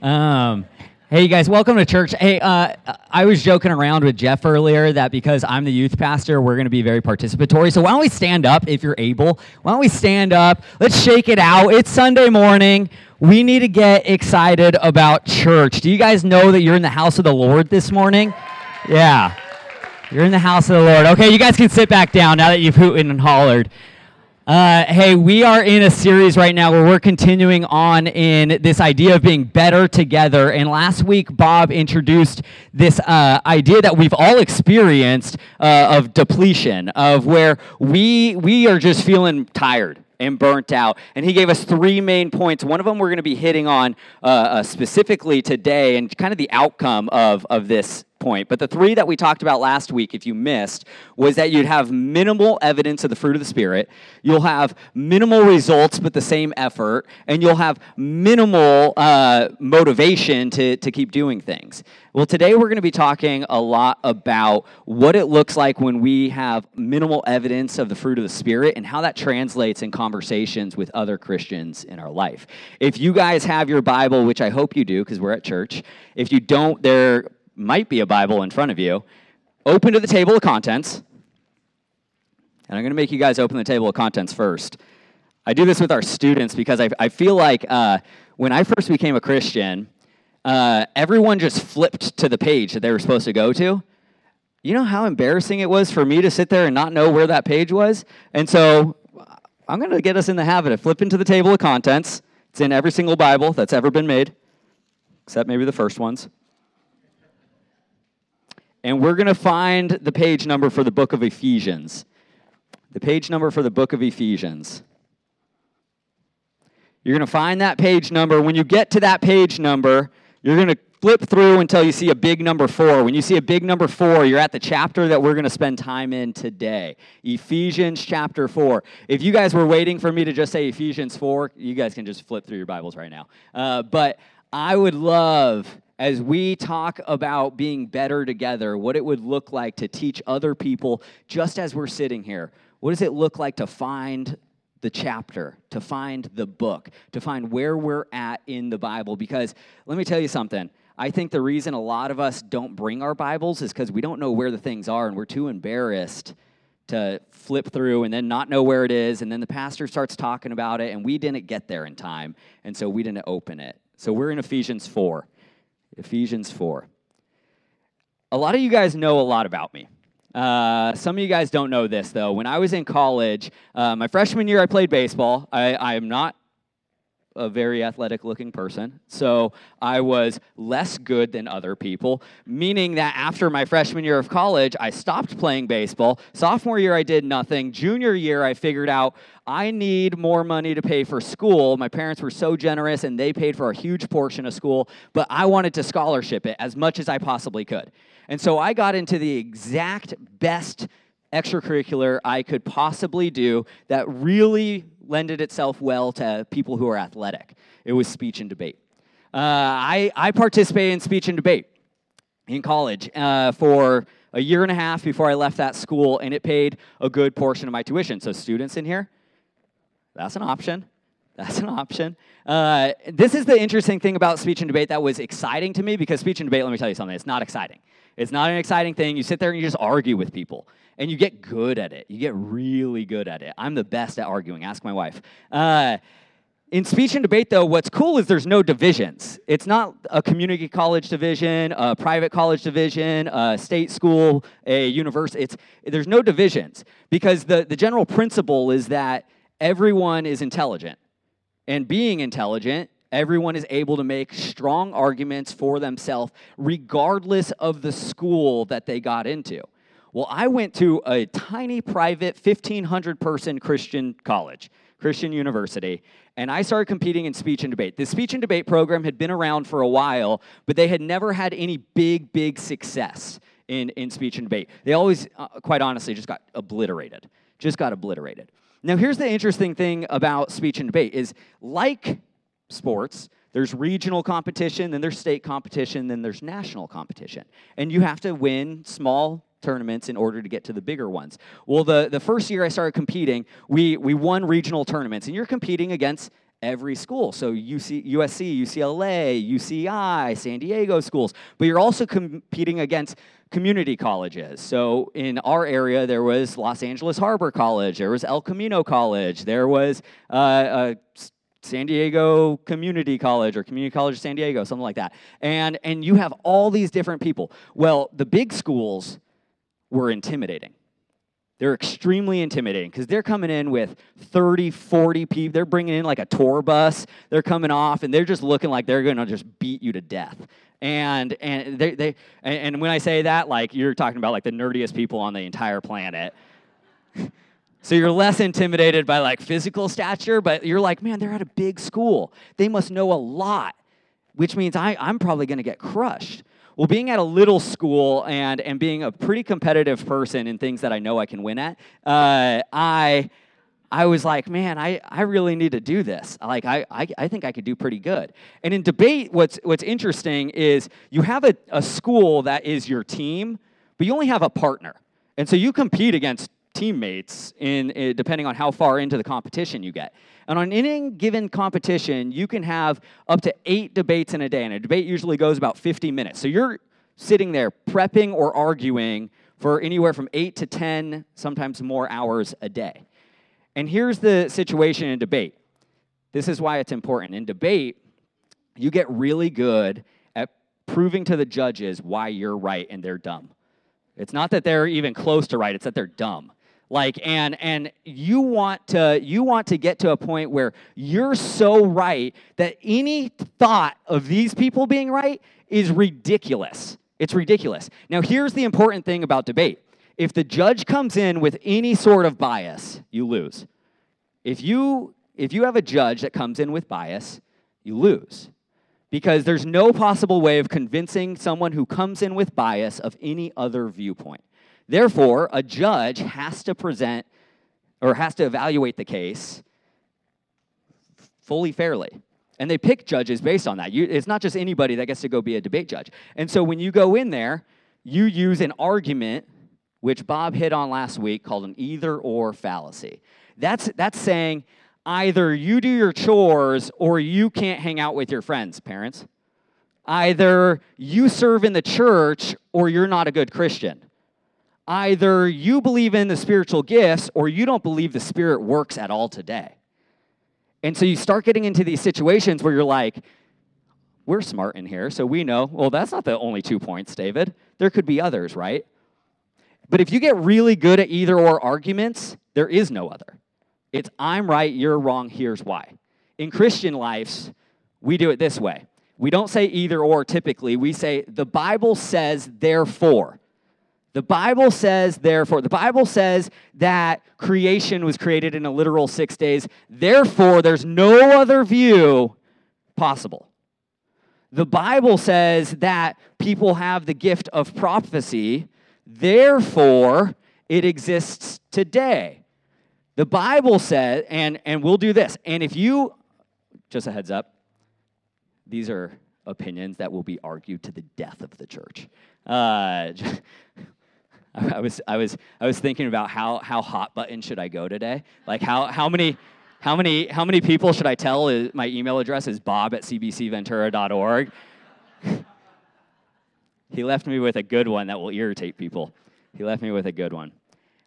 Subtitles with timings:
[0.00, 0.64] Um,
[1.10, 2.14] hey, you guys, welcome to church.
[2.14, 2.74] Hey, uh,
[3.10, 6.66] I was joking around with Jeff earlier that because I'm the youth pastor, we're going
[6.66, 7.72] to be very participatory.
[7.72, 9.40] So why don't we stand up if you're able?
[9.62, 10.62] Why don't we stand up?
[10.78, 11.70] Let's shake it out.
[11.70, 12.90] It's Sunday morning.
[13.18, 15.80] We need to get excited about church.
[15.80, 18.32] Do you guys know that you're in the house of the Lord this morning?
[18.88, 19.36] Yeah.
[20.12, 21.06] You're in the house of the Lord.
[21.06, 23.68] Okay, you guys can sit back down now that you've hooted and hollered.
[24.48, 28.80] Uh, hey, we are in a series right now where we're continuing on in this
[28.80, 30.50] idea of being better together.
[30.50, 32.40] And last week, Bob introduced
[32.72, 38.78] this uh, idea that we've all experienced uh, of depletion, of where we we are
[38.78, 40.96] just feeling tired and burnt out.
[41.14, 42.64] And he gave us three main points.
[42.64, 46.32] One of them we're going to be hitting on uh, uh, specifically today, and kind
[46.32, 48.46] of the outcome of of this point.
[48.46, 50.84] But the three that we talked about last week, if you missed,
[51.16, 53.88] was that you'd have minimal evidence of the fruit of the Spirit,
[54.22, 60.76] you'll have minimal results but the same effort, and you'll have minimal uh, motivation to,
[60.76, 61.82] to keep doing things.
[62.12, 66.00] Well, today we're going to be talking a lot about what it looks like when
[66.00, 69.90] we have minimal evidence of the fruit of the Spirit and how that translates in
[69.90, 72.46] conversations with other Christians in our life.
[72.78, 75.82] If you guys have your Bible, which I hope you do because we're at church,
[76.14, 77.24] if you don't, there
[77.58, 79.04] might be a Bible in front of you.
[79.66, 81.02] Open to the table of contents.
[82.68, 84.78] And I'm going to make you guys open the table of contents first.
[85.46, 87.98] I do this with our students because I, I feel like uh,
[88.36, 89.88] when I first became a Christian,
[90.44, 93.82] uh, everyone just flipped to the page that they were supposed to go to.
[94.62, 97.26] You know how embarrassing it was for me to sit there and not know where
[97.26, 98.04] that page was?
[98.34, 98.96] And so
[99.68, 102.22] I'm going to get us in the habit of flipping to the table of contents.
[102.50, 104.34] It's in every single Bible that's ever been made,
[105.24, 106.28] except maybe the first ones.
[108.88, 112.06] And we're going to find the page number for the book of Ephesians.
[112.92, 114.82] The page number for the book of Ephesians.
[117.04, 118.40] You're going to find that page number.
[118.40, 122.08] When you get to that page number, you're going to flip through until you see
[122.08, 123.04] a big number four.
[123.04, 125.50] When you see a big number four, you're at the chapter that we're going to
[125.50, 128.84] spend time in today Ephesians chapter four.
[129.06, 132.06] If you guys were waiting for me to just say Ephesians four, you guys can
[132.06, 133.26] just flip through your Bibles right now.
[133.52, 134.18] Uh, but
[134.50, 139.76] I would love as we talk about being better together, what it would look like
[139.76, 142.52] to teach other people just as we're sitting here.
[142.80, 144.36] What does it look like to find
[144.80, 149.16] the chapter, to find the book, to find where we're at in the Bible?
[149.16, 149.54] Because
[149.86, 150.70] let me tell you something.
[150.96, 154.00] I think the reason a lot of us don't bring our Bibles is because we
[154.00, 156.34] don't know where the things are and we're too embarrassed
[156.88, 159.20] to flip through and then not know where it is.
[159.20, 162.34] And then the pastor starts talking about it and we didn't get there in time.
[162.64, 163.78] And so we didn't open it.
[163.96, 165.26] So we're in Ephesians 4.
[165.98, 166.88] Ephesians 4.
[168.30, 169.88] A lot of you guys know a lot about me.
[170.34, 172.32] Uh, some of you guys don't know this, though.
[172.32, 175.48] When I was in college, uh, my freshman year, I played baseball.
[175.50, 176.36] I, I am not
[177.38, 179.00] a very athletic looking person.
[179.06, 184.28] So I was less good than other people, meaning that after my freshman year of
[184.28, 186.20] college, I stopped playing baseball.
[186.32, 187.72] Sophomore year, I did nothing.
[187.72, 189.14] Junior year, I figured out
[189.46, 191.76] I need more money to pay for school.
[191.76, 195.26] My parents were so generous and they paid for a huge portion of school, but
[195.30, 197.92] I wanted to scholarship it as much as I possibly could.
[198.28, 200.88] And so I got into the exact best
[201.32, 207.54] extracurricular I could possibly do that really lended itself well to people who are athletic.
[207.84, 208.78] It was speech and debate.
[209.32, 211.66] Uh, I, I participated in speech and debate
[212.46, 216.32] in college uh, for a year and a half before I left that school, and
[216.32, 218.20] it paid a good portion of my tuition.
[218.20, 219.10] So, students in here,
[220.14, 220.84] that's an option.
[221.36, 222.16] That's an option.
[222.44, 225.96] Uh, this is the interesting thing about speech and debate that was exciting to me
[225.96, 227.78] because speech and debate, let me tell you something, it's not exciting.
[228.16, 229.16] It's not an exciting thing.
[229.16, 230.66] You sit there and you just argue with people
[230.98, 232.06] and you get good at it.
[232.08, 233.54] You get really good at it.
[233.56, 234.64] I'm the best at arguing.
[234.64, 235.22] Ask my wife.
[235.50, 235.98] Uh,
[236.70, 239.38] in speech and debate, though, what's cool is there's no divisions.
[239.46, 245.44] It's not a community college division, a private college division, a state school, a university.
[245.44, 245.56] It's,
[245.86, 250.98] there's no divisions because the, the general principle is that everyone is intelligent.
[251.66, 257.92] And being intelligent, everyone is able to make strong arguments for themselves, regardless of the
[257.92, 259.62] school that they got into.
[260.18, 264.68] Well, I went to a tiny private 1,500 person Christian college,
[264.98, 266.02] Christian university,
[266.36, 267.96] and I started competing in speech and debate.
[267.96, 271.32] The speech and debate program had been around for a while, but they had never
[271.32, 273.38] had any big, big success
[273.68, 274.70] in, in speech and debate.
[274.82, 277.30] They always, uh, quite honestly, just got obliterated.
[277.60, 278.50] Just got obliterated.
[278.82, 282.18] Now, here's the interesting thing about speech and debate is like
[282.70, 287.44] sports, there's regional competition, then there's state competition, then there's national competition.
[287.76, 291.38] And you have to win small tournaments in order to get to the bigger ones.
[291.66, 295.46] Well, the, the first year I started competing, we, we won regional tournaments, and you're
[295.46, 296.30] competing against
[296.62, 297.32] every school.
[297.32, 301.32] So UC, USC, UCLA, UCI, San Diego schools.
[301.56, 303.18] But you're also competing against
[303.50, 304.60] community colleges.
[304.60, 309.44] So in our area, there was Los Angeles Harbor College, there was El Camino College,
[309.44, 310.94] there was uh,
[311.62, 315.12] San Diego Community College or Community College of San Diego, something like that.
[315.40, 317.52] And, and you have all these different people.
[317.74, 319.18] Well, the big schools
[319.90, 320.74] were intimidating.
[321.58, 325.52] They're extremely intimidating because they're coming in with 30, 40 people.
[325.52, 327.04] They're bringing in like a tour bus.
[327.30, 330.00] They're coming off and they're just looking like they're going to just beat you to
[330.00, 330.36] death.
[330.80, 332.14] And and they, they
[332.44, 335.40] and when I say that, like you're talking about like the nerdiest people on the
[335.40, 336.32] entire planet.
[337.82, 341.46] so you're less intimidated by like physical stature, but you're like, man, they're at a
[341.46, 342.32] big school.
[342.56, 343.74] They must know a lot,
[344.36, 346.44] which means I, I'm probably going to get crushed.
[346.78, 350.82] Well, being at a little school and, and being a pretty competitive person in things
[350.82, 351.76] that I know I can win at,
[352.06, 353.30] uh, I,
[353.90, 356.38] I was like, man, I, I really need to do this.
[356.40, 358.32] Like, I, I, I think I could do pretty good.
[358.62, 363.02] And in debate, what's, what's interesting is you have a, a school that is your
[363.02, 363.58] team,
[363.96, 364.94] but you only have a partner.
[365.36, 366.48] And so you compete against
[366.78, 370.14] teammates in, in, depending on how far into the competition you get.
[370.46, 374.62] And on any given competition, you can have up to eight debates in a day,
[374.62, 376.38] and a debate usually goes about 50 minutes.
[376.38, 376.78] So you're
[377.16, 382.68] sitting there prepping or arguing for anywhere from eight to 10, sometimes more hours a
[382.68, 383.06] day.
[383.74, 385.56] And here's the situation in debate.
[386.30, 387.34] This is why it's important.
[387.34, 387.96] In debate,
[388.76, 390.04] you get really good
[390.36, 390.50] at
[390.86, 393.50] proving to the judges why you're right and they're dumb.
[394.16, 396.52] It's not that they're even close to right, it's that they're dumb
[396.90, 401.34] like and and you want to you want to get to a point where you're
[401.34, 406.96] so right that any thought of these people being right is ridiculous.
[407.18, 407.90] It's ridiculous.
[408.08, 409.80] Now here's the important thing about debate.
[410.16, 413.66] If the judge comes in with any sort of bias you lose.
[414.44, 417.40] If you if you have a judge that comes in with bias
[417.84, 418.48] you lose.
[419.10, 423.52] Because there's no possible way of convincing someone who comes in with bias of any
[423.56, 424.42] other viewpoint
[424.88, 427.26] Therefore, a judge has to present
[428.00, 429.62] or has to evaluate the case
[431.40, 432.10] fully fairly.
[432.58, 433.92] And they pick judges based on that.
[433.92, 436.10] You, it's not just anybody that gets to go be a debate judge.
[436.36, 437.64] And so when you go in there,
[438.02, 439.46] you use an argument,
[440.00, 443.20] which Bob hit on last week, called an either or fallacy.
[443.56, 444.64] That's, that's saying
[445.04, 449.26] either you do your chores or you can't hang out with your friends, parents.
[450.06, 454.07] Either you serve in the church or you're not a good Christian
[454.88, 459.10] either you believe in the spiritual gifts or you don't believe the Spirit works at
[459.10, 459.74] all today.
[460.82, 463.22] And so you start getting into these situations where you're like,
[464.24, 467.54] we're smart in here, so we know, well, that's not the only two points, David.
[467.78, 468.86] There could be others, right?
[469.88, 473.38] But if you get really good at either or arguments, there is no other.
[473.92, 475.94] It's I'm right, you're wrong, here's why.
[476.36, 477.52] In Christian lives,
[478.00, 478.86] we do it this way.
[479.16, 483.40] We don't say either or typically, we say the Bible says therefore.
[484.18, 489.36] The Bible says, therefore, the Bible says that creation was created in a literal six
[489.36, 489.68] days.
[489.88, 492.34] Therefore, there's no other view
[492.96, 493.48] possible.
[494.50, 498.66] The Bible says that people have the gift of prophecy.
[499.06, 500.34] Therefore,
[500.68, 502.42] it exists today.
[503.14, 505.38] The Bible says, and, and we'll do this.
[505.44, 506.12] And if you,
[506.90, 507.54] just a heads up,
[508.66, 509.16] these are
[509.46, 512.08] opinions that will be argued to the death of the church.
[512.44, 513.12] Uh,
[514.74, 517.88] I was, I was, I was thinking about how, how hot button should I go
[517.88, 518.24] today?
[518.46, 519.36] Like how, how many,
[519.80, 523.02] how many, how many people should I tell is, my email address is bob at
[523.02, 524.50] cbcventura.org?
[526.90, 529.12] he left me with a good one that will irritate people.
[529.56, 530.52] He left me with a good one.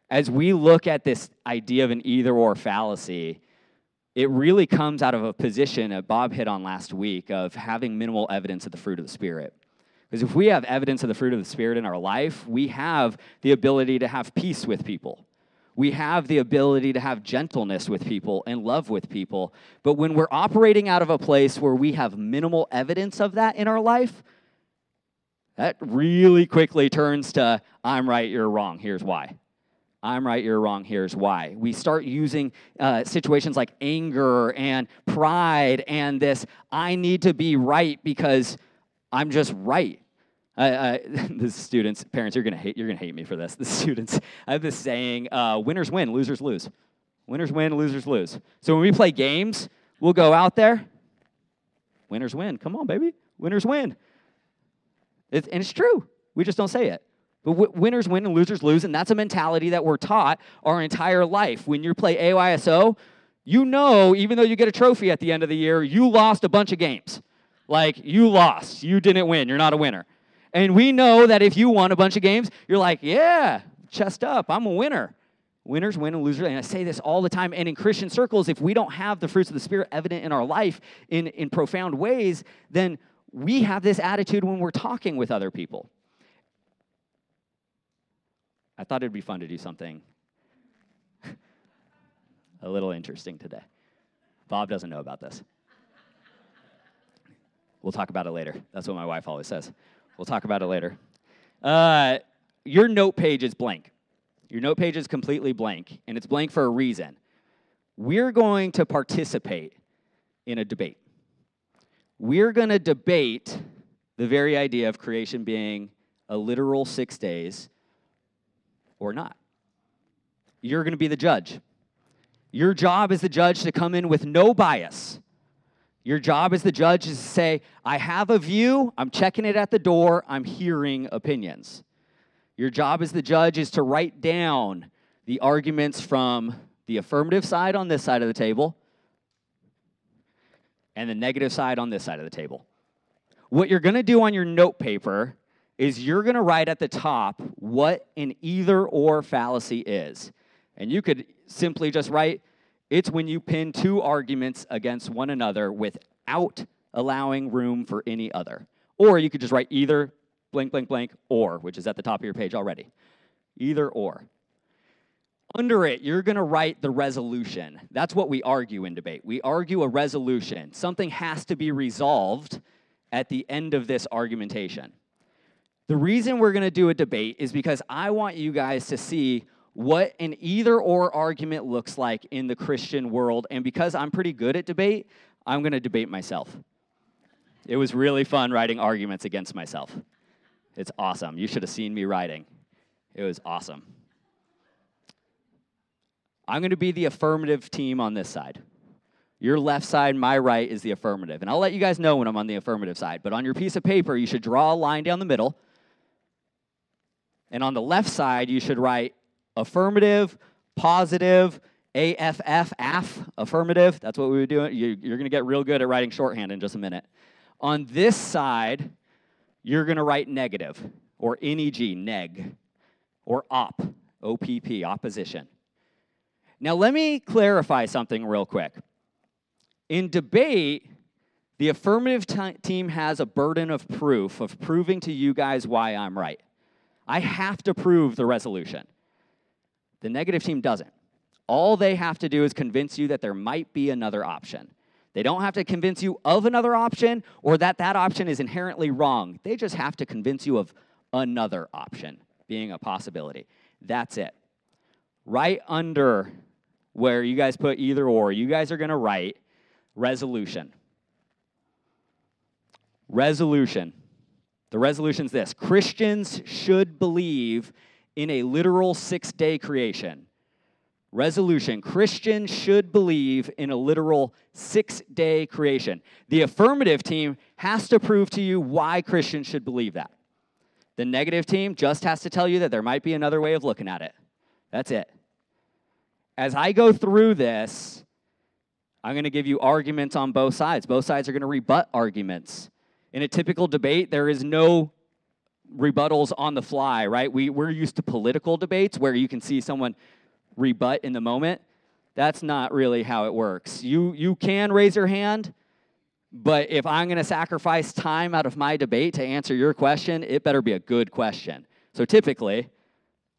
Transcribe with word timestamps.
As 0.10 0.30
we 0.30 0.54
look 0.54 0.88
at 0.88 1.04
this 1.04 1.30
idea 1.46 1.86
of 1.86 1.92
an 1.92 2.06
either 2.06 2.34
or 2.34 2.56
fallacy, 2.56 3.42
it 4.14 4.30
really 4.30 4.68
comes 4.68 5.02
out 5.02 5.14
of 5.14 5.24
a 5.24 5.32
position 5.32 5.92
that 5.92 6.08
Bob 6.08 6.34
hit 6.34 6.48
on 6.48 6.64
last 6.64 6.94
week 6.94 7.32
of 7.32 7.56
having 7.56 7.98
minimal 7.98 8.28
evidence 8.30 8.66
of 8.66 8.74
the 8.74 8.78
fruit 8.78 9.00
of 9.00 9.06
the 9.06 9.12
Spirit. 9.12 9.54
Because 10.12 10.24
if 10.24 10.36
we 10.36 10.48
have 10.48 10.66
evidence 10.66 11.04
of 11.04 11.08
the 11.08 11.14
fruit 11.14 11.32
of 11.32 11.40
the 11.40 11.46
Spirit 11.46 11.78
in 11.78 11.86
our 11.86 11.98
life, 11.98 12.46
we 12.46 12.68
have 12.68 13.18
the 13.42 13.54
ability 13.54 13.98
to 14.00 14.10
have 14.10 14.36
peace 14.36 14.68
with 14.68 14.84
people. 14.84 15.26
We 15.78 15.92
have 15.92 16.28
the 16.28 16.40
ability 16.40 16.92
to 16.94 17.00
have 17.00 17.24
gentleness 17.24 17.88
with 17.88 18.06
people 18.06 18.44
and 18.46 18.62
love 18.62 18.90
with 18.90 19.10
people. 19.10 19.54
But 19.84 19.94
when 19.94 20.14
we're 20.14 20.28
operating 20.30 20.90
out 20.90 21.02
of 21.02 21.10
a 21.10 21.18
place 21.18 21.58
where 21.58 21.74
we 21.74 21.94
have 21.94 22.18
minimal 22.18 22.68
evidence 22.74 23.22
of 23.22 23.36
that 23.36 23.56
in 23.56 23.70
our 23.70 23.80
life, 23.80 24.22
that 25.56 25.78
really 25.80 26.46
quickly 26.46 26.90
turns 26.90 27.32
to 27.34 27.62
I'm 27.82 28.10
right, 28.10 28.30
you're 28.30 28.50
wrong, 28.50 28.80
here's 28.80 29.04
why. 29.04 29.38
I'm 30.04 30.28
right, 30.28 30.44
you're 30.44 30.60
wrong, 30.60 30.84
here's 30.84 31.16
why. 31.16 31.54
We 31.56 31.72
start 31.72 32.04
using 32.04 32.52
uh, 32.80 33.06
situations 33.06 33.56
like 33.56 33.72
anger 33.80 34.52
and 34.54 34.90
pride 35.06 35.86
and 35.88 36.20
this 36.20 36.46
I 36.70 36.96
need 36.96 37.22
to 37.22 37.34
be 37.34 37.56
right 37.56 37.98
because 38.04 38.58
I'm 39.12 39.30
just 39.30 39.54
right. 39.58 40.02
I, 40.58 40.76
I, 40.76 41.00
the 41.30 41.50
students, 41.50 42.04
parents, 42.04 42.36
you're 42.36 42.44
gonna 42.44 42.58
hate. 42.58 42.78
You're 42.78 42.88
gonna 42.88 43.00
hate 43.00 43.16
me 43.16 43.24
for 43.24 43.36
this. 43.36 43.56
The 43.62 43.66
students, 43.66 44.20
I 44.48 44.54
have 44.54 44.62
this 44.62 44.76
saying: 44.76 45.32
uh, 45.32 45.60
"Winners 45.60 45.92
win, 45.92 46.14
losers 46.14 46.42
lose." 46.42 46.70
Winners 47.28 47.52
win, 47.52 47.76
losers 47.78 48.06
lose. 48.06 48.40
So 48.62 48.74
when 48.74 48.82
we 48.82 48.92
play 48.92 49.12
games, 49.12 49.70
we'll 50.02 50.12
go 50.12 50.34
out 50.34 50.56
there. 50.56 50.86
Winners 52.10 52.36
win. 52.36 52.58
Come 52.58 52.76
on, 52.76 52.88
baby. 52.88 53.14
Winners 53.38 53.66
win. 53.66 53.96
It's, 55.32 55.48
and 55.48 55.62
it's 55.62 55.72
true. 55.72 56.06
We 56.36 56.44
just 56.44 56.58
don't 56.58 56.68
say 56.68 56.88
it. 56.88 57.02
But 57.46 57.52
w- 57.52 57.72
winners 57.74 58.10
win 58.10 58.26
and 58.26 58.36
losers 58.36 58.62
lose, 58.62 58.84
and 58.84 58.94
that's 58.94 59.12
a 59.12 59.16
mentality 59.16 59.70
that 59.70 59.86
we're 59.86 59.98
taught 59.98 60.42
our 60.64 60.82
entire 60.82 61.26
life. 61.26 61.68
When 61.68 61.84
you 61.84 61.94
play 61.94 62.18
AYSO, 62.18 62.98
You 63.46 63.66
know, 63.66 64.14
even 64.14 64.36
though 64.36 64.44
you 64.44 64.56
get 64.56 64.68
a 64.68 64.72
trophy 64.72 65.10
at 65.10 65.20
the 65.20 65.32
end 65.32 65.42
of 65.42 65.50
the 65.50 65.56
year, 65.56 65.82
you 65.82 66.10
lost 66.10 66.44
a 66.44 66.50
bunch 66.50 66.72
of 66.72 66.80
games. 66.80 67.22
Like, 67.72 68.04
you 68.04 68.28
lost. 68.28 68.84
You 68.84 69.00
didn't 69.00 69.28
win. 69.28 69.48
You're 69.48 69.58
not 69.58 69.72
a 69.72 69.78
winner. 69.78 70.06
And 70.54 70.76
we 70.76 70.92
know 70.92 71.26
that 71.26 71.42
if 71.42 71.56
you 71.56 71.70
won 71.70 71.94
a 71.94 71.96
bunch 71.96 72.18
of 72.18 72.22
games, 72.22 72.52
you're 72.68 72.78
like, 72.78 73.00
yeah, 73.02 73.62
chest 73.90 74.26
up, 74.26 74.48
I'm 74.50 74.66
a 74.66 74.72
winner. 74.72 75.16
Winners 75.64 75.98
win 75.98 76.14
and 76.14 76.22
losers. 76.22 76.48
And 76.48 76.58
I 76.58 76.62
say 76.62 76.84
this 76.84 77.00
all 77.00 77.22
the 77.22 77.30
time. 77.30 77.54
And 77.56 77.70
in 77.70 77.76
Christian 77.76 78.10
circles, 78.10 78.50
if 78.50 78.60
we 78.60 78.74
don't 78.74 78.92
have 78.92 79.22
the 79.22 79.30
fruits 79.30 79.50
of 79.50 79.54
the 79.54 79.62
Spirit 79.62 79.88
evident 79.90 80.26
in 80.26 80.34
our 80.34 80.44
life 80.44 80.82
in, 81.08 81.28
in 81.28 81.50
profound 81.50 81.96
ways, 81.96 82.44
then 82.70 82.98
we 83.32 83.64
have 83.64 83.84
this 83.84 84.00
attitude 84.00 84.44
when 84.44 84.60
we're 84.60 84.72
talking 84.72 85.16
with 85.16 85.32
other 85.32 85.50
people. 85.50 85.90
I 88.78 88.84
thought 88.84 89.02
it'd 89.02 89.14
be 89.14 89.22
fun 89.22 89.40
to 89.40 89.48
do 89.48 89.58
something 89.58 90.02
a 92.62 92.68
little 92.68 92.92
interesting 92.92 93.38
today. 93.38 93.64
Bob 94.50 94.70
doesn't 94.70 94.90
know 94.90 95.00
about 95.00 95.22
this. 95.22 95.42
We'll 97.82 97.92
talk 97.92 98.10
about 98.10 98.28
it 98.28 98.32
later. 98.32 98.56
That's 98.74 98.88
what 98.88 98.96
my 98.96 99.06
wife 99.06 99.28
always 99.28 99.48
says. 99.48 99.72
We'll 100.18 100.26
talk 100.26 100.44
about 100.44 100.62
it 100.62 100.68
later. 100.68 100.98
Uh, 101.64 102.20
your 102.64 102.88
note 102.88 103.16
page 103.16 103.44
is 103.44 103.54
blank. 103.54 103.92
Your 104.50 104.62
note 104.62 104.78
page 104.78 104.98
is 104.98 105.08
completely 105.08 105.54
blank, 105.54 106.00
and 106.08 106.18
it's 106.18 106.28
blank 106.28 106.52
for 106.52 106.64
a 106.66 106.70
reason. 106.70 107.18
We're 107.98 108.32
going 108.32 108.74
to 108.74 108.86
participate 108.86 109.74
in 110.46 110.58
a 110.58 110.66
debate. 110.66 110.98
We're 112.20 112.52
going 112.52 112.70
to 112.70 112.80
debate 112.80 113.58
the 114.18 114.28
very 114.28 114.58
idea 114.58 114.90
of 114.90 115.00
creation 115.00 115.44
being 115.44 115.90
a 116.30 116.38
literal 116.38 116.86
six 116.86 117.18
days 117.18 117.70
or 119.00 119.14
not. 119.14 119.36
You're 120.62 120.84
going 120.84 120.92
to 120.92 120.98
be 120.98 121.08
the 121.08 121.18
judge. 121.18 121.60
Your 122.52 122.74
job 122.74 123.12
as 123.12 123.22
the 123.22 123.30
judge 123.30 123.64
to 123.64 123.72
come 123.72 123.96
in 123.96 124.10
with 124.10 124.26
no 124.26 124.54
bias. 124.54 125.21
Your 126.04 126.20
job 126.20 126.54
as 126.54 126.64
the 126.64 126.72
judge 126.72 127.08
is 127.08 127.18
to 127.18 127.24
say, 127.24 127.62
I 127.86 127.98
have 127.98 128.30
a 128.30 128.40
view, 128.40 128.94
I'm 128.98 129.12
checking 129.12 129.46
it 129.46 129.56
at 129.56 129.70
the 129.70 129.80
door, 129.80 130.24
I'm 130.28 130.44
hearing 130.44 131.08
opinions. 131.12 131.84
Your 132.58 132.70
job 132.70 133.02
as 133.02 133.12
the 133.12 133.22
judge 133.22 133.58
is 133.58 133.72
to 133.72 133.84
write 133.84 134.22
down 134.22 134.90
the 135.26 135.40
arguments 135.40 136.02
from 136.02 136.56
the 136.88 136.98
affirmative 136.98 137.46
side 137.46 137.76
on 137.76 137.88
this 137.88 138.04
side 138.04 138.22
of 138.22 138.28
the 138.28 138.34
table 138.34 138.76
and 140.96 141.10
the 141.10 141.16
negative 141.16 141.54
side 141.54 141.80
on 141.80 141.90
this 141.90 142.04
side 142.04 142.20
of 142.20 142.26
the 142.26 142.36
table. 142.36 142.66
What 143.50 143.70
you're 143.70 143.80
going 143.80 143.96
to 143.96 144.04
do 144.04 144.24
on 144.24 144.34
your 144.34 144.46
note 144.46 144.80
paper 144.80 145.36
is 145.78 146.06
you're 146.06 146.24
going 146.24 146.36
to 146.36 146.42
write 146.42 146.68
at 146.68 146.80
the 146.80 146.88
top 146.88 147.42
what 147.56 148.08
an 148.18 148.34
either 148.42 148.86
or 148.86 149.22
fallacy 149.22 149.80
is. 149.80 150.32
And 150.78 150.92
you 150.92 151.02
could 151.02 151.26
simply 151.48 151.92
just 151.92 152.10
write 152.10 152.42
it's 152.92 153.10
when 153.10 153.26
you 153.28 153.40
pin 153.40 153.72
two 153.72 154.02
arguments 154.02 154.68
against 154.70 155.10
one 155.10 155.30
another 155.30 155.72
without 155.72 156.66
allowing 156.94 157.50
room 157.50 157.86
for 157.86 158.04
any 158.06 158.32
other. 158.34 158.68
Or 158.98 159.18
you 159.18 159.30
could 159.30 159.40
just 159.40 159.54
write 159.54 159.68
either 159.70 160.14
blank, 160.52 160.72
blank, 160.72 160.90
blank, 160.90 161.12
or, 161.30 161.58
which 161.60 161.78
is 161.78 161.88
at 161.88 161.96
the 161.96 162.04
top 162.04 162.20
of 162.20 162.26
your 162.26 162.34
page 162.34 162.54
already. 162.54 162.92
Either 163.58 163.88
or. 163.88 164.26
Under 165.56 165.86
it, 165.86 166.02
you're 166.02 166.22
going 166.22 166.36
to 166.36 166.44
write 166.44 166.82
the 166.82 166.90
resolution. 166.90 167.80
That's 167.92 168.14
what 168.14 168.28
we 168.28 168.44
argue 168.44 168.84
in 168.84 168.94
debate. 168.94 169.22
We 169.24 169.40
argue 169.40 169.84
a 169.84 169.88
resolution. 169.88 170.74
Something 170.74 171.10
has 171.12 171.46
to 171.46 171.56
be 171.56 171.72
resolved 171.72 172.60
at 173.14 173.30
the 173.30 173.46
end 173.50 173.74
of 173.74 173.88
this 173.88 174.06
argumentation. 174.12 174.92
The 175.88 175.98
reason 175.98 176.40
we're 176.40 176.54
going 176.54 176.62
to 176.64 176.72
do 176.72 176.90
a 176.90 176.94
debate 176.94 177.38
is 177.40 177.54
because 177.54 177.82
I 177.90 178.12
want 178.12 178.36
you 178.36 178.52
guys 178.52 178.88
to 178.88 178.98
see 178.98 179.46
what 179.74 180.14
an 180.20 180.36
either 180.40 180.80
or 180.80 181.14
argument 181.16 181.66
looks 181.66 181.98
like 181.98 182.26
in 182.32 182.48
the 182.48 182.56
Christian 182.56 183.10
world. 183.10 183.48
And 183.52 183.64
because 183.64 183.96
I'm 183.96 184.12
pretty 184.12 184.34
good 184.34 184.56
at 184.56 184.66
debate, 184.66 185.08
I'm 185.46 185.62
going 185.62 185.72
to 185.72 185.80
debate 185.80 186.10
myself. 186.10 186.56
It 187.68 187.78
was 187.78 187.94
really 187.94 188.24
fun 188.24 188.52
writing 188.52 188.80
arguments 188.80 189.26
against 189.26 189.56
myself. 189.56 189.96
It's 190.76 190.92
awesome. 190.98 191.38
You 191.38 191.48
should 191.48 191.64
have 191.64 191.70
seen 191.70 191.94
me 191.94 192.06
writing. 192.06 192.46
It 193.14 193.24
was 193.24 193.40
awesome. 193.46 193.84
I'm 196.48 196.62
going 196.62 196.72
to 196.72 196.78
be 196.78 196.92
the 196.92 197.06
affirmative 197.06 197.70
team 197.72 198.00
on 198.00 198.14
this 198.14 198.28
side. 198.28 198.62
Your 199.40 199.60
left 199.60 199.86
side, 199.86 200.16
my 200.16 200.38
right, 200.38 200.70
is 200.70 200.82
the 200.82 200.92
affirmative. 200.92 201.42
And 201.42 201.50
I'll 201.50 201.60
let 201.60 201.74
you 201.74 201.80
guys 201.80 201.98
know 202.00 202.18
when 202.18 202.28
I'm 202.28 202.38
on 202.38 202.48
the 202.48 202.56
affirmative 202.56 202.98
side. 202.98 203.22
But 203.24 203.34
on 203.34 203.46
your 203.46 203.54
piece 203.54 203.76
of 203.76 203.84
paper, 203.84 204.16
you 204.16 204.28
should 204.28 204.42
draw 204.42 204.74
a 204.74 204.76
line 204.76 205.04
down 205.04 205.20
the 205.20 205.26
middle. 205.26 205.58
And 207.50 207.64
on 207.64 207.74
the 207.74 207.82
left 207.82 208.10
side, 208.10 208.50
you 208.50 208.60
should 208.60 208.78
write 208.78 209.16
affirmative, 209.56 210.38
positive, 210.76 211.60
AFF, 211.94 212.72
AF, 212.80 213.30
affirmative. 213.38 214.00
That's 214.00 214.18
what 214.18 214.30
we 214.30 214.38
were 214.38 214.46
doing. 214.46 214.74
You're 214.74 214.96
going 214.96 215.24
to 215.26 215.30
get 215.30 215.46
real 215.46 215.64
good 215.64 215.82
at 215.82 215.88
writing 215.88 216.10
shorthand 216.10 216.52
in 216.52 216.60
just 216.60 216.76
a 216.76 216.78
minute. 216.78 217.06
On 217.60 217.86
this 217.92 218.16
side, 218.16 218.90
you're 219.64 219.86
going 219.86 219.98
to 219.98 220.04
write 220.04 220.28
negative 220.28 220.82
or 221.20 221.38
NEG, 221.42 221.98
neg, 221.98 222.56
or 223.26 223.46
op, 223.52 223.82
OPP, 224.24 224.84
opposition. 224.86 225.48
Now, 226.60 226.76
let 226.76 226.94
me 226.94 227.20
clarify 227.20 227.86
something 227.86 228.26
real 228.26 228.46
quick. 228.46 228.74
In 229.90 230.10
debate, 230.10 230.90
the 231.58 231.70
affirmative 231.70 232.26
team 232.62 232.90
has 232.90 233.20
a 233.20 233.26
burden 233.26 233.70
of 233.70 233.88
proof, 233.88 234.42
of 234.42 234.60
proving 234.60 235.00
to 235.02 235.12
you 235.12 235.34
guys 235.34 235.68
why 235.68 235.96
I'm 235.96 236.18
right. 236.18 236.40
I 237.08 237.20
have 237.20 237.62
to 237.64 237.74
prove 237.74 238.16
the 238.16 238.26
resolution. 238.26 238.88
The 240.02 240.10
negative 240.10 240.44
team 240.44 240.62
doesn't. 240.62 240.92
All 241.48 241.78
they 241.78 241.96
have 241.96 242.20
to 242.20 242.30
do 242.30 242.44
is 242.44 242.54
convince 242.54 242.98
you 242.98 243.08
that 243.10 243.22
there 243.22 243.34
might 243.34 243.72
be 243.74 243.90
another 243.90 244.24
option. 244.24 244.72
They 245.14 245.24
don't 245.24 245.42
have 245.42 245.54
to 245.56 245.64
convince 245.64 246.02
you 246.02 246.20
of 246.24 246.46
another 246.46 246.76
option 246.76 247.24
or 247.42 247.58
that 247.58 247.78
that 247.80 247.96
option 247.96 248.28
is 248.28 248.40
inherently 248.40 248.92
wrong. 248.92 249.40
They 249.44 249.56
just 249.56 249.76
have 249.76 249.96
to 249.98 250.06
convince 250.06 250.48
you 250.48 250.58
of 250.58 250.74
another 251.12 251.68
option 251.74 252.22
being 252.48 252.72
a 252.72 252.80
possibility. 252.80 253.48
That's 253.82 254.18
it. 254.18 254.34
Right 255.26 255.60
under 255.68 256.32
where 256.94 257.24
you 257.24 257.36
guys 257.36 257.58
put 257.58 257.80
either 257.80 258.08
or, 258.08 258.32
you 258.32 258.48
guys 258.48 258.72
are 258.72 258.78
going 258.78 258.90
to 258.90 258.98
write 258.98 259.38
resolution. 259.96 260.74
Resolution. 263.10 263.94
The 264.70 264.80
resolution 264.80 265.26
is 265.26 265.32
this 265.32 265.54
Christians 265.54 266.42
should 266.46 266.98
believe 266.98 267.74
in 268.16 268.30
a 268.30 268.44
literal 268.44 268.94
six 268.94 269.32
day 269.32 269.58
creation. 269.58 270.26
Resolution 271.12 271.82
Christians 271.82 272.50
should 272.50 272.92
believe 272.92 273.50
in 273.58 273.70
a 273.70 273.76
literal 273.76 274.34
six 274.54 275.02
day 275.14 275.46
creation. 275.46 276.02
The 276.30 276.44
affirmative 276.44 277.04
team 277.04 277.38
has 277.58 277.90
to 277.90 278.00
prove 278.00 278.30
to 278.32 278.42
you 278.42 278.62
why 278.62 279.02
Christians 279.02 279.48
should 279.48 279.66
believe 279.66 279.94
that. 279.94 280.12
The 280.96 281.06
negative 281.06 281.46
team 281.46 281.76
just 281.76 282.04
has 282.04 282.22
to 282.22 282.30
tell 282.30 282.48
you 282.48 282.60
that 282.60 282.72
there 282.72 282.82
might 282.82 283.04
be 283.04 283.14
another 283.14 283.42
way 283.42 283.54
of 283.56 283.64
looking 283.64 283.88
at 283.88 284.02
it. 284.02 284.14
That's 284.72 284.92
it. 284.92 285.10
As 286.38 286.56
I 286.56 286.72
go 286.72 286.94
through 286.94 287.36
this, 287.36 288.06
I'm 289.04 289.14
going 289.14 289.26
to 289.26 289.30
give 289.30 289.48
you 289.48 289.60
arguments 289.60 290.16
on 290.16 290.32
both 290.32 290.54
sides. 290.54 290.86
Both 290.86 291.06
sides 291.06 291.28
are 291.28 291.32
going 291.32 291.42
to 291.42 291.48
rebut 291.48 291.90
arguments. 291.94 292.70
In 293.14 293.22
a 293.22 293.28
typical 293.28 293.68
debate, 293.68 294.12
there 294.12 294.30
is 294.30 294.44
no 294.44 294.92
rebuttals 295.76 296.32
on 296.38 296.54
the 296.54 296.62
fly, 296.62 297.06
right? 297.08 297.32
We, 297.32 297.50
we're 297.50 297.70
used 297.70 297.96
to 297.98 298.04
political 298.04 298.58
debates 298.58 298.98
where 298.98 299.14
you 299.14 299.28
can 299.28 299.42
see 299.42 299.62
someone 299.62 299.96
rebut 300.58 301.02
in 301.04 301.14
the 301.14 301.22
moment. 301.22 301.62
That's 302.16 302.44
not 302.44 302.74
really 302.74 303.04
how 303.04 303.26
it 303.26 303.34
works. 303.34 303.84
You, 303.84 304.14
you 304.14 304.36
can 304.36 304.72
raise 304.72 304.96
your 304.96 305.08
hand, 305.08 305.54
but 306.32 306.70
if 306.70 306.86
I'm 306.86 307.08
going 307.08 307.18
to 307.18 307.24
sacrifice 307.24 307.94
time 307.94 308.36
out 308.36 308.46
of 308.46 308.58
my 308.58 308.78
debate 308.78 309.14
to 309.16 309.24
answer 309.24 309.56
your 309.56 309.74
question, 309.74 310.24
it 310.24 310.44
better 310.44 310.62
be 310.62 310.74
a 310.74 310.80
good 310.80 311.12
question. 311.12 311.66
So 311.94 312.06
typically, 312.06 312.70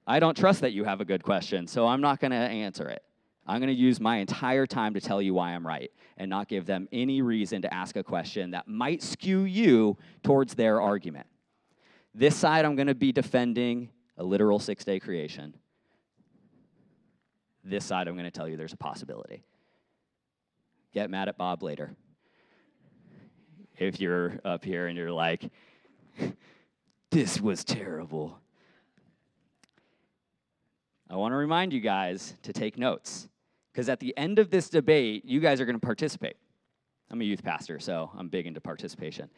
I 0.06 0.18
don't 0.18 0.36
trust 0.36 0.60
that 0.62 0.72
you 0.72 0.84
have 0.84 1.00
a 1.00 1.04
good 1.04 1.22
question, 1.22 1.66
so 1.66 1.86
I'm 1.86 2.00
not 2.00 2.20
going 2.20 2.32
to 2.32 2.36
answer 2.36 2.88
it. 2.88 3.02
I'm 3.46 3.60
going 3.60 3.74
to 3.74 3.80
use 3.80 4.00
my 4.00 4.18
entire 4.18 4.66
time 4.66 4.94
to 4.94 5.00
tell 5.00 5.20
you 5.20 5.34
why 5.34 5.50
I'm 5.50 5.66
right 5.66 5.90
and 6.16 6.30
not 6.30 6.48
give 6.48 6.64
them 6.64 6.88
any 6.92 7.22
reason 7.22 7.62
to 7.62 7.74
ask 7.74 7.96
a 7.96 8.04
question 8.04 8.52
that 8.52 8.68
might 8.68 9.02
skew 9.02 9.42
you 9.42 9.96
towards 10.22 10.54
their 10.54 10.80
argument. 10.80 11.26
This 12.14 12.36
side, 12.36 12.64
I'm 12.64 12.76
going 12.76 12.88
to 12.88 12.94
be 12.94 13.12
defending 13.12 13.88
a 14.18 14.24
literal 14.24 14.58
six 14.58 14.84
day 14.84 15.00
creation. 15.00 15.54
This 17.64 17.84
side, 17.84 18.08
I'm 18.08 18.14
going 18.14 18.24
to 18.24 18.30
tell 18.30 18.48
you 18.48 18.56
there's 18.56 18.72
a 18.72 18.78
possibility. 18.78 19.44
Get 20.92 21.08
mad 21.08 21.28
at 21.28 21.38
Bob 21.38 21.62
later. 21.62 21.94
If 23.78 24.00
you're 24.00 24.38
up 24.44 24.64
here 24.64 24.88
and 24.88 24.96
you're 24.96 25.12
like, 25.12 25.50
this 27.10 27.40
was 27.40 27.64
terrible. 27.64 28.38
I 31.08 31.16
want 31.16 31.32
to 31.32 31.36
remind 31.36 31.72
you 31.72 31.80
guys 31.80 32.34
to 32.42 32.52
take 32.52 32.78
notes 32.78 33.28
because 33.72 33.88
at 33.88 34.00
the 34.00 34.16
end 34.16 34.38
of 34.38 34.50
this 34.50 34.68
debate, 34.68 35.24
you 35.24 35.40
guys 35.40 35.60
are 35.60 35.64
going 35.64 35.78
to 35.78 35.84
participate. 35.84 36.36
I'm 37.10 37.20
a 37.20 37.24
youth 37.24 37.42
pastor, 37.42 37.78
so 37.78 38.10
I'm 38.16 38.28
big 38.28 38.46
into 38.46 38.60
participation. 38.60 39.28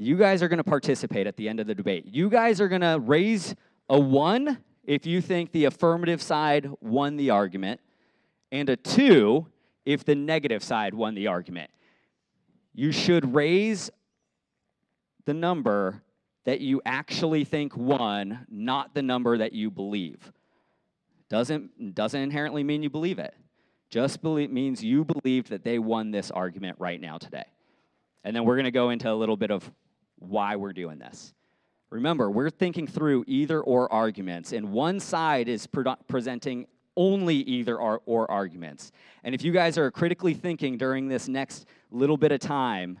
You 0.00 0.16
guys 0.16 0.44
are 0.44 0.48
going 0.48 0.58
to 0.58 0.64
participate 0.64 1.26
at 1.26 1.36
the 1.36 1.48
end 1.48 1.58
of 1.58 1.66
the 1.66 1.74
debate. 1.74 2.06
You 2.06 2.30
guys 2.30 2.60
are 2.60 2.68
going 2.68 2.82
to 2.82 3.00
raise 3.02 3.56
a 3.88 3.98
one 3.98 4.58
if 4.84 5.04
you 5.04 5.20
think 5.20 5.50
the 5.50 5.64
affirmative 5.64 6.22
side 6.22 6.70
won 6.80 7.16
the 7.16 7.30
argument, 7.30 7.80
and 8.52 8.70
a 8.70 8.76
two 8.76 9.46
if 9.84 10.04
the 10.04 10.14
negative 10.14 10.62
side 10.62 10.94
won 10.94 11.16
the 11.16 11.26
argument. 11.26 11.70
You 12.74 12.92
should 12.92 13.34
raise 13.34 13.90
the 15.24 15.34
number 15.34 16.02
that 16.44 16.60
you 16.60 16.80
actually 16.86 17.42
think 17.44 17.76
won, 17.76 18.46
not 18.48 18.94
the 18.94 19.02
number 19.02 19.36
that 19.38 19.52
you 19.52 19.68
believe. 19.68 20.32
Doesn't, 21.28 21.94
doesn't 21.96 22.20
inherently 22.20 22.62
mean 22.62 22.84
you 22.84 22.88
believe 22.88 23.18
it. 23.18 23.34
Just 23.90 24.22
believe, 24.22 24.50
means 24.52 24.82
you 24.82 25.04
believed 25.04 25.50
that 25.50 25.64
they 25.64 25.80
won 25.80 26.12
this 26.12 26.30
argument 26.30 26.76
right 26.78 27.00
now 27.00 27.18
today. 27.18 27.46
And 28.22 28.34
then 28.34 28.44
we're 28.44 28.56
going 28.56 28.64
to 28.64 28.70
go 28.70 28.90
into 28.90 29.10
a 29.10 29.14
little 29.14 29.36
bit 29.36 29.50
of 29.50 29.70
why 30.18 30.56
we're 30.56 30.72
doing 30.72 30.98
this. 30.98 31.34
Remember, 31.90 32.30
we're 32.30 32.50
thinking 32.50 32.86
through 32.86 33.24
either 33.26 33.60
or 33.60 33.90
arguments, 33.92 34.52
and 34.52 34.72
one 34.72 35.00
side 35.00 35.48
is 35.48 35.66
pre- 35.66 35.84
presenting 36.06 36.66
only 36.96 37.36
either 37.36 37.78
or, 37.78 38.02
or 38.04 38.30
arguments. 38.30 38.92
And 39.24 39.34
if 39.34 39.42
you 39.42 39.52
guys 39.52 39.78
are 39.78 39.90
critically 39.90 40.34
thinking 40.34 40.76
during 40.76 41.08
this 41.08 41.28
next 41.28 41.66
little 41.90 42.16
bit 42.16 42.32
of 42.32 42.40
time, 42.40 42.98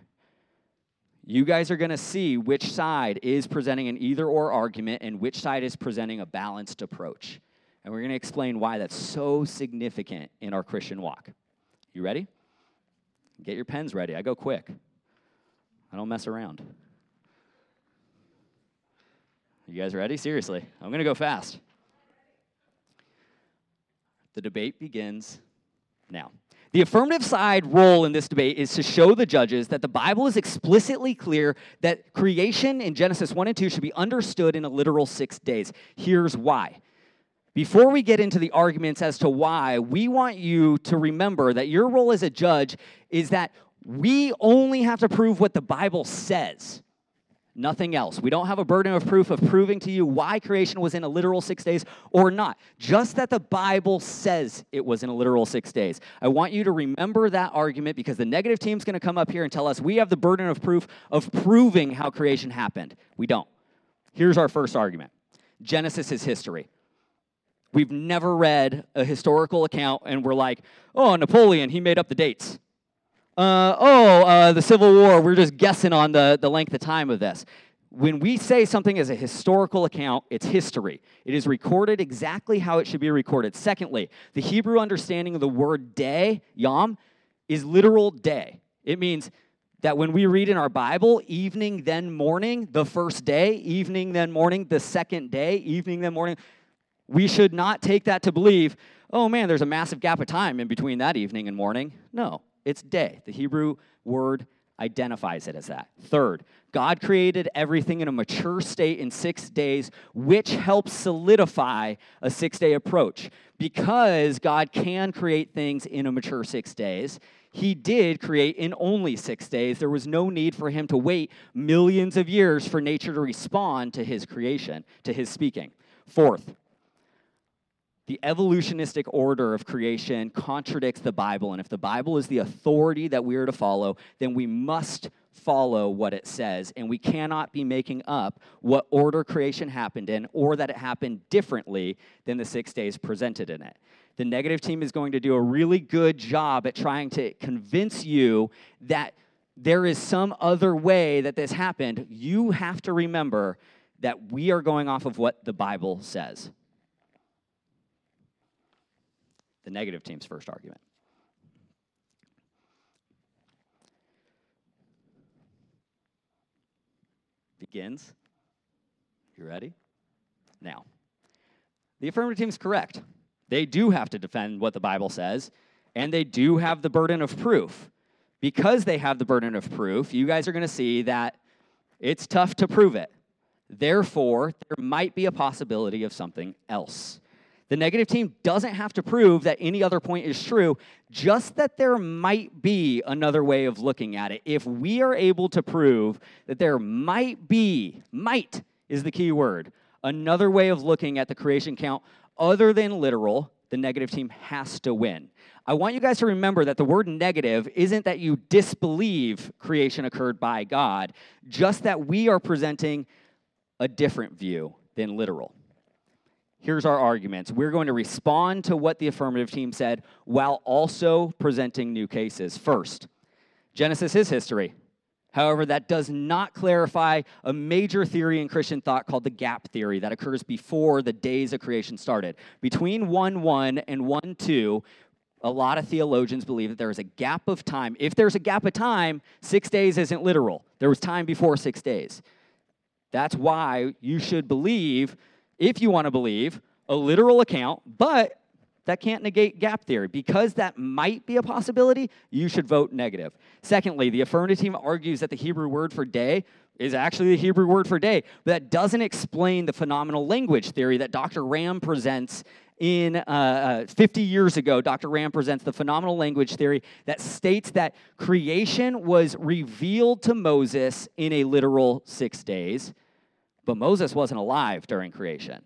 you 1.26 1.44
guys 1.44 1.70
are 1.70 1.76
going 1.76 1.90
to 1.90 1.98
see 1.98 2.38
which 2.38 2.72
side 2.72 3.20
is 3.22 3.46
presenting 3.46 3.88
an 3.88 4.00
either 4.00 4.26
or 4.26 4.52
argument 4.52 5.02
and 5.02 5.20
which 5.20 5.38
side 5.38 5.62
is 5.62 5.76
presenting 5.76 6.20
a 6.20 6.26
balanced 6.26 6.80
approach. 6.80 7.40
And 7.84 7.92
we're 7.92 8.00
going 8.00 8.10
to 8.10 8.16
explain 8.16 8.60
why 8.60 8.78
that's 8.78 8.94
so 8.94 9.44
significant 9.44 10.30
in 10.40 10.54
our 10.54 10.62
Christian 10.62 11.02
walk. 11.02 11.28
You 11.92 12.02
ready? 12.02 12.28
Get 13.42 13.56
your 13.56 13.66
pens 13.66 13.94
ready. 13.94 14.14
I 14.14 14.22
go 14.22 14.34
quick, 14.34 14.68
I 15.92 15.96
don't 15.96 16.08
mess 16.08 16.26
around. 16.26 16.62
You 19.70 19.82
guys 19.82 19.94
ready? 19.94 20.16
Seriously, 20.16 20.64
I'm 20.80 20.88
going 20.88 20.98
to 20.98 21.04
go 21.04 21.14
fast. 21.14 21.60
The 24.34 24.40
debate 24.40 24.78
begins 24.78 25.40
now. 26.10 26.30
The 26.72 26.80
affirmative 26.80 27.22
side 27.22 27.70
role 27.70 28.06
in 28.06 28.12
this 28.12 28.28
debate 28.28 28.56
is 28.56 28.72
to 28.74 28.82
show 28.82 29.14
the 29.14 29.26
judges 29.26 29.68
that 29.68 29.82
the 29.82 29.88
Bible 29.88 30.26
is 30.26 30.38
explicitly 30.38 31.14
clear 31.14 31.54
that 31.82 32.14
creation 32.14 32.80
in 32.80 32.94
Genesis 32.94 33.34
1 33.34 33.48
and 33.48 33.56
2 33.56 33.68
should 33.68 33.82
be 33.82 33.92
understood 33.92 34.56
in 34.56 34.64
a 34.64 34.70
literal 34.70 35.04
six 35.04 35.38
days. 35.38 35.70
Here's 35.96 36.34
why. 36.34 36.78
Before 37.52 37.90
we 37.90 38.02
get 38.02 38.20
into 38.20 38.38
the 38.38 38.50
arguments 38.52 39.02
as 39.02 39.18
to 39.18 39.28
why, 39.28 39.80
we 39.80 40.08
want 40.08 40.38
you 40.38 40.78
to 40.78 40.96
remember 40.96 41.52
that 41.52 41.68
your 41.68 41.90
role 41.90 42.10
as 42.10 42.22
a 42.22 42.30
judge 42.30 42.78
is 43.10 43.28
that 43.30 43.52
we 43.84 44.32
only 44.40 44.82
have 44.82 45.00
to 45.00 45.10
prove 45.10 45.40
what 45.40 45.52
the 45.52 45.60
Bible 45.60 46.04
says 46.04 46.82
nothing 47.58 47.94
else. 47.94 48.20
We 48.20 48.30
don't 48.30 48.46
have 48.46 48.58
a 48.58 48.64
burden 48.64 48.94
of 48.94 49.04
proof 49.06 49.30
of 49.30 49.40
proving 49.48 49.80
to 49.80 49.90
you 49.90 50.06
why 50.06 50.38
creation 50.38 50.80
was 50.80 50.94
in 50.94 51.04
a 51.04 51.08
literal 51.08 51.40
six 51.40 51.64
days 51.64 51.84
or 52.10 52.30
not. 52.30 52.58
Just 52.78 53.16
that 53.16 53.30
the 53.30 53.40
Bible 53.40 54.00
says 54.00 54.64
it 54.72 54.84
was 54.84 55.02
in 55.02 55.10
a 55.10 55.14
literal 55.14 55.44
six 55.44 55.72
days. 55.72 56.00
I 56.22 56.28
want 56.28 56.52
you 56.52 56.64
to 56.64 56.72
remember 56.72 57.28
that 57.30 57.50
argument 57.52 57.96
because 57.96 58.16
the 58.16 58.24
negative 58.24 58.58
team's 58.58 58.84
going 58.84 58.94
to 58.94 59.00
come 59.00 59.18
up 59.18 59.30
here 59.30 59.42
and 59.42 59.52
tell 59.52 59.66
us 59.66 59.80
we 59.80 59.96
have 59.96 60.08
the 60.08 60.16
burden 60.16 60.46
of 60.48 60.62
proof 60.62 60.86
of 61.10 61.30
proving 61.32 61.90
how 61.90 62.10
creation 62.10 62.50
happened. 62.50 62.96
We 63.16 63.26
don't. 63.26 63.48
Here's 64.12 64.38
our 64.38 64.48
first 64.48 64.76
argument 64.76 65.10
Genesis 65.60 66.12
is 66.12 66.22
history. 66.22 66.68
We've 67.72 67.90
never 67.90 68.34
read 68.34 68.86
a 68.94 69.04
historical 69.04 69.64
account 69.64 70.02
and 70.06 70.24
we're 70.24 70.34
like, 70.34 70.60
oh, 70.94 71.16
Napoleon, 71.16 71.68
he 71.68 71.80
made 71.80 71.98
up 71.98 72.08
the 72.08 72.14
dates 72.14 72.58
uh, 73.38 73.76
oh, 73.78 74.22
uh, 74.24 74.52
the 74.52 74.60
Civil 74.60 74.92
War, 74.92 75.20
we're 75.20 75.36
just 75.36 75.56
guessing 75.56 75.92
on 75.92 76.10
the, 76.10 76.36
the 76.42 76.50
length 76.50 76.74
of 76.74 76.80
time 76.80 77.08
of 77.08 77.20
this. 77.20 77.44
When 77.90 78.18
we 78.18 78.36
say 78.36 78.64
something 78.64 78.96
is 78.96 79.10
a 79.10 79.14
historical 79.14 79.84
account, 79.84 80.24
it's 80.28 80.44
history. 80.44 81.00
It 81.24 81.34
is 81.34 81.46
recorded 81.46 82.00
exactly 82.00 82.58
how 82.58 82.80
it 82.80 82.88
should 82.88 82.98
be 82.98 83.12
recorded. 83.12 83.54
Secondly, 83.54 84.10
the 84.34 84.40
Hebrew 84.40 84.80
understanding 84.80 85.36
of 85.36 85.40
the 85.40 85.48
word 85.48 85.94
day, 85.94 86.42
yom, 86.56 86.98
is 87.48 87.64
literal 87.64 88.10
day. 88.10 88.60
It 88.82 88.98
means 88.98 89.30
that 89.82 89.96
when 89.96 90.12
we 90.12 90.26
read 90.26 90.48
in 90.48 90.56
our 90.56 90.68
Bible, 90.68 91.22
evening, 91.28 91.84
then 91.84 92.10
morning, 92.10 92.66
the 92.72 92.84
first 92.84 93.24
day, 93.24 93.52
evening, 93.54 94.14
then 94.14 94.32
morning, 94.32 94.64
the 94.64 94.80
second 94.80 95.30
day, 95.30 95.58
evening, 95.58 96.00
then 96.00 96.12
morning, 96.12 96.36
we 97.06 97.28
should 97.28 97.54
not 97.54 97.82
take 97.82 98.02
that 98.04 98.22
to 98.22 98.32
believe, 98.32 98.74
oh 99.12 99.28
man, 99.28 99.46
there's 99.46 99.62
a 99.62 99.66
massive 99.66 100.00
gap 100.00 100.18
of 100.18 100.26
time 100.26 100.58
in 100.58 100.66
between 100.66 100.98
that 100.98 101.16
evening 101.16 101.46
and 101.46 101.56
morning. 101.56 101.92
No, 102.12 102.42
it's 102.68 102.82
day. 102.82 103.22
The 103.24 103.32
Hebrew 103.32 103.76
word 104.04 104.46
identifies 104.78 105.48
it 105.48 105.56
as 105.56 105.66
that. 105.66 105.88
Third, 106.02 106.44
God 106.70 107.00
created 107.00 107.48
everything 107.54 108.00
in 108.00 108.08
a 108.08 108.12
mature 108.12 108.60
state 108.60 108.98
in 108.98 109.10
six 109.10 109.48
days, 109.48 109.90
which 110.14 110.50
helps 110.50 110.92
solidify 110.92 111.94
a 112.20 112.30
six 112.30 112.58
day 112.58 112.74
approach. 112.74 113.30
Because 113.56 114.38
God 114.38 114.70
can 114.70 115.12
create 115.12 115.52
things 115.54 115.86
in 115.86 116.06
a 116.06 116.12
mature 116.12 116.44
six 116.44 116.74
days, 116.74 117.18
He 117.50 117.74
did 117.74 118.20
create 118.20 118.56
in 118.56 118.74
only 118.78 119.16
six 119.16 119.48
days. 119.48 119.78
There 119.78 119.88
was 119.88 120.06
no 120.06 120.28
need 120.28 120.54
for 120.54 120.68
Him 120.68 120.86
to 120.88 120.96
wait 120.96 121.32
millions 121.54 122.16
of 122.18 122.28
years 122.28 122.68
for 122.68 122.80
nature 122.82 123.14
to 123.14 123.20
respond 123.20 123.94
to 123.94 124.04
His 124.04 124.26
creation, 124.26 124.84
to 125.04 125.12
His 125.14 125.30
speaking. 125.30 125.72
Fourth, 126.06 126.54
the 128.08 128.18
evolutionistic 128.22 129.04
order 129.08 129.52
of 129.52 129.66
creation 129.66 130.30
contradicts 130.30 131.02
the 131.02 131.12
Bible. 131.12 131.52
And 131.52 131.60
if 131.60 131.68
the 131.68 131.78
Bible 131.78 132.16
is 132.16 132.26
the 132.26 132.38
authority 132.38 133.06
that 133.08 133.22
we 133.22 133.36
are 133.36 133.44
to 133.44 133.52
follow, 133.52 133.98
then 134.18 134.32
we 134.32 134.46
must 134.46 135.10
follow 135.30 135.90
what 135.90 136.14
it 136.14 136.26
says. 136.26 136.72
And 136.74 136.88
we 136.88 136.96
cannot 136.96 137.52
be 137.52 137.64
making 137.64 138.02
up 138.06 138.40
what 138.62 138.86
order 138.90 139.24
creation 139.24 139.68
happened 139.68 140.08
in 140.08 140.26
or 140.32 140.56
that 140.56 140.70
it 140.70 140.76
happened 140.76 141.20
differently 141.28 141.98
than 142.24 142.38
the 142.38 142.46
six 142.46 142.72
days 142.72 142.96
presented 142.96 143.50
in 143.50 143.60
it. 143.60 143.76
The 144.16 144.24
negative 144.24 144.62
team 144.62 144.82
is 144.82 144.90
going 144.90 145.12
to 145.12 145.20
do 145.20 145.34
a 145.34 145.40
really 145.40 145.78
good 145.78 146.16
job 146.16 146.66
at 146.66 146.74
trying 146.74 147.10
to 147.10 147.34
convince 147.34 148.06
you 148.06 148.50
that 148.80 149.12
there 149.54 149.84
is 149.84 149.98
some 149.98 150.34
other 150.40 150.74
way 150.74 151.20
that 151.20 151.36
this 151.36 151.52
happened. 151.52 152.06
You 152.08 152.52
have 152.52 152.80
to 152.82 152.94
remember 152.94 153.58
that 154.00 154.32
we 154.32 154.50
are 154.50 154.62
going 154.62 154.88
off 154.88 155.04
of 155.04 155.18
what 155.18 155.44
the 155.44 155.52
Bible 155.52 156.00
says. 156.00 156.50
The 159.68 159.74
negative 159.74 160.02
team's 160.02 160.24
first 160.24 160.48
argument. 160.48 160.80
Begins. 167.60 168.14
You 169.36 169.44
ready? 169.44 169.74
Now, 170.62 170.86
the 172.00 172.08
affirmative 172.08 172.38
team 172.38 172.48
is 172.48 172.56
correct. 172.56 173.02
They 173.50 173.66
do 173.66 173.90
have 173.90 174.08
to 174.08 174.18
defend 174.18 174.58
what 174.58 174.72
the 174.72 174.80
Bible 174.80 175.10
says, 175.10 175.50
and 175.94 176.10
they 176.10 176.24
do 176.24 176.56
have 176.56 176.80
the 176.80 176.88
burden 176.88 177.20
of 177.20 177.36
proof. 177.38 177.90
Because 178.40 178.86
they 178.86 178.96
have 178.96 179.18
the 179.18 179.26
burden 179.26 179.54
of 179.54 179.70
proof, 179.72 180.14
you 180.14 180.26
guys 180.26 180.48
are 180.48 180.52
going 180.52 180.62
to 180.62 180.68
see 180.68 181.02
that 181.02 181.36
it's 182.00 182.26
tough 182.26 182.54
to 182.54 182.68
prove 182.68 182.94
it. 182.94 183.12
Therefore, 183.68 184.54
there 184.66 184.82
might 184.82 185.14
be 185.14 185.26
a 185.26 185.32
possibility 185.32 186.04
of 186.04 186.12
something 186.14 186.54
else. 186.70 187.20
The 187.68 187.76
negative 187.76 188.06
team 188.06 188.34
doesn't 188.42 188.74
have 188.74 188.94
to 188.94 189.02
prove 189.02 189.42
that 189.44 189.58
any 189.60 189.82
other 189.82 190.00
point 190.00 190.26
is 190.26 190.42
true, 190.42 190.78
just 191.10 191.56
that 191.56 191.76
there 191.76 191.98
might 191.98 192.62
be 192.62 193.02
another 193.06 193.44
way 193.44 193.66
of 193.66 193.78
looking 193.78 194.16
at 194.16 194.32
it. 194.32 194.40
If 194.44 194.64
we 194.64 195.02
are 195.02 195.14
able 195.14 195.50
to 195.50 195.62
prove 195.62 196.18
that 196.46 196.58
there 196.58 196.78
might 196.78 197.46
be, 197.46 198.02
might 198.10 198.62
is 198.88 199.02
the 199.02 199.10
key 199.10 199.32
word, 199.32 199.70
another 200.02 200.50
way 200.50 200.70
of 200.70 200.82
looking 200.82 201.18
at 201.18 201.28
the 201.28 201.34
creation 201.34 201.76
count 201.76 202.02
other 202.38 202.72
than 202.72 203.00
literal, 203.00 203.52
the 203.70 203.76
negative 203.76 204.10
team 204.10 204.30
has 204.30 204.80
to 204.80 204.94
win. 204.94 205.28
I 205.66 205.74
want 205.74 205.92
you 205.92 206.00
guys 206.00 206.18
to 206.20 206.26
remember 206.26 206.64
that 206.64 206.78
the 206.78 206.84
word 206.84 207.06
negative 207.06 207.68
isn't 207.74 208.06
that 208.06 208.18
you 208.18 208.36
disbelieve 208.48 209.52
creation 209.58 210.06
occurred 210.06 210.40
by 210.40 210.64
God, 210.64 211.12
just 211.46 211.82
that 211.82 212.06
we 212.06 212.28
are 212.28 212.40
presenting 212.40 213.04
a 213.78 213.86
different 213.86 214.32
view 214.38 214.74
than 214.94 215.18
literal. 215.18 215.54
Here's 216.68 216.84
our 216.84 216.98
arguments. 216.98 217.50
We're 217.50 217.70
going 217.70 217.86
to 217.86 217.94
respond 217.94 218.64
to 218.64 218.76
what 218.76 218.98
the 218.98 219.06
affirmative 219.06 219.50
team 219.50 219.72
said 219.72 220.02
while 220.26 220.60
also 220.66 221.32
presenting 221.38 221.94
new 221.94 222.06
cases. 222.06 222.58
First, 222.58 223.08
Genesis 223.72 224.14
is 224.14 224.28
history. 224.28 224.74
However, 225.32 225.64
that 225.64 225.88
does 225.88 226.10
not 226.10 226.52
clarify 226.52 227.22
a 227.42 227.54
major 227.54 228.04
theory 228.04 228.42
in 228.42 228.48
Christian 228.48 228.82
thought 228.82 229.06
called 229.06 229.24
the 229.24 229.30
gap 229.30 229.68
theory 229.68 229.98
that 230.00 230.12
occurs 230.12 230.42
before 230.42 231.00
the 231.00 231.14
days 231.14 231.54
of 231.54 231.60
creation 231.60 231.96
started. 231.96 232.36
Between 232.60 233.08
1 233.08 233.40
1 233.40 233.78
and 233.78 234.04
1 234.04 234.36
2, 234.38 234.82
a 235.40 235.50
lot 235.50 235.78
of 235.78 235.88
theologians 235.88 236.44
believe 236.44 236.68
that 236.68 236.76
there 236.76 236.90
is 236.90 236.98
a 236.98 237.04
gap 237.04 237.48
of 237.48 237.64
time. 237.64 237.96
If 237.98 238.14
there's 238.14 238.34
a 238.34 238.38
gap 238.38 238.66
of 238.66 238.74
time, 238.74 239.22
six 239.40 239.70
days 239.70 239.96
isn't 239.96 240.22
literal. 240.22 240.66
There 240.80 240.90
was 240.90 241.00
time 241.00 241.24
before 241.24 241.56
six 241.56 241.80
days. 241.80 242.20
That's 243.10 243.34
why 243.34 243.94
you 244.02 244.18
should 244.18 244.48
believe 244.48 245.16
if 245.58 245.80
you 245.80 245.90
want 245.90 246.06
to 246.06 246.10
believe, 246.10 246.60
a 246.88 246.94
literal 246.96 247.40
account, 247.40 247.82
but 247.98 248.40
that 248.86 249.00
can't 249.00 249.22
negate 249.22 249.58
gap 249.58 249.84
theory. 249.84 250.08
Because 250.08 250.54
that 250.54 250.78
might 250.78 251.26
be 251.26 251.36
a 251.36 251.42
possibility, 251.42 252.10
you 252.30 252.48
should 252.48 252.66
vote 252.66 252.92
negative. 252.92 253.36
Secondly, 253.62 254.08
the 254.08 254.22
affirmative 254.22 254.58
team 254.58 254.74
argues 254.74 255.20
that 255.20 255.30
the 255.30 255.36
Hebrew 255.36 255.68
word 255.68 255.92
for 255.92 256.04
day 256.04 256.44
is 256.78 256.94
actually 256.94 257.30
the 257.30 257.36
Hebrew 257.36 257.66
word 257.66 257.86
for 257.86 257.98
day, 257.98 258.22
but 258.44 258.52
that 258.52 258.70
doesn't 258.70 259.02
explain 259.02 259.66
the 259.66 259.72
phenomenal 259.72 260.26
language 260.26 260.70
theory 260.70 260.96
that 260.98 261.10
Dr. 261.10 261.44
Ramm 261.44 261.80
presents 261.80 262.44
in 262.78 263.16
uh, 263.16 263.22
uh, 263.26 263.86
50 263.86 264.22
years 264.22 264.56
ago, 264.56 264.80
Dr. 264.80 265.10
Ramm 265.10 265.32
presents 265.32 265.64
the 265.64 265.72
phenomenal 265.72 266.16
language 266.16 266.54
theory 266.54 266.82
that 267.06 267.20
states 267.20 267.72
that 267.72 267.94
creation 268.16 269.04
was 269.04 269.36
revealed 269.38 270.22
to 270.22 270.34
Moses 270.34 271.08
in 271.16 271.32
a 271.32 271.44
literal 271.44 272.02
six 272.04 272.44
days, 272.44 272.94
but 273.68 273.76
Moses 273.76 274.14
wasn't 274.14 274.40
alive 274.40 274.86
during 274.86 275.12
creation. 275.12 275.60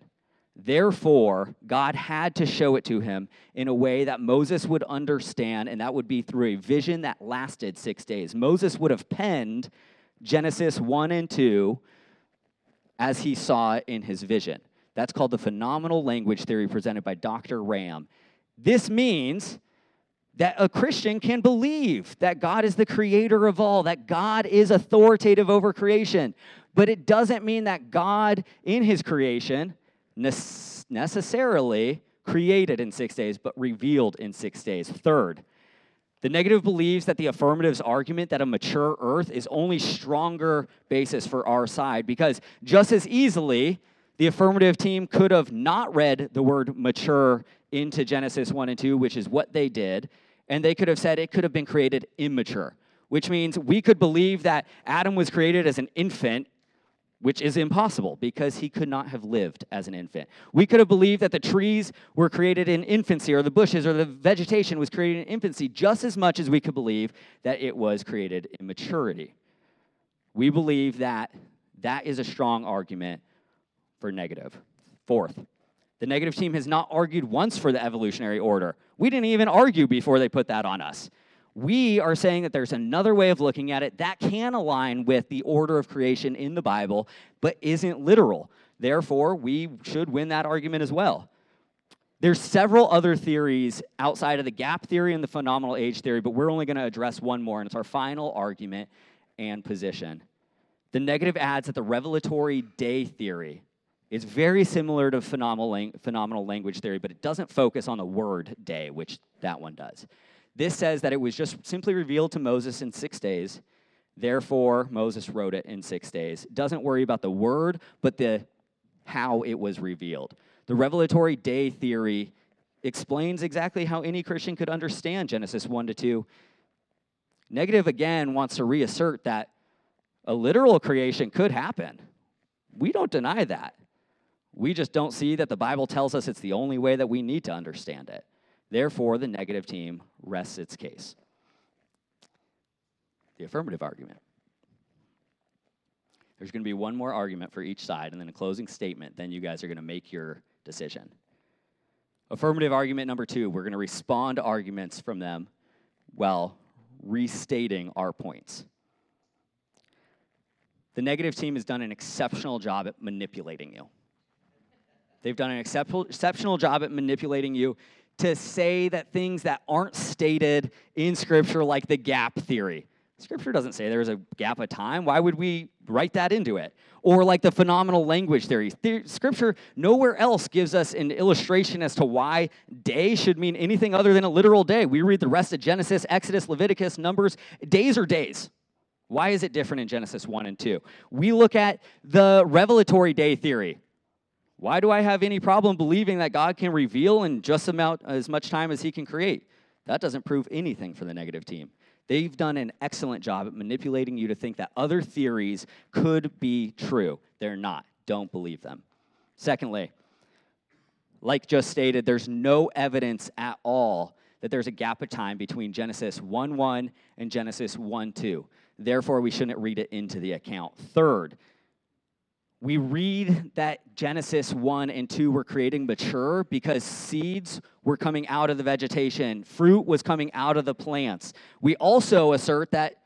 Therefore, 0.57 1.55
God 1.65 1.95
had 1.95 2.35
to 2.35 2.45
show 2.45 2.75
it 2.75 2.83
to 2.83 2.99
him 2.99 3.29
in 3.55 3.69
a 3.69 3.73
way 3.73 4.03
that 4.03 4.19
Moses 4.19 4.65
would 4.65 4.83
understand, 4.83 5.69
and 5.69 5.79
that 5.79 5.93
would 5.93 6.05
be 6.05 6.21
through 6.21 6.47
a 6.47 6.55
vision 6.55 7.03
that 7.03 7.21
lasted 7.21 7.77
six 7.77 8.03
days. 8.03 8.35
Moses 8.35 8.77
would 8.77 8.91
have 8.91 9.07
penned 9.07 9.69
Genesis 10.21 10.81
1 10.81 11.11
and 11.11 11.29
2 11.29 11.79
as 12.99 13.21
he 13.21 13.35
saw 13.35 13.75
it 13.75 13.85
in 13.87 14.01
his 14.01 14.21
vision. 14.21 14.59
That's 14.95 15.13
called 15.13 15.31
the 15.31 15.37
phenomenal 15.37 16.03
language 16.03 16.43
theory 16.43 16.67
presented 16.67 17.05
by 17.05 17.15
Dr. 17.15 17.63
Ramm. 17.63 18.09
This 18.57 18.89
means 18.89 19.59
that 20.35 20.55
a 20.57 20.67
Christian 20.67 21.19
can 21.19 21.39
believe 21.39 22.17
that 22.19 22.39
God 22.39 22.65
is 22.65 22.75
the 22.75 22.85
creator 22.85 23.47
of 23.47 23.61
all, 23.61 23.83
that 23.83 24.07
God 24.07 24.45
is 24.45 24.71
authoritative 24.71 25.49
over 25.49 25.71
creation. 25.71 26.33
But 26.75 26.89
it 26.89 27.05
doesn't 27.05 27.43
mean 27.43 27.65
that 27.65 27.91
God, 27.91 28.43
in 28.63 28.83
his 28.83 29.01
creation, 29.01 29.75
necessarily 30.15 32.01
created 32.25 32.79
in 32.79 32.91
six 32.91 33.15
days, 33.15 33.37
but 33.37 33.53
revealed 33.57 34.15
in 34.15 34.33
six 34.33 34.63
days. 34.63 34.89
Third, 34.89 35.43
the 36.21 36.29
negative 36.29 36.63
believes 36.63 37.05
that 37.05 37.17
the 37.17 37.27
affirmative's 37.27 37.81
argument 37.81 38.29
that 38.29 38.41
a 38.41 38.45
mature 38.45 38.95
earth 39.01 39.29
is 39.29 39.47
only 39.51 39.77
stronger 39.77 40.69
basis 40.87 41.27
for 41.27 41.45
our 41.45 41.67
side 41.67 42.07
because 42.07 42.39
just 42.63 42.93
as 42.93 43.05
easily 43.07 43.79
the 44.17 44.27
affirmative 44.27 44.77
team 44.77 45.05
could 45.05 45.31
have 45.31 45.51
not 45.51 45.93
read 45.93 46.29
the 46.31 46.41
word 46.41 46.77
mature 46.77 47.43
into 47.73 48.05
Genesis 48.05 48.53
1 48.53 48.69
and 48.69 48.79
2, 48.79 48.95
which 48.97 49.17
is 49.17 49.27
what 49.27 49.51
they 49.51 49.67
did, 49.67 50.07
and 50.47 50.63
they 50.63 50.73
could 50.73 50.87
have 50.87 50.99
said 50.99 51.19
it 51.19 51.31
could 51.31 51.43
have 51.43 51.51
been 51.51 51.65
created 51.65 52.07
immature, 52.17 52.75
which 53.09 53.29
means 53.29 53.59
we 53.59 53.81
could 53.81 53.99
believe 53.99 54.43
that 54.43 54.65
Adam 54.85 55.15
was 55.15 55.29
created 55.29 55.67
as 55.67 55.77
an 55.77 55.89
infant 55.95 56.47
which 57.23 57.41
is 57.41 57.55
impossible 57.55 58.17
because 58.17 58.57
he 58.57 58.67
could 58.67 58.89
not 58.89 59.07
have 59.07 59.23
lived 59.23 59.63
as 59.71 59.87
an 59.87 59.93
infant. 59.93 60.27
We 60.51 60.67
could 60.67 60.79
have 60.79 60.89
believed 60.89 61.21
that 61.21 61.31
the 61.31 61.39
trees 61.39 61.93
were 62.15 62.29
created 62.29 62.67
in 62.67 62.83
infancy, 62.83 63.33
or 63.33 63.41
the 63.41 63.49
bushes, 63.49 63.87
or 63.87 63.93
the 63.93 64.03
vegetation 64.03 64.77
was 64.77 64.89
created 64.89 65.25
in 65.25 65.33
infancy, 65.33 65.69
just 65.69 66.03
as 66.03 66.17
much 66.17 66.37
as 66.37 66.49
we 66.49 66.59
could 66.59 66.73
believe 66.73 67.13
that 67.43 67.61
it 67.61 67.77
was 67.77 68.03
created 68.03 68.49
in 68.59 68.67
maturity. 68.67 69.35
We 70.33 70.49
believe 70.49 70.97
that 70.97 71.31
that 71.79 72.05
is 72.05 72.19
a 72.19 72.25
strong 72.25 72.65
argument 72.65 73.21
for 74.01 74.11
negative. 74.11 74.57
Fourth, 75.07 75.39
the 75.99 76.05
negative 76.05 76.35
team 76.35 76.53
has 76.53 76.67
not 76.67 76.89
argued 76.91 77.23
once 77.23 77.57
for 77.57 77.71
the 77.71 77.81
evolutionary 77.81 78.39
order. 78.39 78.75
We 78.97 79.09
didn't 79.09 79.27
even 79.27 79.47
argue 79.47 79.87
before 79.87 80.19
they 80.19 80.27
put 80.27 80.49
that 80.49 80.65
on 80.65 80.81
us. 80.81 81.09
We 81.55 81.99
are 81.99 82.15
saying 82.15 82.43
that 82.43 82.53
there's 82.53 82.73
another 82.73 83.13
way 83.13 83.29
of 83.29 83.39
looking 83.39 83.71
at 83.71 83.83
it 83.83 83.97
that 83.99 84.19
can 84.19 84.53
align 84.53 85.05
with 85.05 85.29
the 85.29 85.41
order 85.43 85.77
of 85.77 85.87
creation 85.87 86.35
in 86.35 86.55
the 86.55 86.61
Bible, 86.61 87.07
but 87.41 87.57
isn't 87.61 87.99
literal. 87.99 88.49
Therefore, 88.79 89.35
we 89.35 89.69
should 89.83 90.09
win 90.09 90.29
that 90.29 90.45
argument 90.45 90.81
as 90.81 90.91
well. 90.91 91.29
There's 92.21 92.39
several 92.39 92.89
other 92.89 93.15
theories 93.15 93.83
outside 93.99 94.39
of 94.39 94.45
the 94.45 94.51
gap 94.51 94.87
theory 94.87 95.13
and 95.13 95.23
the 95.23 95.27
phenomenal 95.27 95.75
age 95.75 96.01
theory, 96.01 96.21
but 96.21 96.31
we're 96.31 96.49
only 96.49 96.65
going 96.65 96.77
to 96.77 96.85
address 96.85 97.21
one 97.21 97.43
more, 97.43 97.59
and 97.59 97.67
it's 97.67 97.75
our 97.75 97.83
final 97.83 98.31
argument 98.31 98.89
and 99.37 99.63
position. 99.63 100.23
The 100.93 101.01
negative 101.01 101.35
adds 101.37 101.67
that 101.67 101.75
the 101.75 101.81
revelatory 101.81 102.61
day 102.77 103.05
theory 103.05 103.61
is 104.09 104.23
very 104.23 104.63
similar 104.63 105.11
to 105.11 105.21
phenomenal, 105.21 105.91
phenomenal 106.01 106.45
language 106.45 106.79
theory, 106.79 106.97
but 106.97 107.11
it 107.11 107.21
doesn't 107.21 107.49
focus 107.49 107.87
on 107.87 107.97
the 107.97 108.05
word 108.05 108.55
day, 108.63 108.89
which 108.89 109.19
that 109.41 109.59
one 109.59 109.75
does. 109.75 110.07
This 110.55 110.75
says 110.75 111.01
that 111.01 111.13
it 111.13 111.21
was 111.21 111.35
just 111.35 111.65
simply 111.65 111.93
revealed 111.93 112.31
to 112.33 112.39
Moses 112.39 112.81
in 112.81 112.91
six 112.91 113.19
days. 113.19 113.61
Therefore, 114.15 114.87
Moses 114.91 115.29
wrote 115.29 115.55
it 115.55 115.65
in 115.65 115.81
six 115.81 116.11
days. 116.11 116.45
Doesn't 116.53 116.83
worry 116.83 117.01
about 117.01 117.21
the 117.21 117.31
word, 117.31 117.81
but 118.01 118.17
the 118.17 118.45
how 119.05 119.41
it 119.41 119.55
was 119.55 119.79
revealed. 119.79 120.35
The 120.67 120.75
revelatory 120.75 121.35
day 121.35 121.69
theory 121.69 122.33
explains 122.83 123.43
exactly 123.43 123.85
how 123.85 124.01
any 124.01 124.23
Christian 124.23 124.55
could 124.55 124.69
understand 124.69 125.29
Genesis 125.29 125.65
1 125.65 125.87
to 125.87 125.93
2. 125.93 126.25
Negative 127.49 127.87
again 127.87 128.33
wants 128.33 128.55
to 128.57 128.63
reassert 128.63 129.23
that 129.23 129.49
a 130.25 130.33
literal 130.33 130.79
creation 130.79 131.29
could 131.29 131.51
happen. 131.51 131.99
We 132.77 132.91
don't 132.91 133.11
deny 133.11 133.45
that. 133.45 133.75
We 134.55 134.73
just 134.73 134.93
don't 134.93 135.11
see 135.11 135.35
that 135.35 135.49
the 135.49 135.57
Bible 135.57 135.87
tells 135.87 136.15
us 136.15 136.27
it's 136.27 136.39
the 136.39 136.53
only 136.53 136.77
way 136.77 136.95
that 136.95 137.07
we 137.07 137.21
need 137.21 137.43
to 137.45 137.51
understand 137.51 138.09
it. 138.09 138.25
Therefore, 138.73 139.19
the 139.19 139.27
negative 139.27 139.67
team 139.67 140.01
rests 140.23 140.57
its 140.57 140.75
case. 140.75 141.15
The 143.37 143.43
affirmative 143.43 143.83
argument. 143.83 144.17
There's 146.39 146.49
going 146.49 146.63
to 146.63 146.67
be 146.67 146.73
one 146.73 146.95
more 146.95 147.13
argument 147.13 147.53
for 147.53 147.61
each 147.61 147.85
side 147.85 148.13
and 148.13 148.19
then 148.19 148.29
a 148.29 148.33
closing 148.33 148.65
statement. 148.65 149.15
Then 149.15 149.31
you 149.31 149.41
guys 149.41 149.63
are 149.63 149.67
going 149.67 149.77
to 149.77 149.83
make 149.83 150.11
your 150.11 150.41
decision. 150.65 151.07
Affirmative 152.31 152.73
argument 152.73 153.07
number 153.07 153.27
two 153.27 153.47
we're 153.47 153.61
going 153.61 153.73
to 153.73 153.77
respond 153.77 154.37
to 154.37 154.41
arguments 154.41 154.99
from 154.99 155.19
them 155.19 155.47
while 156.15 156.57
restating 157.03 157.91
our 157.95 158.11
points. 158.11 158.65
The 160.95 161.03
negative 161.03 161.35
team 161.35 161.53
has 161.53 161.63
done 161.63 161.83
an 161.83 161.91
exceptional 161.91 162.57
job 162.57 162.87
at 162.87 162.99
manipulating 162.99 163.71
you. 163.71 163.87
They've 165.21 165.35
done 165.35 165.51
an 165.51 165.59
exceptional 165.59 166.57
job 166.57 166.81
at 166.81 166.91
manipulating 166.91 167.53
you 167.53 167.77
to 168.23 168.37
say 168.37 168.87
that 168.87 169.11
things 169.11 169.43
that 169.43 169.61
aren't 169.67 169.95
stated 169.95 170.71
in 170.95 171.13
Scripture, 171.13 171.61
like 171.61 171.87
the 171.87 171.97
gap 171.97 172.39
theory. 172.39 172.87
Scripture 173.17 173.51
doesn't 173.51 173.73
say 173.73 173.89
there's 173.89 174.07
a 174.07 174.19
gap 174.37 174.59
of 174.59 174.69
time. 174.69 175.03
Why 175.03 175.19
would 175.19 175.35
we 175.35 175.67
write 175.87 176.13
that 176.13 176.31
into 176.31 176.55
it? 176.55 176.73
Or 177.01 177.25
like 177.25 177.41
the 177.41 177.51
phenomenal 177.51 178.05
language 178.05 178.47
theory. 178.47 178.71
The- 178.81 179.03
Scripture 179.05 179.55
nowhere 179.75 180.15
else 180.15 180.47
gives 180.47 180.73
us 180.73 180.93
an 180.93 181.11
illustration 181.11 181.83
as 181.83 181.95
to 181.95 182.05
why 182.05 182.49
day 182.83 183.15
should 183.15 183.37
mean 183.37 183.57
anything 183.57 183.93
other 183.93 184.13
than 184.13 184.23
a 184.23 184.29
literal 184.29 184.63
day. 184.63 184.85
We 184.85 185.01
read 185.01 185.19
the 185.19 185.27
rest 185.27 185.51
of 185.51 185.59
Genesis, 185.59 186.05
Exodus, 186.09 186.47
Leviticus, 186.47 186.97
Numbers. 186.97 187.35
Days 187.67 187.97
are 187.97 188.05
days. 188.05 188.49
Why 189.09 189.29
is 189.29 189.43
it 189.43 189.51
different 189.51 189.81
in 189.81 189.89
Genesis 189.89 190.25
1 190.25 190.45
and 190.45 190.57
2? 190.57 190.81
We 191.11 191.33
look 191.33 191.55
at 191.55 191.81
the 192.05 192.43
revelatory 192.47 193.13
day 193.13 193.35
theory. 193.35 193.79
Why 194.57 194.79
do 194.79 194.91
I 194.91 195.01
have 195.01 195.23
any 195.23 195.39
problem 195.39 195.75
believing 195.75 196.19
that 196.19 196.31
God 196.31 196.57
can 196.57 196.71
reveal 196.71 197.23
in 197.23 197.41
just 197.41 197.67
about 197.67 198.01
as 198.05 198.29
much 198.29 198.49
time 198.49 198.71
as 198.71 198.81
he 198.81 198.91
can 198.91 199.05
create? 199.05 199.47
That 199.85 199.99
doesn't 199.99 200.23
prove 200.25 200.47
anything 200.51 200.93
for 200.93 201.05
the 201.05 201.13
negative 201.13 201.45
team. 201.45 201.69
They've 202.07 202.35
done 202.35 202.57
an 202.57 202.71
excellent 202.81 203.23
job 203.23 203.47
at 203.47 203.53
manipulating 203.53 204.17
you 204.17 204.27
to 204.27 204.35
think 204.35 204.57
that 204.57 204.71
other 204.75 205.01
theories 205.01 205.65
could 205.91 206.39
be 206.39 206.71
true. 206.71 207.19
They're 207.39 207.55
not. 207.55 207.85
Don't 208.05 208.31
believe 208.31 208.61
them. 208.61 208.83
Secondly, 209.35 209.91
like 211.21 211.47
just 211.47 211.69
stated, 211.69 212.05
there's 212.05 212.27
no 212.27 212.69
evidence 212.75 213.31
at 213.37 213.57
all 213.63 214.15
that 214.41 214.51
there's 214.51 214.67
a 214.67 214.71
gap 214.71 215.01
of 215.01 215.09
time 215.09 215.37
between 215.37 215.71
Genesis 215.71 216.21
1 216.21 216.57
1 216.57 216.91
and 217.17 217.31
Genesis 217.31 217.77
1 217.77 218.11
2. 218.11 218.45
Therefore, 218.77 219.21
we 219.21 219.31
shouldn't 219.31 219.57
read 219.59 219.79
it 219.79 219.89
into 219.91 220.19
the 220.19 220.33
account. 220.33 220.75
Third, 220.77 221.37
we 222.63 222.77
read 222.77 223.51
that 223.55 223.81
Genesis 223.93 224.53
1 224.53 224.89
and 224.89 225.09
2 225.09 225.31
were 225.31 225.43
creating 225.43 225.85
mature 225.85 226.45
because 226.45 226.81
seeds 226.81 227.59
were 227.83 227.97
coming 227.97 228.25
out 228.29 228.49
of 228.49 228.57
the 228.57 228.63
vegetation, 228.63 229.43
fruit 229.43 229.85
was 229.85 230.01
coming 230.01 230.31
out 230.33 230.55
of 230.55 230.63
the 230.63 230.73
plants. 230.73 231.33
We 231.59 231.75
also 231.75 232.31
assert 232.31 232.71
that 232.71 233.01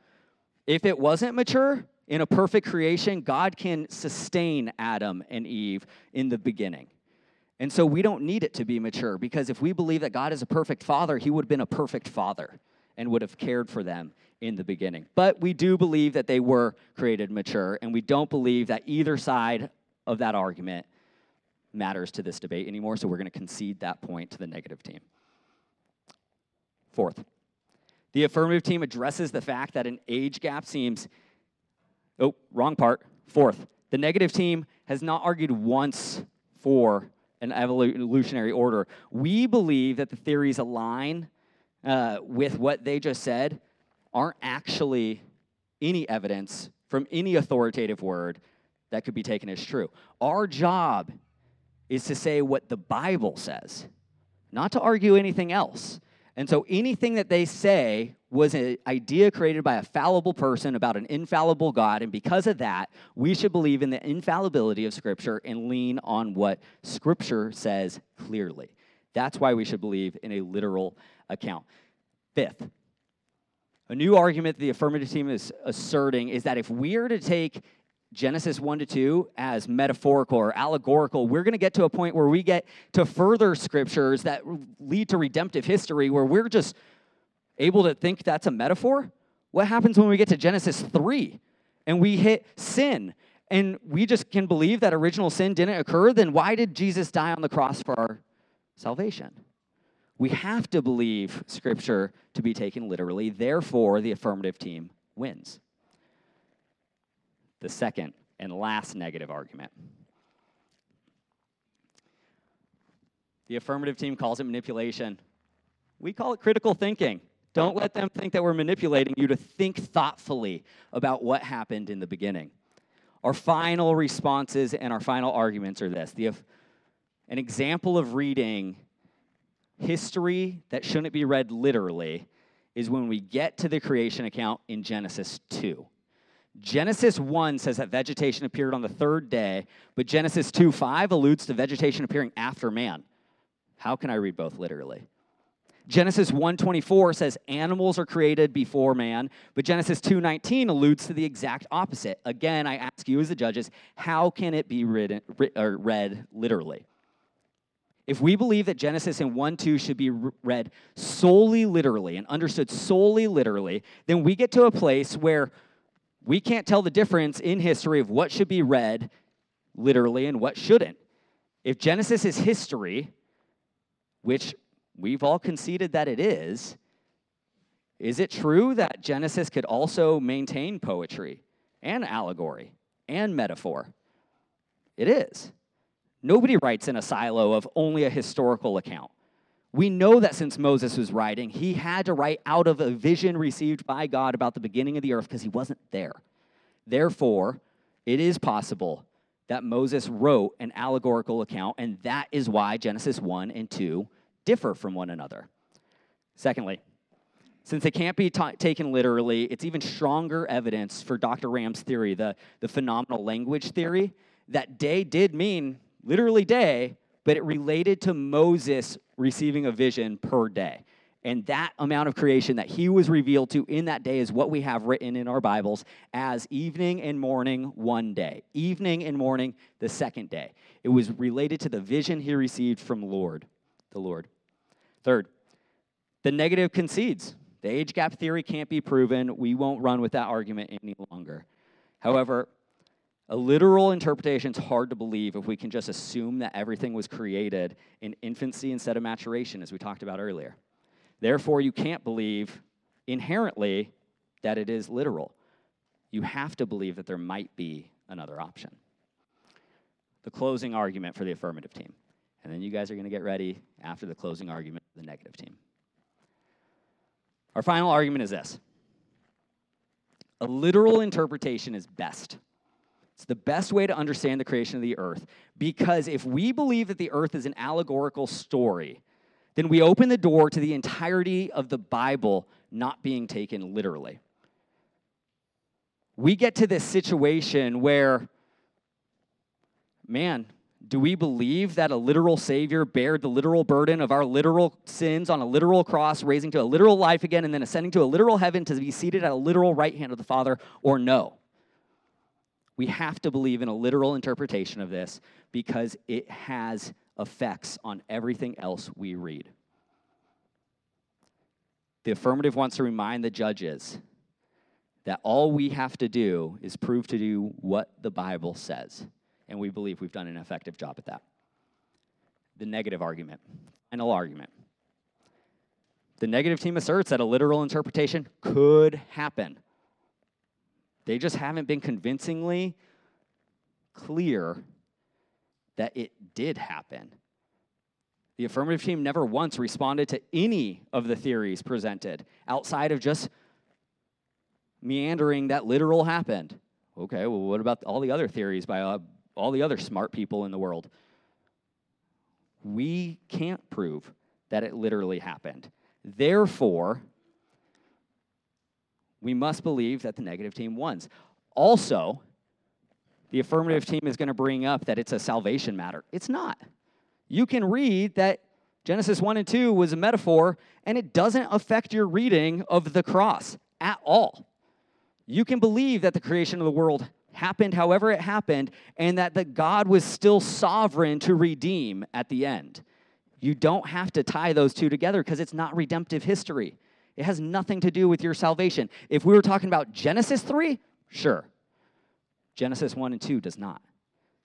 if 0.67 0.85
it 0.85 0.99
wasn't 0.99 1.33
mature, 1.33 1.87
in 2.07 2.21
a 2.21 2.27
perfect 2.27 2.67
creation, 2.67 3.21
God 3.21 3.57
can 3.57 3.89
sustain 3.89 4.71
Adam 4.77 5.23
and 5.27 5.47
Eve 5.47 5.87
in 6.13 6.29
the 6.29 6.37
beginning. 6.37 6.85
And 7.59 7.73
so 7.73 7.83
we 7.83 8.03
don't 8.03 8.21
need 8.21 8.43
it 8.43 8.53
to 8.53 8.65
be 8.65 8.79
mature 8.79 9.17
because 9.17 9.49
if 9.49 9.59
we 9.59 9.73
believe 9.73 10.01
that 10.01 10.13
God 10.13 10.33
is 10.33 10.43
a 10.43 10.45
perfect 10.45 10.83
father, 10.83 11.17
he 11.17 11.31
would 11.31 11.45
have 11.45 11.49
been 11.49 11.61
a 11.61 11.65
perfect 11.65 12.07
father 12.07 12.59
and 12.95 13.09
would 13.09 13.23
have 13.23 13.39
cared 13.39 13.71
for 13.71 13.81
them 13.81 14.13
in 14.41 14.56
the 14.56 14.63
beginning. 14.63 15.06
But 15.15 15.41
we 15.41 15.54
do 15.54 15.78
believe 15.78 16.13
that 16.13 16.28
they 16.28 16.39
were 16.39 16.76
created 16.95 17.32
mature, 17.32 17.80
and 17.82 17.93
we 17.93 18.02
don't 18.02 18.30
believe 18.30 18.67
that 18.67 18.84
either 18.86 19.17
side 19.17 19.69
of 20.06 20.19
that 20.19 20.36
argument 20.36 20.86
matters 21.73 22.12
to 22.12 22.23
this 22.23 22.39
debate 22.39 22.67
anymore, 22.67 22.97
so 22.97 23.08
we're 23.08 23.17
going 23.17 23.26
to 23.26 23.32
concede 23.32 23.80
that 23.80 24.02
point 24.02 24.32
to 24.32 24.38
the 24.38 24.47
negative 24.47 24.82
team. 24.84 25.00
Fourth, 26.91 27.23
the 28.13 28.23
affirmative 28.23 28.63
team 28.63 28.84
addresses 28.84 29.32
the 29.32 29.41
fact 29.41 29.73
that 29.73 29.86
an 29.86 30.00
age 30.08 30.39
gap 30.39 30.65
seems, 30.65 31.08
oh, 32.19 32.36
wrong 32.52 32.76
part. 32.76 33.02
Fourth, 33.28 33.67
the 33.91 33.97
negative 33.97 34.32
team 34.32 34.65
has 34.86 35.02
not 35.02 35.21
argued 35.23 35.52
once 35.52 36.23
for 36.62 37.10
an 37.41 37.52
evolutionary 37.52 38.52
order. 38.52 38.88
We 39.12 39.45
believe 39.45 39.97
that 39.97 40.10
the 40.10 40.15
theories 40.15 40.58
align 40.58 41.28
uh, 41.84 42.17
with 42.21 42.58
what 42.58 42.84
they 42.84 43.00
just 43.00 43.21
said 43.21 43.60
aren't 44.13 44.37
actually 44.41 45.21
any 45.81 46.07
evidence 46.09 46.69
from 46.89 47.07
any 47.11 47.35
authoritative 47.35 48.01
word 48.01 48.39
that 48.91 49.03
could 49.05 49.13
be 49.13 49.23
taken 49.23 49.49
as 49.49 49.63
true. 49.63 49.89
Our 50.21 50.47
job 50.47 51.11
is 51.89 52.05
to 52.05 52.15
say 52.15 52.41
what 52.41 52.69
the 52.69 52.77
Bible 52.77 53.35
says. 53.35 53.87
not 54.51 54.71
to 54.71 54.79
argue 54.79 55.15
anything 55.15 55.51
else. 55.51 55.99
And 56.35 56.47
so 56.47 56.65
anything 56.69 57.15
that 57.15 57.29
they 57.29 57.45
say 57.45 58.15
was 58.29 58.53
an 58.53 58.77
idea 58.85 59.31
created 59.31 59.63
by 59.63 59.75
a 59.75 59.83
fallible 59.83 60.33
person 60.33 60.75
about 60.75 60.95
an 60.95 61.07
infallible 61.09 61.71
God. 61.71 62.01
And 62.01 62.11
because 62.11 62.45
of 62.47 62.59
that, 62.59 62.89
we 63.15 63.33
should 63.33 63.51
believe 63.51 63.81
in 63.81 63.89
the 63.89 64.05
infallibility 64.07 64.85
of 64.85 64.93
Scripture 64.93 65.41
and 65.43 65.67
lean 65.67 65.99
on 66.03 66.33
what 66.33 66.59
Scripture 66.83 67.51
says 67.51 67.99
clearly. 68.25 68.69
That's 69.13 69.39
why 69.39 69.53
we 69.55 69.65
should 69.65 69.81
believe 69.81 70.15
in 70.21 70.33
a 70.33 70.41
literal 70.41 70.95
account. 71.29 71.65
Fifth, 72.35 72.69
a 73.89 73.95
new 73.95 74.17
argument 74.17 74.60
the 74.60 74.69
affirmative 74.69 75.10
team 75.10 75.30
is 75.30 75.54
asserting 75.63 76.30
is 76.30 76.43
that 76.43 76.58
if 76.58 76.69
we 76.69 76.95
are 76.95 77.08
to 77.08 77.19
take 77.19 77.62
Genesis 78.13 78.60
1 78.60 78.80
to 78.80 78.86
2 78.86 79.30
as 79.38 79.67
metaphorical 79.67 80.38
or 80.38 80.58
allegorical, 80.58 81.28
we're 81.28 81.43
going 81.43 81.54
to 81.54 81.58
get 81.58 81.73
to 81.76 81.84
a 81.84 81.89
point 81.89 82.15
where 82.15 82.28
we 82.28 82.43
get 82.43 82.65
to 82.93 83.06
further 83.06 83.56
scriptures 83.56 84.23
that 84.23 84.43
lead 84.80 85.10
to 85.10 85.17
redemptive 85.17 85.65
history 85.65 86.10
where 86.10 86.26
we're 86.26 86.50
just 86.50 86.76
able 87.58 87.84
to 87.84 87.93
think 87.95 88.23
that's 88.23 88.47
a 88.47 88.52
metaphor. 88.52 89.12
What 89.52 89.67
happens 89.67 89.97
when 89.97 90.08
we 90.08 90.17
get 90.17 90.30
to 90.30 90.38
Genesis 90.38 90.82
3 90.82 91.39
and 91.86 92.00
we 92.00 92.17
hit 92.17 92.45
sin 92.56 93.13
and 93.50 93.78
we 93.88 94.06
just 94.06 94.30
can 94.30 94.47
believe 94.47 94.82
that 94.82 94.93
original 94.93 95.30
sin 95.30 95.54
didn't 95.54 95.80
occur? 95.80 96.13
Then 96.13 96.34
why 96.34 96.56
did 96.56 96.76
Jesus 96.76 97.12
die 97.12 97.34
on 97.34 97.41
the 97.41 97.50
cross 97.50 97.82
for 97.82 97.97
our 97.97 98.21
salvation? 98.76 99.32
We 100.17 100.30
have 100.30 100.69
to 100.71 100.82
believe 100.82 101.43
scripture 101.47 102.12
to 102.34 102.41
be 102.41 102.53
taken 102.53 102.89
literally. 102.89 103.30
Therefore, 103.30 104.01
the 104.01 104.12
affirmative 104.12 104.58
team 104.58 104.89
wins 105.15 105.60
the 107.60 107.69
second 107.69 108.13
and 108.39 108.53
last 108.53 108.95
negative 108.95 109.30
argument. 109.32 109.71
The 113.47 113.56
affirmative 113.56 113.95
team 113.95 114.15
calls 114.15 114.39
it 114.39 114.43
manipulation. 114.43 115.19
We 115.99 116.13
call 116.13 116.34
it 116.34 116.39
critical 116.39 116.73
thinking. 116.73 117.21
Don't 117.53 117.75
let 117.75 117.93
them 117.93 118.10
think 118.10 118.34
that 118.34 118.43
we're 118.43 118.53
manipulating 118.53 119.15
you 119.17 119.27
to 119.27 119.36
think 119.36 119.77
thoughtfully 119.77 120.63
about 120.93 121.23
what 121.23 121.41
happened 121.41 121.89
in 121.89 121.99
the 121.99 122.06
beginning. 122.06 122.51
Our 123.23 123.34
final 123.34 123.95
responses 123.95 124.73
and 124.73 124.93
our 124.93 124.99
final 124.99 125.32
arguments 125.32 125.82
are 125.82 125.89
this. 125.89 126.12
The, 126.12 126.27
an 127.30 127.39
example 127.39 127.97
of 127.97 128.13
reading 128.13 128.75
history 129.77 130.61
that 130.69 130.83
shouldn't 130.83 131.13
be 131.13 131.25
read 131.25 131.51
literally 131.51 132.27
is 132.75 132.89
when 132.89 133.07
we 133.07 133.19
get 133.19 133.57
to 133.57 133.69
the 133.69 133.79
creation 133.79 134.25
account 134.25 134.61
in 134.67 134.83
Genesis 134.83 135.39
2. 135.49 135.85
Genesis 136.59 137.19
1 137.19 137.59
says 137.59 137.77
that 137.77 137.89
vegetation 137.89 138.45
appeared 138.45 138.73
on 138.73 138.81
the 138.81 138.89
third 138.89 139.29
day, 139.29 139.65
but 139.95 140.07
Genesis 140.07 140.51
2 140.51 140.71
5 140.71 141.11
alludes 141.11 141.45
to 141.45 141.53
vegetation 141.53 142.03
appearing 142.03 142.31
after 142.35 142.71
man. 142.71 143.03
How 143.77 143.95
can 143.95 144.09
I 144.09 144.15
read 144.15 144.35
both 144.35 144.57
literally? 144.57 145.07
Genesis 145.87 146.31
1:24 146.31 147.15
says 147.15 147.37
animals 147.47 147.97
are 147.97 148.05
created 148.05 148.51
before 148.51 148.93
man, 148.93 149.29
but 149.55 149.63
Genesis 149.63 150.01
2:19 150.01 150.69
alludes 150.69 151.07
to 151.07 151.13
the 151.13 151.23
exact 151.23 151.65
opposite. 151.71 152.19
Again, 152.25 152.67
I 152.67 152.75
ask 152.75 153.07
you 153.07 153.19
as 153.21 153.29
the 153.29 153.35
judges, 153.35 153.71
how 153.95 154.29
can 154.29 154.53
it 154.53 154.67
be 154.67 154.83
read, 154.83 155.21
read 155.55 156.27
literally? 156.33 156.85
If 158.07 158.21
we 158.21 158.37
believe 158.37 158.67
that 158.67 158.77
Genesis 158.77 159.19
in 159.19 159.35
1 159.35 159.57
2 159.57 159.77
should 159.77 159.97
be 159.97 160.09
read 160.09 160.71
solely 160.95 161.65
literally 161.65 162.15
and 162.15 162.25
understood 162.27 162.71
solely 162.71 163.27
literally, 163.27 163.83
then 164.05 164.23
we 164.23 164.35
get 164.35 164.51
to 164.51 164.63
a 164.63 164.71
place 164.71 165.17
where 165.17 165.51
we 166.23 166.39
can't 166.39 166.65
tell 166.65 166.81
the 166.81 166.89
difference 166.89 167.41
in 167.41 167.59
history 167.59 167.99
of 167.99 168.09
what 168.09 168.31
should 168.31 168.47
be 168.47 168.61
read 168.61 169.09
literally 169.75 170.25
and 170.25 170.39
what 170.39 170.57
shouldn't. 170.57 170.97
If 171.65 171.77
Genesis 171.77 172.23
is 172.23 172.37
history, 172.37 173.11
which 174.21 174.55
we've 174.95 175.23
all 175.23 175.37
conceded 175.37 175.91
that 175.91 176.07
it 176.07 176.19
is, 176.19 176.77
is 177.99 178.19
it 178.19 178.31
true 178.31 178.73
that 178.75 179.01
Genesis 179.01 179.49
could 179.49 179.65
also 179.65 180.19
maintain 180.19 180.79
poetry 180.79 181.41
and 181.81 182.05
allegory 182.05 182.71
and 183.09 183.35
metaphor? 183.35 183.93
It 184.95 185.09
is. 185.09 185.51
Nobody 186.27 186.57
writes 186.57 186.89
in 186.89 186.97
a 186.97 187.01
silo 187.01 187.53
of 187.53 187.65
only 187.73 188.03
a 188.03 188.09
historical 188.09 188.75
account. 188.75 189.11
We 189.71 189.89
know 189.89 190.19
that 190.19 190.35
since 190.35 190.57
Moses 190.57 190.97
was 190.97 191.13
writing, 191.13 191.49
he 191.49 191.73
had 191.73 192.07
to 192.07 192.13
write 192.13 192.41
out 192.45 192.67
of 192.67 192.81
a 192.81 192.91
vision 192.91 193.37
received 193.37 193.85
by 193.85 194.07
God 194.07 194.35
about 194.35 194.53
the 194.53 194.59
beginning 194.59 194.97
of 194.97 195.03
the 195.03 195.13
earth 195.13 195.29
because 195.29 195.41
he 195.41 195.47
wasn't 195.47 195.79
there. 195.91 196.11
Therefore, 196.85 197.61
it 198.05 198.19
is 198.19 198.37
possible 198.37 199.05
that 199.47 199.63
Moses 199.63 200.09
wrote 200.09 200.53
an 200.59 200.73
allegorical 200.75 201.41
account, 201.43 201.75
and 201.77 201.97
that 202.03 202.27
is 202.33 202.49
why 202.49 202.75
Genesis 202.75 203.21
1 203.21 203.49
and 203.51 203.71
2 203.71 204.05
differ 204.43 204.73
from 204.73 204.93
one 204.93 205.09
another. 205.09 205.47
Secondly, 206.35 206.81
since 207.63 207.85
it 207.85 207.91
can't 207.91 208.17
be 208.17 208.29
ta- 208.29 208.51
taken 208.59 208.91
literally, 208.91 209.45
it's 209.45 209.63
even 209.63 209.79
stronger 209.79 210.45
evidence 210.47 211.01
for 211.01 211.17
Dr. 211.17 211.49
Ramm's 211.49 211.83
theory, 211.83 212.15
the, 212.15 212.35
the 212.59 212.67
phenomenal 212.67 213.23
language 213.23 213.71
theory, 213.71 214.13
that 214.49 214.77
day 214.77 215.05
did 215.05 215.33
mean 215.33 215.79
literally 216.03 216.45
day, 216.45 216.97
but 217.23 217.38
it 217.38 217.43
related 217.43 218.01
to 218.01 218.13
Moses 218.13 218.97
receiving 219.17 219.65
a 219.65 219.71
vision 219.71 220.17
per 220.17 220.49
day. 220.49 220.86
And 221.23 221.45
that 221.47 221.73
amount 221.77 222.07
of 222.07 222.15
creation 222.15 222.55
that 222.55 222.67
he 222.67 222.88
was 222.88 223.10
revealed 223.10 223.49
to 223.49 223.65
in 223.67 223.86
that 223.86 224.01
day 224.01 224.19
is 224.19 224.31
what 224.31 224.49
we 224.49 224.62
have 224.62 224.83
written 224.83 225.17
in 225.17 225.27
our 225.27 225.41
Bibles 225.41 225.83
as 226.13 226.47
evening 226.49 227.01
and 227.01 227.19
morning 227.19 227.65
one 227.75 228.13
day. 228.13 228.43
Evening 228.53 229.03
and 229.03 229.17
morning 229.17 229.53
the 229.79 229.89
second 229.89 230.29
day. 230.29 230.53
It 230.83 230.89
was 230.89 231.12
related 231.12 231.60
to 231.62 231.69
the 231.69 231.81
vision 231.81 232.21
he 232.21 232.33
received 232.33 232.79
from 232.79 233.01
Lord, 233.01 233.45
the 233.91 233.99
Lord. 233.99 234.27
Third, 235.03 235.27
the 236.23 236.31
negative 236.31 236.71
concedes. 236.71 237.36
The 237.62 237.69
age 237.69 237.93
gap 237.93 238.17
theory 238.17 238.43
can't 238.43 238.69
be 238.69 238.79
proven. 238.79 239.36
We 239.36 239.55
won't 239.55 239.81
run 239.81 239.99
with 239.99 240.13
that 240.13 240.27
argument 240.27 240.69
any 240.81 240.95
longer. 241.10 241.45
However, 241.99 242.47
a 243.29 243.35
literal 243.35 243.91
interpretation 243.91 244.51
is 244.51 244.57
hard 244.57 244.89
to 244.89 244.95
believe 244.95 245.35
if 245.35 245.45
we 245.45 245.57
can 245.57 245.69
just 245.69 245.89
assume 245.89 246.39
that 246.39 246.51
everything 246.55 246.93
was 246.93 247.07
created 247.07 247.75
in 248.01 248.15
infancy 248.21 248.71
instead 248.71 248.95
of 248.95 249.03
maturation, 249.03 249.61
as 249.61 249.71
we 249.71 249.77
talked 249.77 250.01
about 250.01 250.19
earlier. 250.19 250.55
Therefore, 251.19 251.59
you 251.59 251.71
can't 251.71 252.03
believe 252.03 252.61
inherently 253.05 253.91
that 254.43 254.57
it 254.57 254.69
is 254.69 254.87
literal. 254.87 255.33
You 256.11 256.21
have 256.21 256.55
to 256.57 256.65
believe 256.65 256.95
that 256.95 257.05
there 257.05 257.17
might 257.17 257.53
be 257.55 257.89
another 258.07 258.39
option. 258.39 258.73
The 260.23 260.31
closing 260.31 260.73
argument 260.73 261.15
for 261.15 261.25
the 261.25 261.31
affirmative 261.31 261.73
team. 261.73 261.91
And 262.43 262.53
then 262.53 262.61
you 262.61 262.69
guys 262.69 262.89
are 262.89 262.95
going 262.95 263.03
to 263.03 263.09
get 263.09 263.23
ready 263.23 263.61
after 263.83 264.05
the 264.05 264.15
closing 264.15 264.49
argument 264.49 264.83
for 264.93 265.01
the 265.01 265.05
negative 265.05 265.35
team. 265.35 265.55
Our 267.55 267.61
final 267.61 267.89
argument 267.89 268.23
is 268.23 268.29
this 268.29 268.59
a 270.39 270.45
literal 270.45 271.01
interpretation 271.01 271.75
is 271.75 271.87
best. 271.87 272.37
It's 273.17 273.25
the 273.25 273.34
best 273.34 273.73
way 273.73 273.88
to 273.88 273.97
understand 273.97 274.39
the 274.39 274.45
creation 274.45 274.75
of 274.75 274.84
the 274.84 274.95
earth 274.99 275.25
because 275.58 276.08
if 276.08 276.23
we 276.23 276.51
believe 276.51 276.88
that 276.89 276.99
the 276.99 277.10
earth 277.12 277.34
is 277.34 277.47
an 277.47 277.56
allegorical 277.58 278.27
story, 278.27 279.01
then 279.56 279.69
we 279.69 279.82
open 279.82 280.08
the 280.08 280.19
door 280.19 280.51
to 280.51 280.60
the 280.60 280.75
entirety 280.75 281.51
of 281.51 281.67
the 281.67 281.80
Bible 281.80 282.47
not 282.69 283.01
being 283.01 283.25
taken 283.25 283.73
literally. 283.73 284.19
We 286.15 286.36
get 286.36 286.53
to 286.56 286.67
this 286.67 286.84
situation 286.84 287.82
where, 287.82 288.30
man, 290.08 290.45
do 290.88 290.99
we 290.99 291.15
believe 291.15 291.73
that 291.73 291.89
a 291.89 291.95
literal 291.95 292.38
Savior 292.38 292.86
bared 292.86 293.23
the 293.23 293.30
literal 293.30 293.63
burden 293.63 293.99
of 293.99 294.12
our 294.12 294.25
literal 294.25 294.77
sins 294.86 295.32
on 295.32 295.41
a 295.41 295.45
literal 295.45 295.84
cross, 295.84 296.21
raising 296.21 296.51
to 296.51 296.62
a 296.62 296.63
literal 296.63 296.99
life 296.99 297.23
again, 297.23 297.45
and 297.45 297.53
then 297.53 297.63
ascending 297.63 297.89
to 297.93 298.03
a 298.03 298.06
literal 298.06 298.38
heaven 298.38 298.63
to 298.65 298.75
be 298.75 298.91
seated 298.91 299.23
at 299.23 299.32
a 299.32 299.36
literal 299.36 299.73
right 299.73 299.97
hand 299.97 300.12
of 300.12 300.19
the 300.19 300.23
Father, 300.23 300.60
or 300.84 300.99
no? 300.99 301.34
We 302.77 302.85
have 302.87 303.19
to 303.21 303.31
believe 303.31 303.61
in 303.61 303.67
a 303.67 303.75
literal 303.75 304.15
interpretation 304.15 304.81
of 304.81 304.89
this 304.89 305.19
because 305.51 305.97
it 306.07 306.29
has 306.29 306.93
effects 307.19 307.77
on 307.83 308.03
everything 308.07 308.57
else 308.59 308.89
we 308.95 309.15
read. 309.15 309.49
The 312.03 312.11
affirmative 312.11 312.55
wants 312.55 312.77
to 312.77 312.83
remind 312.83 313.23
the 313.23 313.31
judges 313.31 313.97
that 315.05 315.19
all 315.23 315.51
we 315.51 315.69
have 315.69 315.97
to 315.97 316.07
do 316.07 316.57
is 316.61 316.77
prove 316.77 317.07
to 317.07 317.17
do 317.17 317.53
what 317.61 317.91
the 318.01 318.11
Bible 318.11 318.53
says. 318.53 319.07
And 319.49 319.59
we 319.59 319.69
believe 319.69 319.99
we've 319.99 320.11
done 320.11 320.27
an 320.27 320.37
effective 320.37 320.77
job 320.77 320.95
at 320.97 321.05
that. 321.05 321.21
The 322.57 322.65
negative 322.65 323.01
argument, 323.01 323.39
final 323.89 324.11
argument. 324.11 324.49
The 326.19 326.27
negative 326.27 326.59
team 326.59 326.77
asserts 326.77 327.09
that 327.09 327.19
a 327.19 327.25
literal 327.25 327.63
interpretation 327.63 328.27
could 328.41 329.01
happen. 329.09 329.59
They 331.07 331.17
just 331.17 331.37
haven't 331.37 331.69
been 331.69 331.79
convincingly 331.79 332.75
clear 333.93 334.61
that 335.77 335.93
it 335.95 336.11
did 336.35 336.57
happen. 336.57 337.15
The 338.35 338.43
affirmative 338.43 338.83
team 338.83 339.03
never 339.03 339.25
once 339.25 339.57
responded 339.57 340.09
to 340.09 340.21
any 340.33 340.83
of 340.91 341.07
the 341.07 341.15
theories 341.15 341.61
presented 341.61 342.25
outside 342.45 342.91
of 342.91 342.99
just 342.99 343.29
meandering 344.81 345.47
that 345.47 345.65
literal 345.65 346.03
happened. 346.03 346.59
Okay, 346.97 347.25
well, 347.25 347.39
what 347.39 347.61
about 347.61 347.85
all 347.85 348.01
the 348.01 348.11
other 348.11 348.27
theories 348.27 348.65
by 348.65 348.81
uh, 348.81 348.97
all 349.33 349.51
the 349.51 349.61
other 349.61 349.77
smart 349.77 350.11
people 350.11 350.43
in 350.43 350.51
the 350.51 350.59
world? 350.59 350.89
We 352.63 353.17
can't 353.29 353.67
prove 353.69 354.11
that 354.49 354.65
it 354.65 354.73
literally 354.73 355.19
happened. 355.19 355.71
Therefore, 356.03 357.01
we 359.21 359.34
must 359.34 359.63
believe 359.63 360.01
that 360.03 360.15
the 360.15 360.21
negative 360.21 360.53
team 360.53 360.75
wins. 360.75 361.10
Also, 361.56 362.21
the 363.32 363.39
affirmative 363.39 363.86
team 363.86 364.01
is 364.06 364.15
going 364.15 364.27
to 364.27 364.34
bring 364.34 364.65
up 364.65 364.86
that 364.86 364.99
it's 364.99 365.12
a 365.12 365.19
salvation 365.19 365.75
matter. 365.75 366.03
It's 366.12 366.30
not. 366.30 366.58
You 367.27 367.45
can 367.45 367.65
read 367.65 368.15
that 368.15 368.41
Genesis 368.86 369.21
1 369.21 369.38
and 369.38 369.47
2 369.47 369.73
was 369.73 369.91
a 369.91 369.97
metaphor, 369.97 370.58
and 370.86 370.97
it 370.97 371.12
doesn't 371.12 371.47
affect 371.51 371.93
your 371.93 372.08
reading 372.08 372.63
of 372.69 372.93
the 372.93 373.03
cross 373.03 373.58
at 373.82 373.99
all. 374.03 374.47
You 375.25 375.43
can 375.43 375.60
believe 375.60 376.03
that 376.03 376.13
the 376.13 376.21
creation 376.21 376.62
of 376.62 376.65
the 376.65 376.71
world 376.71 377.10
happened 377.34 377.73
however 377.73 378.12
it 378.12 378.21
happened, 378.21 378.71
and 378.95 379.17
that 379.17 379.34
the 379.34 379.43
God 379.43 379.88
was 379.88 380.03
still 380.03 380.39
sovereign 380.39 381.19
to 381.19 381.36
redeem 381.36 382.06
at 382.13 382.30
the 382.30 382.45
end. 382.45 382.82
You 383.39 383.53
don't 383.53 383.86
have 383.88 384.12
to 384.13 384.23
tie 384.23 384.53
those 384.53 384.73
two 384.73 384.89
together 384.89 385.23
because 385.23 385.39
it's 385.39 385.53
not 385.53 385.75
redemptive 385.75 386.23
history. 386.23 386.77
It 387.17 387.25
has 387.25 387.39
nothing 387.39 387.82
to 387.82 387.91
do 387.91 388.08
with 388.08 388.21
your 388.21 388.36
salvation. 388.36 388.89
If 389.10 389.25
we 389.25 389.34
were 389.34 389.41
talking 389.41 389.67
about 389.67 389.91
Genesis 389.91 390.41
3, 390.43 390.80
sure. 391.10 391.45
Genesis 392.56 392.95
1 392.95 393.12
and 393.12 393.21
2 393.21 393.41
does 393.41 393.58
not. 393.58 393.82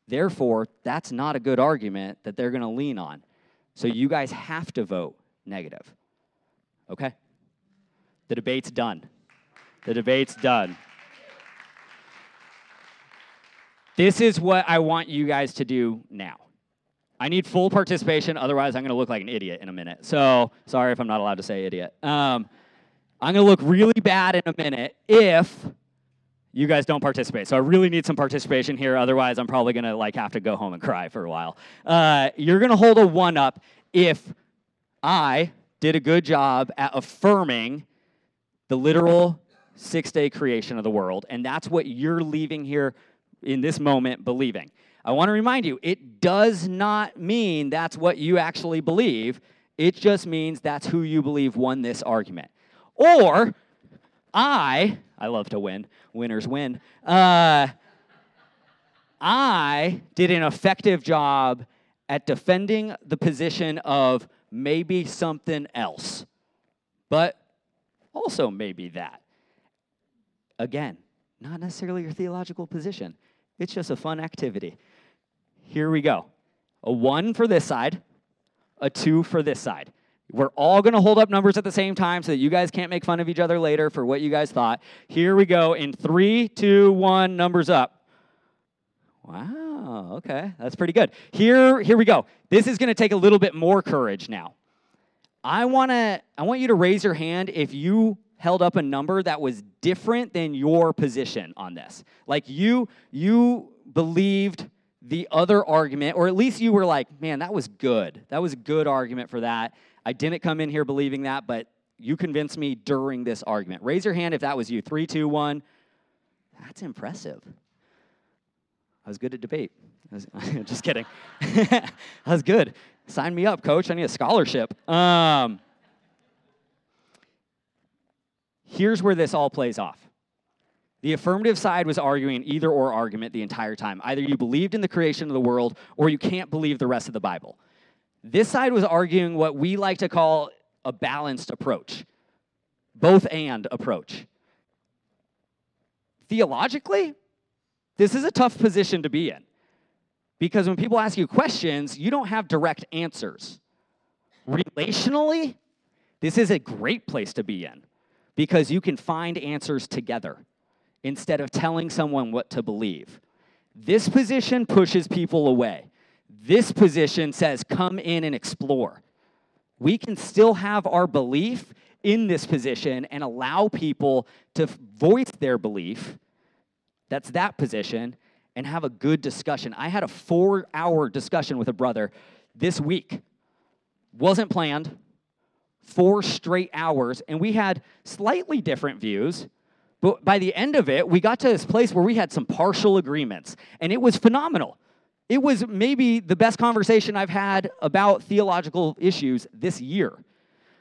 Therefore, 0.09 0.67
that's 0.83 1.13
not 1.13 1.37
a 1.37 1.41
good 1.41 1.61
argument 1.61 2.19
that 2.25 2.37
they're 2.37 2.51
going 2.51 2.63
to 2.63 2.69
lean 2.69 2.99
on. 2.99 3.23
So 3.75 3.87
you 3.87 4.09
guys 4.09 4.33
have 4.33 4.73
to 4.73 4.85
vote 4.85 5.17
negative. 5.47 5.95
Okay? 6.91 7.15
The 8.29 8.35
debate's 8.35 8.71
done. 8.71 9.05
The 9.85 9.95
debate's 9.95 10.35
done. 10.35 10.77
This 13.97 14.21
is 14.21 14.41
what 14.41 14.65
I 14.67 14.79
want 14.79 15.09
you 15.09 15.27
guys 15.27 15.55
to 15.55 15.65
do 15.65 16.03
now. 16.11 16.37
I 17.21 17.29
need 17.29 17.47
full 17.47 17.71
participation, 17.71 18.37
otherwise, 18.37 18.75
I'm 18.75 18.83
going 18.83 18.89
to 18.89 18.97
look 18.97 19.09
like 19.09 19.23
an 19.23 19.29
idiot 19.29 19.61
in 19.63 19.69
a 19.69 19.73
minute. 19.73 20.05
So, 20.05 20.51
sorry 20.67 20.93
if 20.93 21.01
I'm 21.01 21.07
not 21.07 21.21
allowed 21.21 21.37
to 21.37 21.43
say 21.43 21.67
idiot. 21.67 21.95
Um, 22.03 22.49
I'm 23.23 23.35
going 23.35 23.47
to 23.47 23.51
look 23.51 23.61
really 23.63 24.01
bad 24.03 24.35
in 24.35 24.43
a 24.47 24.55
minute 24.59 24.97
if 25.07 25.67
you 26.53 26.67
guys 26.67 26.85
don't 26.85 27.01
participate. 27.01 27.49
So 27.49 27.57
I 27.57 27.61
really 27.61 27.89
need 27.89 28.05
some 28.05 28.17
participation 28.17 28.77
here. 28.77 28.97
Otherwise, 28.97 29.39
I'm 29.39 29.47
probably 29.47 29.73
gonna 29.73 29.97
like 29.97 30.15
have 30.17 30.33
to 30.33 30.41
go 30.41 30.55
home 30.55 30.75
and 30.75 30.83
cry 30.83 31.09
for 31.09 31.25
a 31.25 31.31
while. 31.31 31.57
Uh, 31.85 32.29
you're 32.37 32.59
gonna 32.59 32.77
hold 32.77 32.99
a 32.99 33.07
one 33.07 33.37
up 33.37 33.61
if 33.93 34.35
I 35.03 35.53
did 35.81 35.97
a 35.97 36.01
good 36.01 36.25
job 36.25 36.71
at 36.77 36.91
affirming 36.95 37.87
the 38.69 38.77
literal 38.77 39.41
six 39.77 40.13
day 40.13 40.29
creation 40.29 40.77
of 40.77 40.85
the 40.85 40.91
world, 40.91 41.25
and 41.31 41.45
that's 41.45 41.69
what 41.69 41.87
you're 41.87 42.23
leaving 42.23 42.65
here 42.65 42.95
in 43.43 43.61
this 43.63 43.81
moment 43.81 44.25
believing. 44.25 44.71
I 45.05 45.13
want 45.13 45.29
to 45.29 45.33
remind 45.33 45.67
you, 45.67 45.81
it 45.83 46.21
does 46.21 46.69
not 46.69 47.19
mean 47.19 47.71
that's 47.71 47.97
what 47.97 48.19
you 48.19 48.39
actually 48.39 48.81
believe. 48.81 49.41
It 49.77 49.97
just 49.97 50.27
means 50.27 50.61
that's 50.61 50.87
who 50.87 51.03
you 51.03 51.23
believe 51.23 51.57
won 51.57 51.83
this 51.83 52.03
argument. 52.03 52.52
Or 52.95 53.55
I, 54.33 54.99
I 55.19 55.27
love 55.29 55.49
to 55.51 55.59
win, 55.59 55.87
winners 56.13 56.47
win. 56.47 56.81
Uh, 57.07 57.69
I 59.21 60.03
did 60.15 60.31
an 60.31 60.43
effective 60.43 61.03
job 61.03 61.65
at 62.09 62.27
defending 62.27 62.95
the 63.07 63.17
position 63.17 63.79
of 63.79 64.29
maybe 64.51 65.05
something 65.05 65.67
else, 65.75 66.27
but 67.09 67.41
also 68.13 68.51
maybe 68.51 68.89
that. 68.91 69.23
Again, 70.59 70.99
not 71.41 71.61
necessarily 71.61 72.03
your 72.03 72.13
theological 72.13 72.67
position, 72.67 73.15
it's 73.59 73.73
just 73.73 73.91
a 73.91 73.97
fun 73.97 74.21
activity. 74.21 74.77
Here 75.63 75.91
we 75.91 76.01
go 76.01 76.27
a 76.85 76.93
one 76.93 77.33
for 77.33 77.47
this 77.47 77.65
side, 77.65 78.03
a 78.81 78.91
two 78.91 79.23
for 79.23 79.43
this 79.43 79.61
side. 79.61 79.93
We're 80.33 80.49
all 80.57 80.81
going 80.81 80.95
to 80.95 81.01
hold 81.01 81.19
up 81.19 81.29
numbers 81.29 81.59
at 81.59 81.65
the 81.65 81.71
same 81.71 81.95
time 81.95 82.23
so 82.23 82.33
that 82.33 82.39
you 82.39 82.49
guys 82.49 82.71
can't 82.71 82.89
make 82.89 83.05
fun 83.05 83.21
of 83.21 83.29
each 83.29 83.39
other 83.39 83.59
later 83.59 83.91
for 83.91 84.05
what 84.07 84.23
you 84.23 84.31
guys 84.31 84.51
thought. 84.51 84.83
Here 85.07 85.37
we 85.37 85.45
go 85.45 85.75
in 85.75 85.93
three, 85.93 86.49
two, 86.49 86.91
one, 86.93 87.37
numbers 87.37 87.69
up. 87.69 88.03
Wow, 89.23 90.15
okay, 90.15 90.53
that's 90.59 90.75
pretty 90.75 90.95
good. 90.95 91.13
Here, 91.31 91.81
here 91.81 91.97
we 91.97 92.07
go. 92.07 92.27
This 92.49 92.67
is 92.67 92.79
going 92.79 92.89
to 92.89 92.95
take 92.95 93.13
a 93.13 93.17
little 93.17 93.39
bit 93.39 93.55
more 93.55 93.83
courage 93.83 94.29
now. 94.29 94.55
I 95.45 95.67
want 95.67 95.91
to 95.91 96.23
I 96.39 96.43
want 96.43 96.61
you 96.61 96.69
to 96.69 96.75
raise 96.75 97.05
your 97.05 97.15
hand 97.15 97.51
if 97.51 97.75
you 97.75 98.17
held 98.37 98.63
up 98.63 98.77
a 98.77 98.83
number 98.83 99.23
that 99.23 99.41
was 99.41 99.63
different 99.81 100.33
than 100.33 100.55
your 100.55 100.93
position 100.93 101.53
on 101.57 101.75
this. 101.75 102.05
Like 102.27 102.49
you 102.49 102.89
you 103.11 103.73
believed 103.93 104.69
the 105.01 105.29
other 105.31 105.65
argument 105.65 106.17
or 106.17 106.29
at 106.29 106.37
least 106.37 106.61
you 106.61 106.73
were 106.73 106.87
like, 106.87 107.09
"Man, 107.21 107.41
that 107.41 107.53
was 107.53 107.67
good. 107.67 108.25
That 108.29 108.41
was 108.41 108.53
a 108.53 108.57
good 108.57 108.87
argument 108.87 109.31
for 109.31 109.41
that." 109.41 109.75
I 110.05 110.13
didn't 110.13 110.41
come 110.41 110.61
in 110.61 110.69
here 110.69 110.85
believing 110.85 111.23
that, 111.23 111.47
but 111.47 111.69
you 111.99 112.17
convinced 112.17 112.59
me 112.59 112.75
during 112.75 113.25
this 113.25 113.43
argument. 113.43 113.83
Raise 113.83 114.05
your 114.05 114.15
hand 114.15 114.35
if 114.35 114.41
that 114.41 114.57
was 114.57 114.71
you. 114.71 114.83
Three, 114.83 115.07
two, 115.07 115.29
one. 115.29 115.63
That's 116.61 116.83
impressive. 116.83 117.43
I 119.05 119.11
was 119.11 119.19
good 119.19 119.35
at 119.35 119.41
debate. 119.41 119.73
Was, 120.11 120.27
just 120.65 120.83
kidding. 120.83 121.07
I 121.41 121.91
was 122.27 122.43
good. 122.43 122.75
Sign 123.07 123.35
me 123.35 123.47
up, 123.47 123.63
coach. 123.63 123.91
I 123.91 123.95
need 123.95 124.05
a 124.05 124.09
scholarship. 124.09 124.75
Um, 124.89 125.61
here's 128.65 129.03
where 129.03 129.15
this 129.15 129.35
all 129.35 129.51
plays 129.51 129.79
off. 129.79 129.99
The 131.03 131.15
affirmative 131.15 131.59
side 131.59 131.87
was 131.87 131.99
arguing 131.99 132.45
either 132.45 132.71
or 132.71 132.93
argument 132.93 133.33
the 133.33 133.43
entire 133.43 133.75
time. 133.75 134.01
Either 134.05 134.21
you 134.21 134.37
believed 134.37 134.75
in 134.75 134.81
the 134.81 134.89
creation 134.89 135.29
of 135.29 135.35
the 135.35 135.41
world 135.41 135.77
or 135.97 136.09
you 136.09 136.19
can't 136.19 136.49
believe 136.49 136.79
the 136.79 136.87
rest 136.87 137.09
of 137.09 137.13
the 137.13 137.21
Bible. 137.21 137.59
This 138.25 138.49
side 138.49 138.73
was 138.73 138.85
arguing 138.85 139.35
what 139.35 139.57
we 139.57 139.77
like 139.77 139.99
to 139.99 140.09
call 140.09 140.51
a 140.85 140.93
balanced 140.93 141.51
approach, 141.51 142.05
both 142.95 143.27
and 143.31 143.67
approach. 143.71 144.27
Theologically, 146.29 147.15
this 147.97 148.15
is 148.15 148.25
a 148.25 148.31
tough 148.31 148.57
position 148.59 149.03
to 149.03 149.11
be 149.11 149.31
in 149.31 149.45
because 150.39 150.67
when 150.67 150.77
people 150.77 150.99
ask 150.99 151.17
you 151.19 151.27
questions, 151.27 151.99
you 151.99 152.11
don't 152.11 152.29
have 152.29 152.49
direct 152.49 152.85
answers. 152.93 153.61
Relationally, 154.49 155.55
this 156.21 156.39
is 156.39 156.51
a 156.51 156.59
great 156.59 157.07
place 157.07 157.33
to 157.35 157.45
be 157.45 157.65
in 157.65 157.85
because 158.35 158.71
you 158.71 158.81
can 158.81 158.97
find 158.97 159.37
answers 159.39 159.87
together 159.87 160.45
instead 161.05 161.41
of 161.41 161.51
telling 161.51 161.91
someone 161.91 162.33
what 162.33 162.51
to 162.51 162.63
believe. 162.63 163.21
This 163.75 164.09
position 164.09 164.67
pushes 164.67 165.07
people 165.07 165.49
away. 165.49 165.92
This 166.45 166.73
position 166.73 167.33
says, 167.33 167.63
come 167.63 168.01
in 168.01 168.25
and 168.25 168.35
explore. 168.35 169.01
We 169.79 169.97
can 169.97 170.17
still 170.17 170.55
have 170.55 170.89
our 170.89 171.07
belief 171.07 171.73
in 172.03 172.27
this 172.27 172.47
position 172.47 173.05
and 173.07 173.23
allow 173.23 173.69
people 173.69 174.27
to 174.55 174.67
voice 174.67 175.31
their 175.39 175.57
belief. 175.57 176.19
That's 177.09 177.31
that 177.31 177.57
position, 177.59 178.17
and 178.57 178.67
have 178.67 178.83
a 178.83 178.91
good 178.91 179.21
discussion. 179.21 179.73
I 179.75 179.89
had 179.89 180.03
a 180.03 180.09
four 180.09 180.67
hour 180.75 181.09
discussion 181.09 181.59
with 181.59 181.69
a 181.69 181.73
brother 181.73 182.11
this 182.57 182.81
week. 182.81 183.21
Wasn't 184.13 184.51
planned, 184.51 184.99
four 185.81 186.23
straight 186.23 186.71
hours, 186.75 187.23
and 187.29 187.41
we 187.41 187.53
had 187.53 187.83
slightly 188.05 188.61
different 188.61 189.01
views. 189.01 189.47
But 190.01 190.25
by 190.25 190.41
the 190.41 190.53
end 190.55 190.75
of 190.75 190.89
it, 190.89 191.09
we 191.09 191.21
got 191.21 191.39
to 191.41 191.49
this 191.49 191.65
place 191.65 191.95
where 191.95 192.05
we 192.05 192.17
had 192.17 192.33
some 192.33 192.47
partial 192.47 192.97
agreements, 192.97 193.57
and 193.81 193.93
it 193.93 194.01
was 194.03 194.17
phenomenal. 194.17 194.77
It 195.29 195.43
was 195.43 195.67
maybe 195.67 196.21
the 196.21 196.37
best 196.37 196.59
conversation 196.59 197.17
I've 197.17 197.31
had 197.31 197.71
about 197.81 198.23
theological 198.23 198.97
issues 199.01 199.47
this 199.53 199.81
year. 199.81 200.25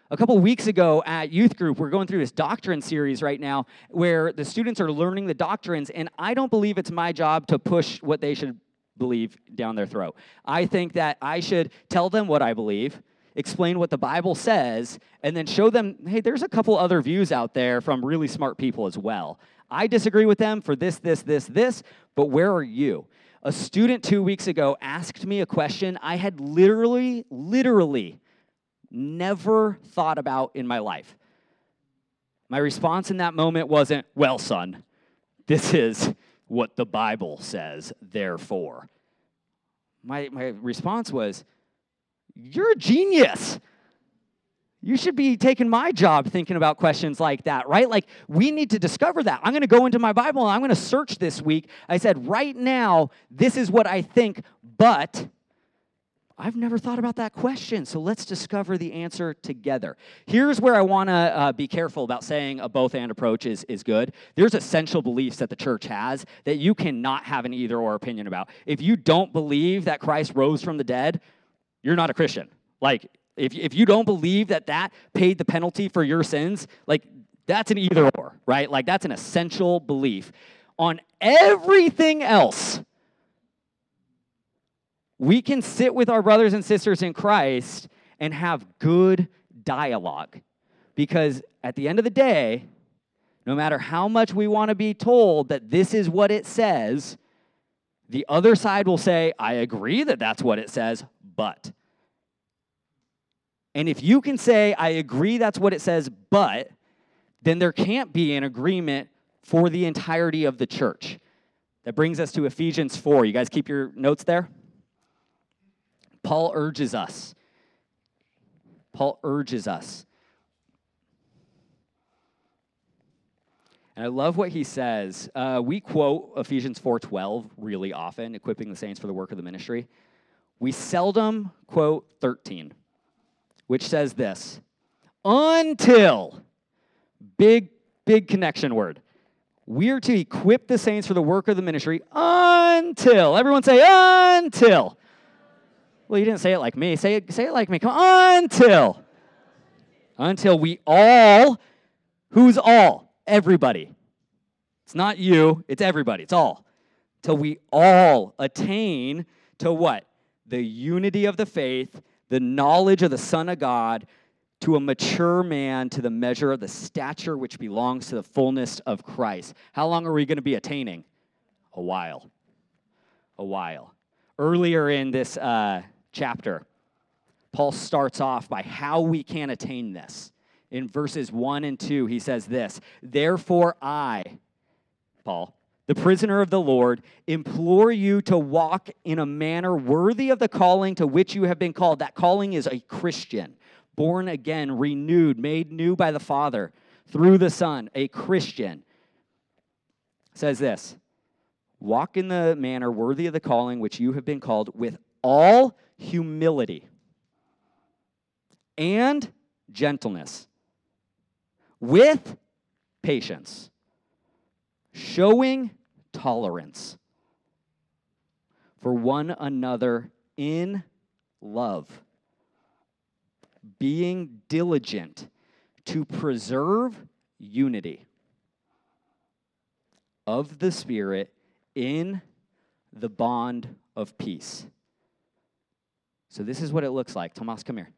A 0.09 0.17
couple 0.17 0.37
weeks 0.39 0.67
ago 0.67 1.01
at 1.05 1.31
youth 1.31 1.55
group, 1.55 1.77
we're 1.79 1.89
going 1.89 2.05
through 2.05 2.19
this 2.19 2.33
doctrine 2.33 2.81
series 2.81 3.21
right 3.21 3.39
now 3.39 3.65
where 3.89 4.33
the 4.33 4.43
students 4.43 4.81
are 4.81 4.91
learning 4.91 5.25
the 5.25 5.33
doctrines, 5.33 5.89
and 5.89 6.09
I 6.19 6.33
don't 6.33 6.49
believe 6.49 6.77
it's 6.77 6.91
my 6.91 7.13
job 7.13 7.47
to 7.47 7.57
push 7.57 8.01
what 8.01 8.19
they 8.19 8.33
should 8.33 8.59
believe 8.97 9.37
down 9.55 9.75
their 9.75 9.85
throat. 9.85 10.17
I 10.43 10.65
think 10.65 10.93
that 10.93 11.17
I 11.21 11.39
should 11.39 11.71
tell 11.87 12.09
them 12.09 12.27
what 12.27 12.41
I 12.41 12.53
believe, 12.53 13.01
explain 13.35 13.79
what 13.79 13.89
the 13.89 13.97
Bible 13.97 14.35
says, 14.35 14.99
and 15.23 15.35
then 15.35 15.45
show 15.45 15.69
them 15.69 15.95
hey, 16.05 16.19
there's 16.19 16.43
a 16.43 16.49
couple 16.49 16.77
other 16.77 17.01
views 17.01 17.31
out 17.31 17.53
there 17.53 17.79
from 17.79 18.03
really 18.03 18.27
smart 18.27 18.57
people 18.57 18.87
as 18.87 18.97
well. 18.97 19.39
I 19.69 19.87
disagree 19.87 20.25
with 20.25 20.39
them 20.39 20.61
for 20.61 20.75
this, 20.75 20.99
this, 20.99 21.21
this, 21.21 21.45
this, 21.45 21.83
but 22.15 22.25
where 22.25 22.51
are 22.51 22.63
you? 22.63 23.05
A 23.43 23.51
student 23.51 24.03
two 24.03 24.21
weeks 24.21 24.45
ago 24.45 24.77
asked 24.81 25.25
me 25.25 25.41
a 25.41 25.47
question 25.47 25.97
I 26.03 26.15
had 26.15 26.39
literally, 26.39 27.25
literally 27.31 28.19
never 28.91 29.79
thought 29.93 30.19
about 30.19 30.51
in 30.53 30.67
my 30.67 30.77
life. 30.77 31.15
My 32.49 32.59
response 32.59 33.09
in 33.09 33.17
that 33.17 33.33
moment 33.33 33.67
wasn't, 33.67 34.05
well, 34.13 34.37
son, 34.37 34.83
this 35.47 35.73
is 35.73 36.13
what 36.47 36.75
the 36.75 36.85
Bible 36.85 37.37
says, 37.37 37.91
therefore. 37.99 38.89
My, 40.03 40.29
my 40.31 40.53
response 40.61 41.11
was, 41.11 41.43
you're 42.35 42.71
a 42.71 42.75
genius. 42.75 43.59
You 44.81 44.97
should 44.97 45.15
be 45.15 45.37
taking 45.37 45.69
my 45.69 45.91
job 45.91 46.27
thinking 46.27 46.57
about 46.57 46.77
questions 46.77 47.19
like 47.19 47.43
that, 47.43 47.67
right? 47.67 47.87
Like, 47.87 48.07
we 48.27 48.49
need 48.49 48.71
to 48.71 48.79
discover 48.79 49.21
that. 49.23 49.39
I'm 49.43 49.53
going 49.53 49.61
to 49.61 49.67
go 49.67 49.85
into 49.85 49.99
my 49.99 50.11
Bible 50.11 50.41
and 50.41 50.51
I'm 50.51 50.59
going 50.59 50.69
to 50.69 50.75
search 50.75 51.17
this 51.19 51.41
week. 51.41 51.69
I 51.87 51.97
said, 51.97 52.27
right 52.27 52.55
now, 52.55 53.11
this 53.29 53.57
is 53.57 53.69
what 53.69 53.85
I 53.85 54.01
think, 54.01 54.43
but 54.77 55.27
I've 56.43 56.55
never 56.55 56.79
thought 56.79 56.97
about 56.97 57.17
that 57.17 57.33
question, 57.33 57.85
so 57.85 57.99
let's 57.99 58.25
discover 58.25 58.75
the 58.75 58.93
answer 58.93 59.35
together. 59.35 59.95
Here's 60.25 60.59
where 60.59 60.75
I 60.75 60.81
want 60.81 61.09
to 61.09 61.13
uh, 61.13 61.51
be 61.51 61.67
careful 61.67 62.03
about 62.03 62.23
saying 62.23 62.59
a 62.59 62.67
both 62.67 62.95
and 62.95 63.11
approach 63.11 63.45
is, 63.45 63.63
is 63.65 63.83
good. 63.83 64.13
There's 64.33 64.55
essential 64.55 65.03
beliefs 65.03 65.37
that 65.37 65.51
the 65.51 65.55
church 65.55 65.85
has 65.85 66.25
that 66.45 66.57
you 66.57 66.73
cannot 66.73 67.25
have 67.25 67.45
an 67.45 67.53
either 67.53 67.77
or 67.77 67.93
opinion 67.93 68.25
about. 68.25 68.49
If 68.65 68.81
you 68.81 68.95
don't 68.95 69.31
believe 69.31 69.85
that 69.85 69.99
Christ 69.99 70.31
rose 70.33 70.63
from 70.63 70.77
the 70.77 70.83
dead, 70.83 71.21
you're 71.83 71.95
not 71.95 72.09
a 72.09 72.13
Christian. 72.15 72.49
Like, 72.81 73.05
if, 73.41 73.55
if 73.55 73.73
you 73.73 73.85
don't 73.85 74.05
believe 74.05 74.49
that 74.49 74.67
that 74.67 74.93
paid 75.13 75.39
the 75.39 75.45
penalty 75.45 75.89
for 75.89 76.03
your 76.03 76.21
sins, 76.21 76.67
like, 76.85 77.03
that's 77.47 77.71
an 77.71 77.77
either 77.79 78.09
or, 78.15 78.39
right? 78.45 78.69
Like, 78.69 78.85
that's 78.85 79.03
an 79.03 79.11
essential 79.11 79.79
belief. 79.79 80.31
On 80.77 81.01
everything 81.19 82.21
else, 82.21 82.81
we 85.17 85.41
can 85.41 85.61
sit 85.61 85.93
with 85.93 86.07
our 86.07 86.21
brothers 86.21 86.53
and 86.53 86.63
sisters 86.63 87.01
in 87.01 87.13
Christ 87.13 87.87
and 88.19 88.31
have 88.33 88.65
good 88.77 89.27
dialogue. 89.63 90.39
Because 90.93 91.41
at 91.63 91.75
the 91.75 91.87
end 91.87 91.97
of 91.97 92.05
the 92.05 92.11
day, 92.11 92.65
no 93.47 93.55
matter 93.55 93.79
how 93.79 94.07
much 94.07 94.35
we 94.35 94.47
want 94.47 94.69
to 94.69 94.75
be 94.75 94.93
told 94.93 95.49
that 95.49 95.71
this 95.71 95.95
is 95.95 96.07
what 96.07 96.29
it 96.29 96.45
says, 96.45 97.17
the 98.07 98.23
other 98.29 98.55
side 98.55 98.87
will 98.87 98.99
say, 98.99 99.33
I 99.39 99.53
agree 99.53 100.03
that 100.03 100.19
that's 100.19 100.43
what 100.43 100.59
it 100.59 100.69
says, 100.69 101.03
but. 101.35 101.71
And 103.73 103.87
if 103.87 104.03
you 104.03 104.21
can 104.21 104.37
say, 104.37 104.73
I 104.73 104.89
agree 104.89 105.37
that's 105.37 105.59
what 105.59 105.73
it 105.73 105.81
says, 105.81 106.09
but, 106.29 106.69
then 107.41 107.59
there 107.59 107.71
can't 107.71 108.11
be 108.13 108.35
an 108.35 108.43
agreement 108.43 109.09
for 109.43 109.69
the 109.69 109.85
entirety 109.85 110.45
of 110.45 110.57
the 110.57 110.67
church. 110.67 111.19
That 111.83 111.95
brings 111.95 112.19
us 112.19 112.31
to 112.33 112.45
Ephesians 112.45 112.95
4. 112.95 113.25
You 113.25 113.33
guys 113.33 113.49
keep 113.49 113.67
your 113.67 113.91
notes 113.95 114.23
there? 114.23 114.49
Paul 116.23 116.51
urges 116.53 116.93
us. 116.93 117.33
Paul 118.93 119.19
urges 119.23 119.67
us. 119.67 120.05
And 123.95 124.05
I 124.05 124.09
love 124.09 124.37
what 124.37 124.49
he 124.49 124.63
says. 124.63 125.29
Uh, 125.35 125.61
we 125.63 125.79
quote 125.79 126.33
Ephesians 126.37 126.79
4:12 126.79 127.49
really 127.57 127.93
often, 127.93 128.35
equipping 128.35 128.69
the 128.69 128.75
saints 128.75 128.99
for 128.99 129.07
the 129.07 129.13
work 129.13 129.31
of 129.31 129.37
the 129.37 129.43
ministry. 129.43 129.87
We 130.59 130.71
seldom 130.71 131.51
quote 131.67 132.07
13, 132.21 132.73
which 133.71 133.87
says 133.87 134.11
this: 134.11 134.59
until 135.23 136.43
big 137.37 137.69
big 138.03 138.27
connection 138.27 138.75
word. 138.75 139.01
We're 139.65 140.01
to 140.01 140.19
equip 140.19 140.67
the 140.67 140.77
saints 140.77 141.07
for 141.07 141.13
the 141.13 141.21
work 141.21 141.47
of 141.47 141.55
the 141.55 141.61
ministry 141.61 142.01
until 142.11 143.37
everyone 143.37 143.63
say 143.63 143.79
until 144.37 144.97
well, 146.09 146.19
you 146.19 146.25
didn't 146.25 146.41
say 146.41 146.51
it 146.51 146.59
like 146.59 146.75
me. 146.75 146.97
Say 146.97 147.15
it, 147.15 147.31
say 147.31 147.45
it 147.45 147.53
like 147.53 147.69
me. 147.69 147.79
Come 147.79 147.91
on, 147.91 148.43
until. 148.43 149.01
Until 150.17 150.59
we 150.59 150.79
all, 150.85 151.57
who's 152.31 152.57
all? 152.57 153.15
Everybody. 153.25 153.95
It's 154.83 154.95
not 154.95 155.17
you, 155.17 155.63
it's 155.69 155.81
everybody. 155.81 156.23
It's 156.23 156.33
all. 156.33 156.65
Till 157.21 157.37
we 157.37 157.59
all 157.71 158.35
attain 158.37 159.25
to 159.59 159.71
what? 159.71 160.05
The 160.45 160.61
unity 160.61 161.23
of 161.23 161.37
the 161.37 161.45
faith, 161.45 162.01
the 162.31 162.39
knowledge 162.39 163.03
of 163.03 163.11
the 163.11 163.17
Son 163.17 163.49
of 163.49 163.59
God, 163.59 164.07
to 164.61 164.77
a 164.77 164.79
mature 164.79 165.43
man, 165.43 165.89
to 165.89 166.01
the 166.01 166.09
measure 166.09 166.53
of 166.53 166.61
the 166.61 166.67
stature 166.67 167.37
which 167.37 167.59
belongs 167.59 168.07
to 168.07 168.15
the 168.15 168.23
fullness 168.23 168.79
of 168.81 169.03
Christ. 169.03 169.53
How 169.73 169.85
long 169.85 170.07
are 170.07 170.13
we 170.13 170.25
going 170.25 170.37
to 170.37 170.41
be 170.41 170.55
attaining? 170.55 171.03
A 171.73 171.81
while. 171.81 172.31
A 173.37 173.43
while. 173.43 173.93
Earlier 174.39 174.89
in 174.89 175.11
this 175.11 175.35
uh, 175.35 175.81
chapter, 176.13 176.65
Paul 177.51 177.73
starts 177.73 178.21
off 178.21 178.47
by 178.47 178.61
how 178.61 179.01
we 179.01 179.23
can 179.23 179.49
attain 179.49 179.91
this. 179.91 180.31
In 180.69 180.87
verses 180.87 181.33
1 181.33 181.65
and 181.65 181.77
2, 181.77 182.05
he 182.05 182.19
says 182.19 182.45
this 182.45 182.79
Therefore, 183.03 183.75
I, 183.81 184.23
Paul, 185.25 185.53
the 185.91 186.01
prisoner 186.01 186.39
of 186.39 186.49
the 186.49 186.61
Lord, 186.61 187.01
implore 187.27 187.91
you 187.91 188.21
to 188.21 188.37
walk 188.37 188.89
in 189.03 189.19
a 189.19 189.25
manner 189.25 189.75
worthy 189.75 190.29
of 190.29 190.39
the 190.39 190.47
calling 190.47 190.95
to 190.95 191.05
which 191.05 191.35
you 191.35 191.43
have 191.43 191.59
been 191.59 191.73
called. 191.73 191.99
That 191.99 192.15
calling 192.15 192.53
is 192.53 192.65
a 192.65 192.79
Christian, 192.79 193.57
born 193.97 194.29
again, 194.29 194.71
renewed, 194.71 195.37
made 195.37 195.69
new 195.69 195.97
by 195.97 196.11
the 196.11 196.19
Father 196.21 196.71
through 197.07 197.39
the 197.39 197.49
Son, 197.49 197.89
a 197.93 198.07
Christian. 198.07 198.83
Says 200.33 200.59
this 200.59 200.95
Walk 201.81 202.15
in 202.15 202.29
the 202.29 202.55
manner 202.55 202.89
worthy 202.89 203.27
of 203.27 203.33
the 203.33 203.41
calling 203.41 203.81
which 203.81 203.99
you 203.99 204.13
have 204.13 204.23
been 204.23 204.39
called 204.39 204.69
with 204.73 204.97
all 205.21 205.77
humility 205.97 206.87
and 208.77 209.29
gentleness 209.69 210.47
with 211.81 212.37
patience, 213.01 213.69
showing 214.93 215.71
tolerance 216.13 216.97
for 218.81 218.93
one 218.93 219.35
another 219.39 220.09
in 220.37 220.83
love, 221.41 221.87
being 223.79 224.41
diligent 224.49 225.27
to 225.85 226.05
preserve 226.05 226.95
unity 227.39 228.07
of 230.25 230.59
the 230.59 230.71
Spirit 230.71 231.31
in 231.75 232.21
the 232.93 233.09
bond 233.09 233.75
of 233.95 234.17
peace. 234.17 234.65
So 236.29 236.43
this 236.43 236.61
is 236.61 236.71
what 236.71 236.83
it 236.83 236.91
looks 236.91 237.15
like. 237.15 237.33
Tomas, 237.33 237.63
come 237.63 237.77
here. 237.77 237.89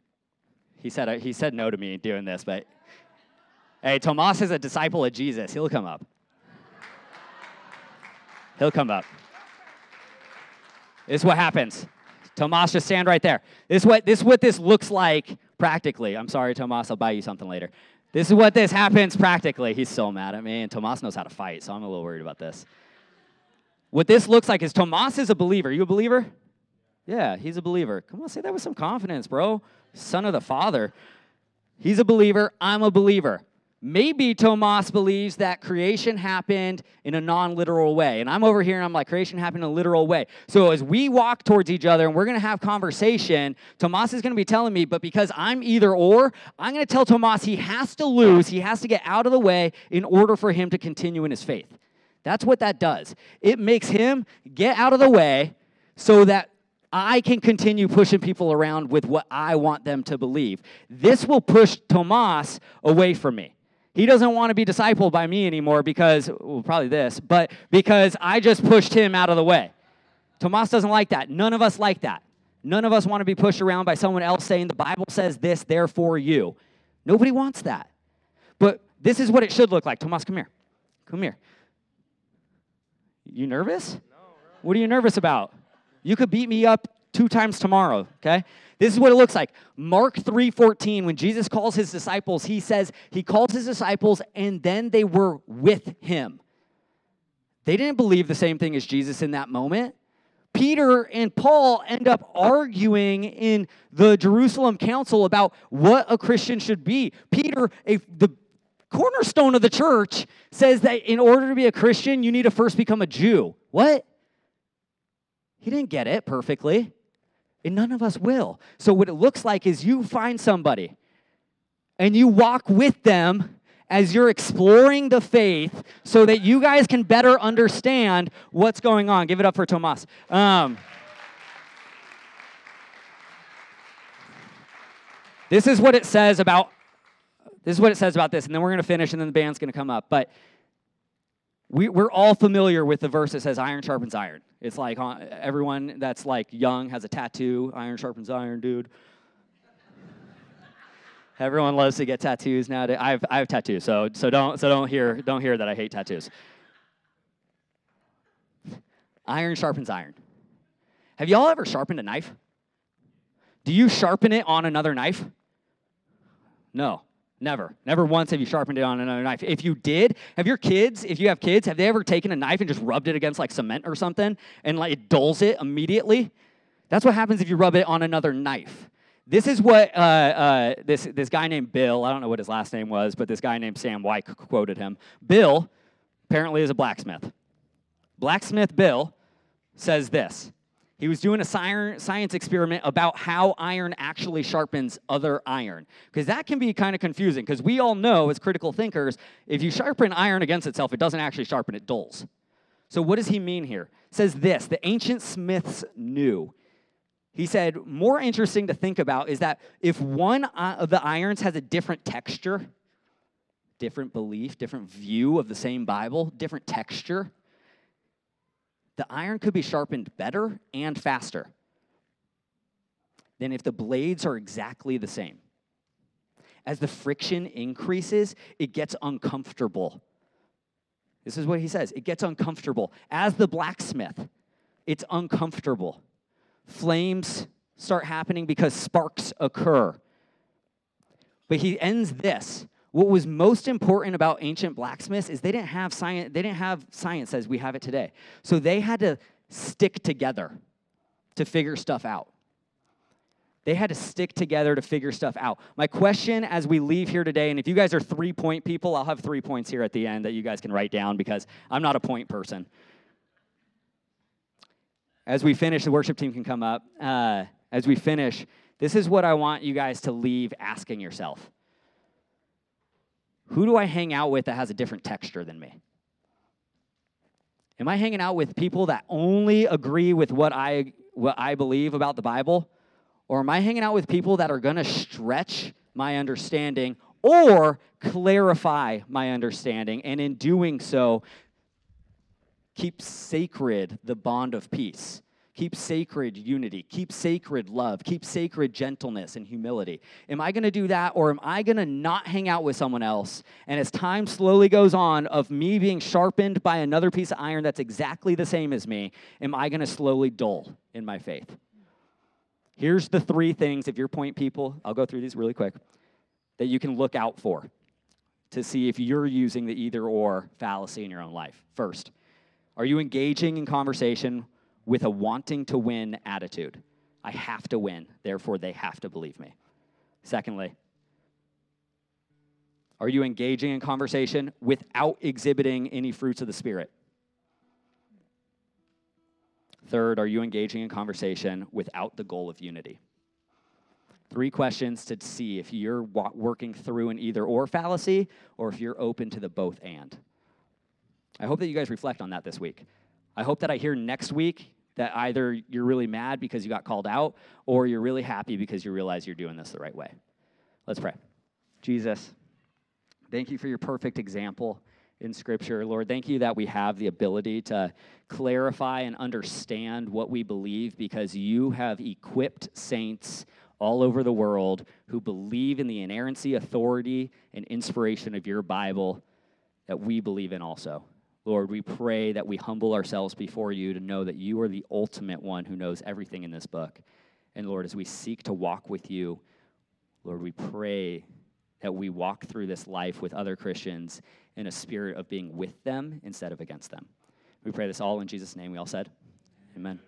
He 0.82 0.90
said, 0.90 1.22
he 1.22 1.34
said 1.34 1.54
no 1.54 1.70
to 1.70 1.78
me 1.78 1.98
doing 1.98 2.26
this, 2.26 2.44
but 2.44 2.66
hey, 3.82 4.00
Tomas 4.00 4.42
is 4.42 4.52
a 4.52 4.60
disciple 4.60 5.06
of 5.06 5.14
Jesus. 5.14 5.54
He'll 5.54 5.70
come 5.70 5.86
up. 5.86 6.06
He'll 8.60 8.72
come 8.72 8.90
up. 8.90 9.06
This 11.08 11.22
is 11.22 11.26
what 11.26 11.38
happens. 11.38 11.86
Tomas, 12.36 12.72
just 12.72 12.86
stand 12.86 13.08
right 13.08 13.22
there. 13.22 13.42
This 13.68 13.84
is 13.84 13.86
what 13.86 14.06
this 14.06 14.20
is 14.20 14.26
what 14.26 14.42
this 14.42 14.60
looks 14.60 14.90
like 14.90 15.38
practically. 15.58 16.16
I'm 16.16 16.28
sorry, 16.28 16.54
Tomas. 16.54 16.90
I'll 16.90 16.98
buy 16.98 17.12
you 17.12 17.22
something 17.22 17.48
later. 17.48 17.70
This 18.12 18.28
is 18.28 18.34
what 18.34 18.54
this 18.54 18.72
happens 18.72 19.18
practically. 19.18 19.74
He's 19.74 19.90
so 19.90 20.12
mad 20.12 20.36
at 20.36 20.44
me, 20.44 20.62
and 20.62 20.72
Tomas 20.72 21.02
knows 21.02 21.16
how 21.16 21.24
to 21.24 21.30
fight, 21.30 21.64
so 21.64 21.74
I'm 21.74 21.84
a 21.84 21.88
little 21.88 22.04
worried 22.04 22.22
about 22.22 22.38
this. 22.38 22.66
What 23.90 24.08
this 24.08 24.28
looks 24.28 24.50
like 24.50 24.62
is 24.62 24.72
Tomas 24.72 25.18
is 25.18 25.30
a 25.30 25.36
believer. 25.36 25.72
You 25.72 25.84
a 25.84 25.86
believer? 25.86 26.26
Yeah, 27.06 27.36
he's 27.36 27.58
a 27.58 27.62
believer. 27.62 28.02
Come 28.02 28.22
on, 28.22 28.30
say 28.30 28.42
that 28.42 28.54
with 28.54 28.62
some 28.62 28.76
confidence, 28.76 29.28
bro. 29.28 29.62
Son 29.94 30.26
of 30.26 30.34
the 30.34 30.42
Father. 30.42 30.94
He's 31.78 32.00
a 32.00 32.06
believer. 32.06 32.54
I'm 32.62 32.82
a 32.82 32.92
believer. 32.92 33.42
Maybe 33.86 34.34
Tomas 34.34 34.92
believes 34.92 35.36
that 35.36 35.60
creation 35.60 36.16
happened 36.16 36.84
in 37.04 37.16
a 37.16 37.20
non 37.22 37.54
literal 37.56 37.96
way. 37.96 38.22
And 38.22 38.30
I'm 38.30 38.42
over 38.42 38.64
here 38.64 38.78
and 38.78 38.86
I'm 38.86 38.94
like, 38.94 39.10
creation 39.10 39.38
happened 39.38 39.62
in 39.66 39.70
a 39.70 39.74
literal 39.74 40.08
way. 40.08 40.28
So 40.48 40.72
as 40.72 40.82
we 40.82 41.10
walk 41.10 41.44
towards 41.44 41.70
each 41.70 41.86
other 41.86 42.06
and 42.06 42.16
we're 42.16 42.24
going 42.24 42.38
to 42.38 42.48
have 42.48 42.62
conversation, 42.62 43.58
Tomas 43.80 44.14
is 44.14 44.22
going 44.22 44.32
to 44.32 44.38
be 44.38 44.46
telling 44.46 44.72
me, 44.72 44.86
but 44.86 45.02
because 45.02 45.34
I'm 45.36 45.62
either 45.62 45.94
or, 45.94 46.32
I'm 46.58 46.74
going 46.74 46.86
to 46.86 46.92
tell 46.92 47.04
Tomas 47.04 47.44
he 47.44 47.58
has 47.58 47.94
to 47.98 48.06
lose, 48.06 48.48
he 48.48 48.62
has 48.62 48.80
to 48.80 48.88
get 48.88 49.02
out 49.04 49.26
of 49.26 49.34
the 49.34 49.40
way 49.40 49.74
in 49.92 50.06
order 50.06 50.38
for 50.38 50.54
him 50.54 50.70
to 50.70 50.78
continue 50.78 51.26
in 51.26 51.32
his 51.32 51.44
faith. 51.44 51.78
That's 52.24 52.46
what 52.46 52.60
that 52.60 52.80
does. 52.80 53.16
It 53.42 53.60
makes 53.60 53.90
him 53.90 54.26
get 54.56 54.78
out 54.78 54.94
of 54.94 55.00
the 55.00 55.10
way 55.10 55.56
so 55.98 56.24
that 56.24 56.52
I 56.94 57.20
can 57.20 57.42
continue 57.42 57.90
pushing 57.90 58.22
people 58.22 58.54
around 58.54 58.92
with 58.92 59.04
what 59.06 59.28
I 59.30 59.58
want 59.58 59.84
them 59.84 60.04
to 60.04 60.18
believe. 60.18 60.62
This 60.90 61.26
will 61.26 61.42
push 61.42 61.80
Tomas 61.90 62.62
away 62.82 63.14
from 63.14 63.36
me. 63.36 63.56
He 63.94 64.06
doesn't 64.06 64.34
want 64.34 64.50
to 64.50 64.56
be 64.56 64.66
discipled 64.66 65.12
by 65.12 65.28
me 65.28 65.46
anymore 65.46 65.84
because, 65.84 66.30
well, 66.40 66.64
probably 66.64 66.88
this, 66.88 67.20
but 67.20 67.52
because 67.70 68.16
I 68.20 68.40
just 68.40 68.64
pushed 68.64 68.94
him 68.94 69.14
out 69.14 69.30
of 69.30 69.36
the 69.36 69.44
way. 69.44 69.72
Tomas 70.40 70.70
doesn't 70.70 70.90
like 70.90 71.10
that. 71.10 71.30
None 71.30 71.54
of 71.54 71.62
us 71.62 71.78
like 71.78 72.02
that. 72.02 72.24
None 72.64 72.86
of 72.86 72.94
us 72.94 73.06
want 73.06 73.22
to 73.22 73.26
be 73.26 73.36
pushed 73.36 73.62
around 73.62 73.86
by 73.86 73.94
someone 73.94 74.24
else 74.24 74.44
saying 74.46 74.68
the 74.68 74.76
Bible 74.76 75.06
says 75.10 75.38
this, 75.38 75.64
therefore 75.64 76.18
you. 76.18 76.56
Nobody 77.06 77.32
wants 77.32 77.62
that. 77.64 77.90
But 78.58 78.80
this 79.02 79.20
is 79.20 79.30
what 79.30 79.44
it 79.44 79.52
should 79.52 79.72
look 79.72 79.86
like. 79.86 80.00
Tomas, 80.00 80.24
come 80.24 80.38
here. 80.38 80.50
Come 81.06 81.22
here. 81.22 81.38
You 83.26 83.48
nervous? 83.48 83.94
No, 83.94 84.00
What 84.62 84.76
are 84.76 84.80
you 84.80 84.88
nervous 84.88 85.18
about? 85.18 85.54
You 86.02 86.16
could 86.16 86.30
beat 86.30 86.50
me 86.50 86.66
up 86.66 86.88
two 87.12 87.28
times 87.28 87.60
tomorrow, 87.60 88.08
okay? 88.18 88.44
This 88.84 88.96
is 88.96 89.00
what 89.00 89.14
it 89.14 89.16
looks 89.16 89.34
like. 89.34 89.54
Mark 89.78 90.18
3:14 90.18 91.06
when 91.06 91.16
Jesus 91.16 91.48
calls 91.48 91.74
his 91.74 91.90
disciples, 91.90 92.44
he 92.44 92.60
says 92.60 92.92
he 93.12 93.24
calls 93.24 93.54
his 93.54 93.66
disciples 93.66 94.22
and 94.36 94.62
then 94.62 94.90
they 94.90 95.06
were 95.06 95.40
with 95.48 95.96
him. 96.02 96.42
They 97.64 97.78
didn't 97.78 97.96
believe 97.96 98.28
the 98.28 98.36
same 98.36 98.58
thing 98.58 98.76
as 98.76 98.86
Jesus 98.86 99.22
in 99.22 99.32
that 99.32 99.48
moment. 99.48 99.96
Peter 100.52 101.04
and 101.04 101.34
Paul 101.34 101.82
end 101.88 102.10
up 102.10 102.30
arguing 102.36 103.24
in 103.24 103.70
the 103.94 104.18
Jerusalem 104.18 104.78
council 104.78 105.24
about 105.24 105.54
what 105.70 106.06
a 106.10 106.18
Christian 106.18 106.60
should 106.60 106.84
be. 106.84 107.14
Peter, 107.32 107.72
a, 107.88 107.96
the 108.18 108.36
cornerstone 108.90 109.56
of 109.56 109.62
the 109.62 109.70
church, 109.70 110.26
says 110.52 110.82
that 110.82 111.10
in 111.10 111.22
order 111.22 111.48
to 111.48 111.56
be 111.56 111.68
a 111.68 111.72
Christian, 111.72 112.22
you 112.22 112.34
need 112.34 112.44
to 112.44 112.52
first 112.52 112.76
become 112.76 113.02
a 113.02 113.08
Jew. 113.08 113.56
What? 113.72 114.06
He 115.60 115.72
didn't 115.72 115.90
get 115.90 116.06
it 116.06 116.26
perfectly. 116.26 116.92
And 117.66 117.76
none 117.76 117.92
of 117.92 118.04
us 118.04 118.18
will. 118.18 118.60
So, 118.78 118.94
what 118.94 119.10
it 119.10 119.14
looks 119.14 119.46
like 119.46 119.66
is 119.66 119.86
you 119.86 120.04
find 120.04 120.40
somebody 120.40 120.98
and 121.98 122.16
you 122.16 122.28
walk 122.28 122.68
with 122.68 123.02
them 123.04 123.60
as 123.90 124.14
you're 124.14 124.30
exploring 124.30 125.10
the 125.10 125.22
faith 125.22 125.84
so 126.04 126.26
that 126.26 126.42
you 126.42 126.60
guys 126.60 126.88
can 126.88 127.04
better 127.04 127.40
understand 127.40 128.32
what's 128.52 128.80
going 128.80 129.10
on. 129.10 129.28
Give 129.28 129.40
it 129.40 129.46
up 129.46 129.56
for 129.56 129.66
Tomas. 129.66 130.08
Um, 130.30 130.78
this 135.50 135.68
is 135.68 135.80
what 135.80 135.94
it 135.94 136.06
says 136.06 136.40
about 136.40 136.72
this 137.64 137.78
is 137.78 137.80
what 137.80 137.92
it 137.92 137.96
says 137.96 138.16
about 138.16 138.32
this 138.32 138.46
and 138.46 138.56
then 138.56 138.62
we're 138.62 138.72
going 138.72 138.78
to 138.78 138.84
finish 138.84 139.14
and 139.14 139.22
then 139.22 139.28
the 139.28 139.34
band's 139.34 139.60
going 139.60 139.72
to 139.72 139.78
come 139.78 139.92
up 139.92 140.08
but 140.10 140.32
we, 141.74 141.90
we're 141.90 142.12
all 142.12 142.36
familiar 142.36 142.86
with 142.86 143.00
the 143.00 143.10
verse 143.10 143.32
that 143.34 143.42
says 143.42 143.58
iron 143.58 143.82
sharpens 143.82 144.16
iron 144.16 144.42
it's 144.62 144.78
like 144.78 145.00
uh, 145.00 145.18
everyone 145.32 145.96
that's 145.98 146.26
like 146.26 146.48
young 146.52 146.90
has 146.90 147.04
a 147.04 147.10
tattoo 147.10 147.72
iron 147.76 147.98
sharpens 147.98 148.30
iron 148.30 148.62
dude 148.62 148.90
Everyone 151.40 151.76
loves 151.76 151.98
to 151.98 152.06
get 152.06 152.20
tattoos 152.20 152.70
nowadays. 152.70 152.98
I 153.00 153.12
have, 153.12 153.26
I 153.30 153.40
have 153.40 153.48
tattoos, 153.48 153.84
so, 153.84 154.08
so, 154.14 154.30
don't, 154.30 154.60
so 154.60 154.70
don't, 154.70 154.88
hear, 154.88 155.16
don't 155.16 155.42
hear 155.42 155.58
that 155.58 155.68
I 155.68 155.74
hate 155.74 155.92
tattoos. 155.92 156.30
Iron 159.26 159.56
sharpens 159.56 159.90
iron. 159.90 160.14
Have 161.16 161.30
y'all 161.30 161.48
ever 161.48 161.66
sharpened 161.66 162.00
a 162.00 162.04
knife? 162.04 162.32
Do 163.64 163.74
you 163.74 163.90
sharpen 163.90 164.32
it 164.32 164.46
on 164.48 164.66
another 164.66 164.94
knife? 164.94 165.24
No, 166.74 167.02
never. 167.44 167.76
Never 167.86 168.06
once 168.06 168.32
have 168.32 168.40
you 168.40 168.46
sharpened 168.46 168.78
it 168.78 168.82
on 168.82 169.00
another 169.00 169.22
knife. 169.22 169.44
If 169.44 169.64
you 169.64 169.76
did, 169.76 170.16
have 170.38 170.48
your 170.48 170.58
kids, 170.58 171.04
if 171.04 171.20
you 171.20 171.28
have 171.28 171.40
kids, 171.40 171.68
have 171.68 171.78
they 171.78 171.88
ever 171.88 172.04
taken 172.04 172.32
a 172.32 172.36
knife 172.36 172.62
and 172.62 172.68
just 172.68 172.82
rubbed 172.82 173.08
it 173.08 173.16
against 173.16 173.38
like 173.38 173.52
cement 173.52 173.84
or 173.86 173.96
something 173.96 174.38
and 174.64 174.80
like 174.80 174.94
it 174.94 175.10
dulls 175.10 175.42
it 175.42 175.58
immediately? 175.60 176.32
That's 176.90 177.04
what 177.04 177.14
happens 177.14 177.42
if 177.42 177.50
you 177.50 177.58
rub 177.58 177.76
it 177.76 177.86
on 177.86 178.02
another 178.02 178.34
knife. 178.34 178.90
This 179.28 179.48
is 179.48 179.62
what 179.62 179.96
uh, 179.96 180.00
uh, 180.00 180.74
this, 180.86 181.08
this 181.14 181.30
guy 181.30 181.48
named 181.48 181.72
Bill, 181.72 182.06
I 182.06 182.12
don't 182.12 182.22
know 182.22 182.30
what 182.30 182.40
his 182.40 182.50
last 182.50 182.72
name 182.72 182.90
was, 182.90 183.16
but 183.16 183.28
this 183.28 183.42
guy 183.42 183.58
named 183.58 183.78
Sam 183.78 184.04
White 184.04 184.26
quoted 184.26 184.78
him. 184.78 184.98
Bill 185.26 185.70
apparently 186.30 186.62
is 186.62 186.70
a 186.70 186.74
blacksmith. 186.74 187.32
Blacksmith 188.20 188.76
Bill 188.76 189.14
says 189.76 190.10
this. 190.10 190.53
He 191.04 191.10
was 191.10 191.20
doing 191.20 191.42
a 191.42 191.44
science 191.44 192.34
experiment 192.34 192.82
about 192.86 193.18
how 193.18 193.56
iron 193.58 193.94
actually 193.98 194.42
sharpens 194.42 194.98
other 195.10 195.42
iron. 195.46 195.86
Because 196.06 196.28
that 196.28 196.46
can 196.46 196.60
be 196.60 196.74
kind 196.74 196.96
of 196.96 197.02
confusing, 197.02 197.44
because 197.44 197.62
we 197.62 197.82
all 197.82 197.94
know 197.94 198.30
as 198.30 198.40
critical 198.40 198.72
thinkers, 198.72 199.18
if 199.46 199.62
you 199.62 199.70
sharpen 199.70 200.14
iron 200.14 200.44
against 200.44 200.66
itself, 200.66 200.94
it 200.94 201.02
doesn't 201.02 201.20
actually 201.20 201.44
sharpen, 201.44 201.76
it 201.76 201.86
dulls. 201.86 202.26
So, 202.88 203.02
what 203.02 203.18
does 203.18 203.28
he 203.28 203.38
mean 203.38 203.66
here? 203.66 203.90
It 204.12 204.16
says 204.16 204.36
this 204.36 204.68
the 204.68 204.80
ancient 204.88 205.22
smiths 205.22 205.84
knew 205.94 206.54
he 207.34 207.48
said, 207.48 207.86
more 207.86 208.22
interesting 208.22 208.68
to 208.68 208.74
think 208.74 208.98
about 208.98 209.28
is 209.28 209.40
that 209.40 209.60
if 209.82 210.00
one 210.00 210.46
of 210.46 210.90
the 210.90 211.04
irons 211.04 211.42
has 211.42 211.54
a 211.58 211.62
different 211.62 212.06
texture, 212.06 212.66
different 213.78 214.14
belief, 214.14 214.58
different 214.58 214.90
view 214.90 215.38
of 215.38 215.50
the 215.50 215.56
same 215.56 215.84
Bible, 215.84 216.32
different 216.38 216.66
texture, 216.66 217.30
the 218.96 219.06
iron 219.10 219.40
could 219.40 219.54
be 219.54 219.62
sharpened 219.62 220.16
better 220.18 220.60
and 220.74 221.00
faster 221.00 221.48
than 223.40 223.52
if 223.52 223.64
the 223.64 223.72
blades 223.72 224.26
are 224.26 224.38
exactly 224.38 224.98
the 224.98 225.08
same. 225.08 225.40
As 226.66 226.80
the 226.80 226.88
friction 226.88 227.46
increases, 227.48 228.36
it 228.60 228.72
gets 228.72 228.96
uncomfortable. 229.02 230.02
This 231.26 231.38
is 231.38 231.46
what 231.46 231.60
he 231.60 231.68
says 231.68 231.92
it 231.96 232.04
gets 232.04 232.24
uncomfortable. 232.24 232.94
As 233.10 233.36
the 233.36 233.48
blacksmith, 233.48 234.28
it's 234.86 235.04
uncomfortable. 235.10 236.02
Flames 236.66 237.48
start 237.76 238.06
happening 238.06 238.46
because 238.46 238.74
sparks 238.74 239.34
occur. 239.40 239.96
But 241.48 241.58
he 241.58 241.80
ends 241.80 242.14
this. 242.14 242.66
What 242.94 243.10
was 243.10 243.28
most 243.28 243.68
important 243.68 244.16
about 244.16 244.38
ancient 244.40 244.78
blacksmiths 244.78 245.30
is 245.30 245.42
they 245.42 245.52
didn't 245.52 245.68
have 245.68 245.94
science, 245.94 246.32
they 246.34 246.42
didn't 246.42 246.56
have 246.56 246.86
science 246.92 247.34
as 247.34 247.46
we 247.46 247.58
have 247.58 247.76
it 247.76 247.82
today. 247.82 248.14
So 248.42 248.58
they 248.58 248.80
had 248.80 249.02
to 249.02 249.18
stick 249.50 250.02
together 250.02 250.58
to 251.36 251.44
figure 251.44 251.76
stuff 251.76 252.06
out. 252.06 252.30
They 253.66 253.76
had 253.76 253.90
to 253.90 253.96
stick 253.96 254.34
together 254.34 254.76
to 254.76 254.82
figure 254.82 255.12
stuff 255.12 255.36
out. 255.38 255.60
My 255.76 255.88
question 255.88 256.46
as 256.46 256.68
we 256.68 256.80
leave 256.80 257.10
here 257.10 257.26
today, 257.26 257.50
and 257.50 257.60
if 257.60 257.68
you 257.68 257.74
guys 257.74 257.94
are 257.94 258.00
three 258.00 258.32
point 258.32 258.64
people, 258.64 258.96
I'll 258.96 259.06
have 259.06 259.20
three 259.20 259.42
points 259.42 259.70
here 259.70 259.84
at 259.84 259.92
the 259.92 260.08
end 260.08 260.26
that 260.26 260.32
you 260.32 260.42
guys 260.42 260.62
can 260.62 260.72
write 260.72 260.92
down 260.92 261.18
because 261.18 261.48
I'm 261.70 261.82
not 261.82 261.98
a 261.98 262.00
point 262.00 262.30
person 262.30 262.66
as 265.26 265.44
we 265.44 265.54
finish, 265.54 265.86
the 265.86 265.92
worship 265.92 266.18
team 266.18 266.34
can 266.34 266.44
come 266.44 266.64
up. 266.64 266.84
Uh, 267.00 267.46
as 267.72 267.88
we 267.88 267.96
finish, 267.96 268.46
this 268.80 268.96
is 268.96 269.08
what 269.08 269.26
I 269.26 269.34
want 269.34 269.64
you 269.64 269.74
guys 269.74 270.02
to 270.02 270.12
leave 270.12 270.54
asking 270.60 271.00
yourself 271.00 271.50
Who 273.54 273.66
do 273.66 273.76
I 273.76 273.86
hang 273.86 274.14
out 274.14 274.32
with 274.32 274.46
that 274.46 274.56
has 274.56 274.70
a 274.70 274.74
different 274.74 275.04
texture 275.04 275.44
than 275.44 275.60
me? 275.60 275.80
Am 277.80 277.88
I 277.88 277.96
hanging 277.96 278.22
out 278.22 278.36
with 278.36 278.56
people 278.56 278.88
that 278.88 279.04
only 279.10 279.66
agree 279.66 280.14
with 280.14 280.32
what 280.32 280.54
I, 280.54 280.94
what 281.14 281.36
I 281.38 281.56
believe 281.56 281.94
about 281.94 282.16
the 282.16 282.22
Bible? 282.22 282.70
Or 283.28 283.40
am 283.40 283.50
I 283.50 283.60
hanging 283.60 283.84
out 283.84 283.94
with 283.94 284.08
people 284.08 284.38
that 284.38 284.52
are 284.52 284.60
going 284.60 284.76
to 284.76 284.84
stretch 284.84 285.74
my 285.96 286.18
understanding 286.18 286.96
or 287.22 287.80
clarify 288.00 289.00
my 289.08 289.32
understanding? 289.32 290.04
And 290.06 290.20
in 290.20 290.36
doing 290.36 290.80
so, 290.80 291.24
Keep 292.76 293.02
sacred 293.02 294.00
the 294.04 294.16
bond 294.16 294.56
of 294.56 294.72
peace. 294.72 295.22
Keep 295.56 295.76
sacred 295.76 296.36
unity. 296.36 296.82
Keep 296.82 297.12
sacred 297.12 297.70
love. 297.70 298.04
Keep 298.04 298.26
sacred 298.26 298.74
gentleness 298.74 299.36
and 299.36 299.48
humility. 299.48 300.02
Am 300.28 300.42
I 300.42 300.52
going 300.52 300.64
to 300.64 300.72
do 300.72 300.88
that 300.88 301.12
or 301.16 301.30
am 301.30 301.40
I 301.44 301.62
going 301.62 301.78
to 301.78 301.86
not 301.86 302.26
hang 302.26 302.50
out 302.50 302.64
with 302.64 302.76
someone 302.76 303.04
else? 303.04 303.44
And 303.68 303.80
as 303.80 303.92
time 303.92 304.26
slowly 304.26 304.68
goes 304.68 304.96
on, 304.96 305.28
of 305.28 305.52
me 305.52 305.78
being 305.78 306.00
sharpened 306.00 306.64
by 306.64 306.78
another 306.78 307.12
piece 307.12 307.32
of 307.32 307.38
iron 307.40 307.64
that's 307.64 307.80
exactly 307.80 308.34
the 308.34 308.48
same 308.48 308.74
as 308.74 308.88
me, 308.88 309.12
am 309.42 309.54
I 309.54 309.70
going 309.70 309.82
to 309.82 309.88
slowly 309.88 310.32
dull 310.32 310.76
in 310.96 311.06
my 311.06 311.20
faith? 311.20 311.56
Here's 312.76 313.08
the 313.08 313.20
three 313.20 313.54
things, 313.54 313.88
if 313.88 313.98
you're 313.98 314.08
point 314.08 314.36
people, 314.36 314.76
I'll 314.84 314.96
go 314.96 315.06
through 315.06 315.22
these 315.22 315.36
really 315.36 315.54
quick, 315.54 315.76
that 316.58 316.66
you 316.66 316.80
can 316.80 316.98
look 316.98 317.14
out 317.14 317.40
for 317.40 317.70
to 318.50 318.64
see 318.64 318.90
if 318.90 319.00
you're 319.00 319.28
using 319.28 319.68
the 319.68 319.80
either 319.80 320.06
or 320.06 320.50
fallacy 320.58 321.06
in 321.06 321.12
your 321.12 321.22
own 321.22 321.32
life. 321.32 321.64
First, 321.76 322.10
are 322.76 322.86
you 322.86 322.98
engaging 322.98 323.58
in 323.58 323.68
conversation 323.68 324.46
with 324.86 325.04
a 325.04 325.10
wanting 325.10 325.66
to 325.66 325.78
win 325.78 326.18
attitude? 326.26 326.82
I 327.24 327.32
have 327.32 327.68
to 327.70 327.80
win, 327.80 328.08
therefore 328.24 328.58
they 328.58 328.74
have 328.74 329.00
to 329.02 329.10
believe 329.10 329.40
me. 329.40 329.54
Secondly, 330.24 330.76
are 333.00 333.10
you 333.10 333.24
engaging 333.24 333.72
in 333.72 333.80
conversation 333.80 334.54
without 334.62 335.18
exhibiting 335.22 335.90
any 335.90 336.12
fruits 336.12 336.42
of 336.42 336.48
the 336.48 336.54
Spirit? 336.54 336.90
Third, 339.88 340.20
are 340.20 340.28
you 340.28 340.42
engaging 340.42 340.82
in 340.82 340.90
conversation 340.90 341.68
without 341.72 342.16
the 342.16 342.24
goal 342.24 342.50
of 342.50 342.62
unity? 342.62 343.00
Three 344.30 344.50
questions 344.50 345.06
to 345.06 345.18
see 345.20 345.60
if 345.60 345.72
you're 345.72 346.04
working 346.04 346.74
through 346.74 347.10
an 347.10 347.20
either 347.20 347.46
or 347.46 347.68
fallacy 347.68 348.30
or 348.58 348.70
if 348.70 348.80
you're 348.80 349.00
open 349.00 349.30
to 349.32 349.40
the 349.40 349.50
both 349.50 349.80
and. 349.84 350.18
I 351.40 351.46
hope 351.46 351.60
that 351.60 351.68
you 351.68 351.76
guys 351.76 351.90
reflect 351.90 352.22
on 352.22 352.30
that 352.32 352.44
this 352.44 352.60
week. 352.60 352.86
I 353.36 353.44
hope 353.44 353.60
that 353.60 353.70
I 353.70 353.78
hear 353.78 353.96
next 353.96 354.32
week 354.32 354.73
that 354.96 355.16
either 355.16 355.58
you're 355.70 355.86
really 355.86 356.08
mad 356.08 356.40
because 356.40 356.64
you 356.64 356.70
got 356.70 356.84
called 356.84 357.08
out 357.08 357.36
or 357.66 357.88
you're 357.88 358.02
really 358.02 358.22
happy 358.22 358.58
because 358.58 358.86
you 358.86 358.92
realize 358.92 359.26
you're 359.26 359.36
doing 359.36 359.56
this 359.56 359.72
the 359.72 359.80
right 359.80 359.96
way. 359.96 360.14
Let's 360.88 361.00
pray. 361.00 361.14
Jesus, 361.82 362.34
thank 363.32 363.50
you 363.50 363.58
for 363.58 363.68
your 363.68 363.78
perfect 363.78 364.20
example 364.20 364.80
in 365.20 365.34
Scripture. 365.34 365.86
Lord, 365.86 366.08
thank 366.08 366.28
you 366.28 366.40
that 366.40 366.56
we 366.56 366.66
have 366.66 366.98
the 366.98 367.08
ability 367.08 367.62
to 367.64 367.94
clarify 368.28 369.02
and 369.02 369.16
understand 369.16 370.08
what 370.08 370.30
we 370.30 370.44
believe 370.44 370.98
because 370.98 371.36
you 371.36 371.72
have 371.72 372.00
equipped 372.00 372.70
saints 372.74 373.46
all 373.80 374.04
over 374.04 374.24
the 374.24 374.34
world 374.34 374.86
who 375.08 375.20
believe 375.20 375.80
in 375.80 375.88
the 375.88 376.02
inerrancy, 376.02 376.56
authority, 376.56 377.32
and 377.54 377.66
inspiration 377.66 378.36
of 378.36 378.46
your 378.46 378.62
Bible 378.62 379.24
that 379.88 380.00
we 380.00 380.20
believe 380.20 380.54
in 380.54 380.62
also. 380.62 381.04
Lord, 381.46 381.70
we 381.70 381.82
pray 381.82 382.32
that 382.32 382.48
we 382.48 382.56
humble 382.58 382.94
ourselves 382.94 383.36
before 383.36 383.72
you 383.72 383.94
to 383.94 384.00
know 384.00 384.24
that 384.24 384.36
you 384.36 384.60
are 384.62 384.70
the 384.70 384.86
ultimate 384.90 385.42
one 385.42 385.66
who 385.66 385.76
knows 385.76 386.02
everything 386.06 386.44
in 386.44 386.52
this 386.52 386.66
book. 386.66 387.00
And 387.56 387.68
Lord, 387.68 387.86
as 387.86 387.96
we 387.96 388.06
seek 388.06 388.44
to 388.44 388.54
walk 388.54 388.90
with 388.90 389.12
you, 389.12 389.40
Lord, 390.24 390.42
we 390.42 390.52
pray 390.52 391.26
that 391.82 391.94
we 391.94 392.10
walk 392.10 392.46
through 392.46 392.68
this 392.68 392.88
life 392.88 393.22
with 393.22 393.34
other 393.34 393.58
Christians 393.58 394.22
in 394.56 394.68
a 394.68 394.72
spirit 394.72 395.18
of 395.18 395.28
being 395.28 395.56
with 395.58 395.84
them 395.84 396.22
instead 396.24 396.54
of 396.54 396.62
against 396.62 396.92
them. 396.92 397.06
We 397.64 397.72
pray 397.72 397.88
this 397.88 398.00
all 398.00 398.22
in 398.22 398.28
Jesus' 398.28 398.56
name. 398.56 398.72
We 398.72 398.78
all 398.78 398.86
said, 398.86 399.10
Amen. 399.76 400.00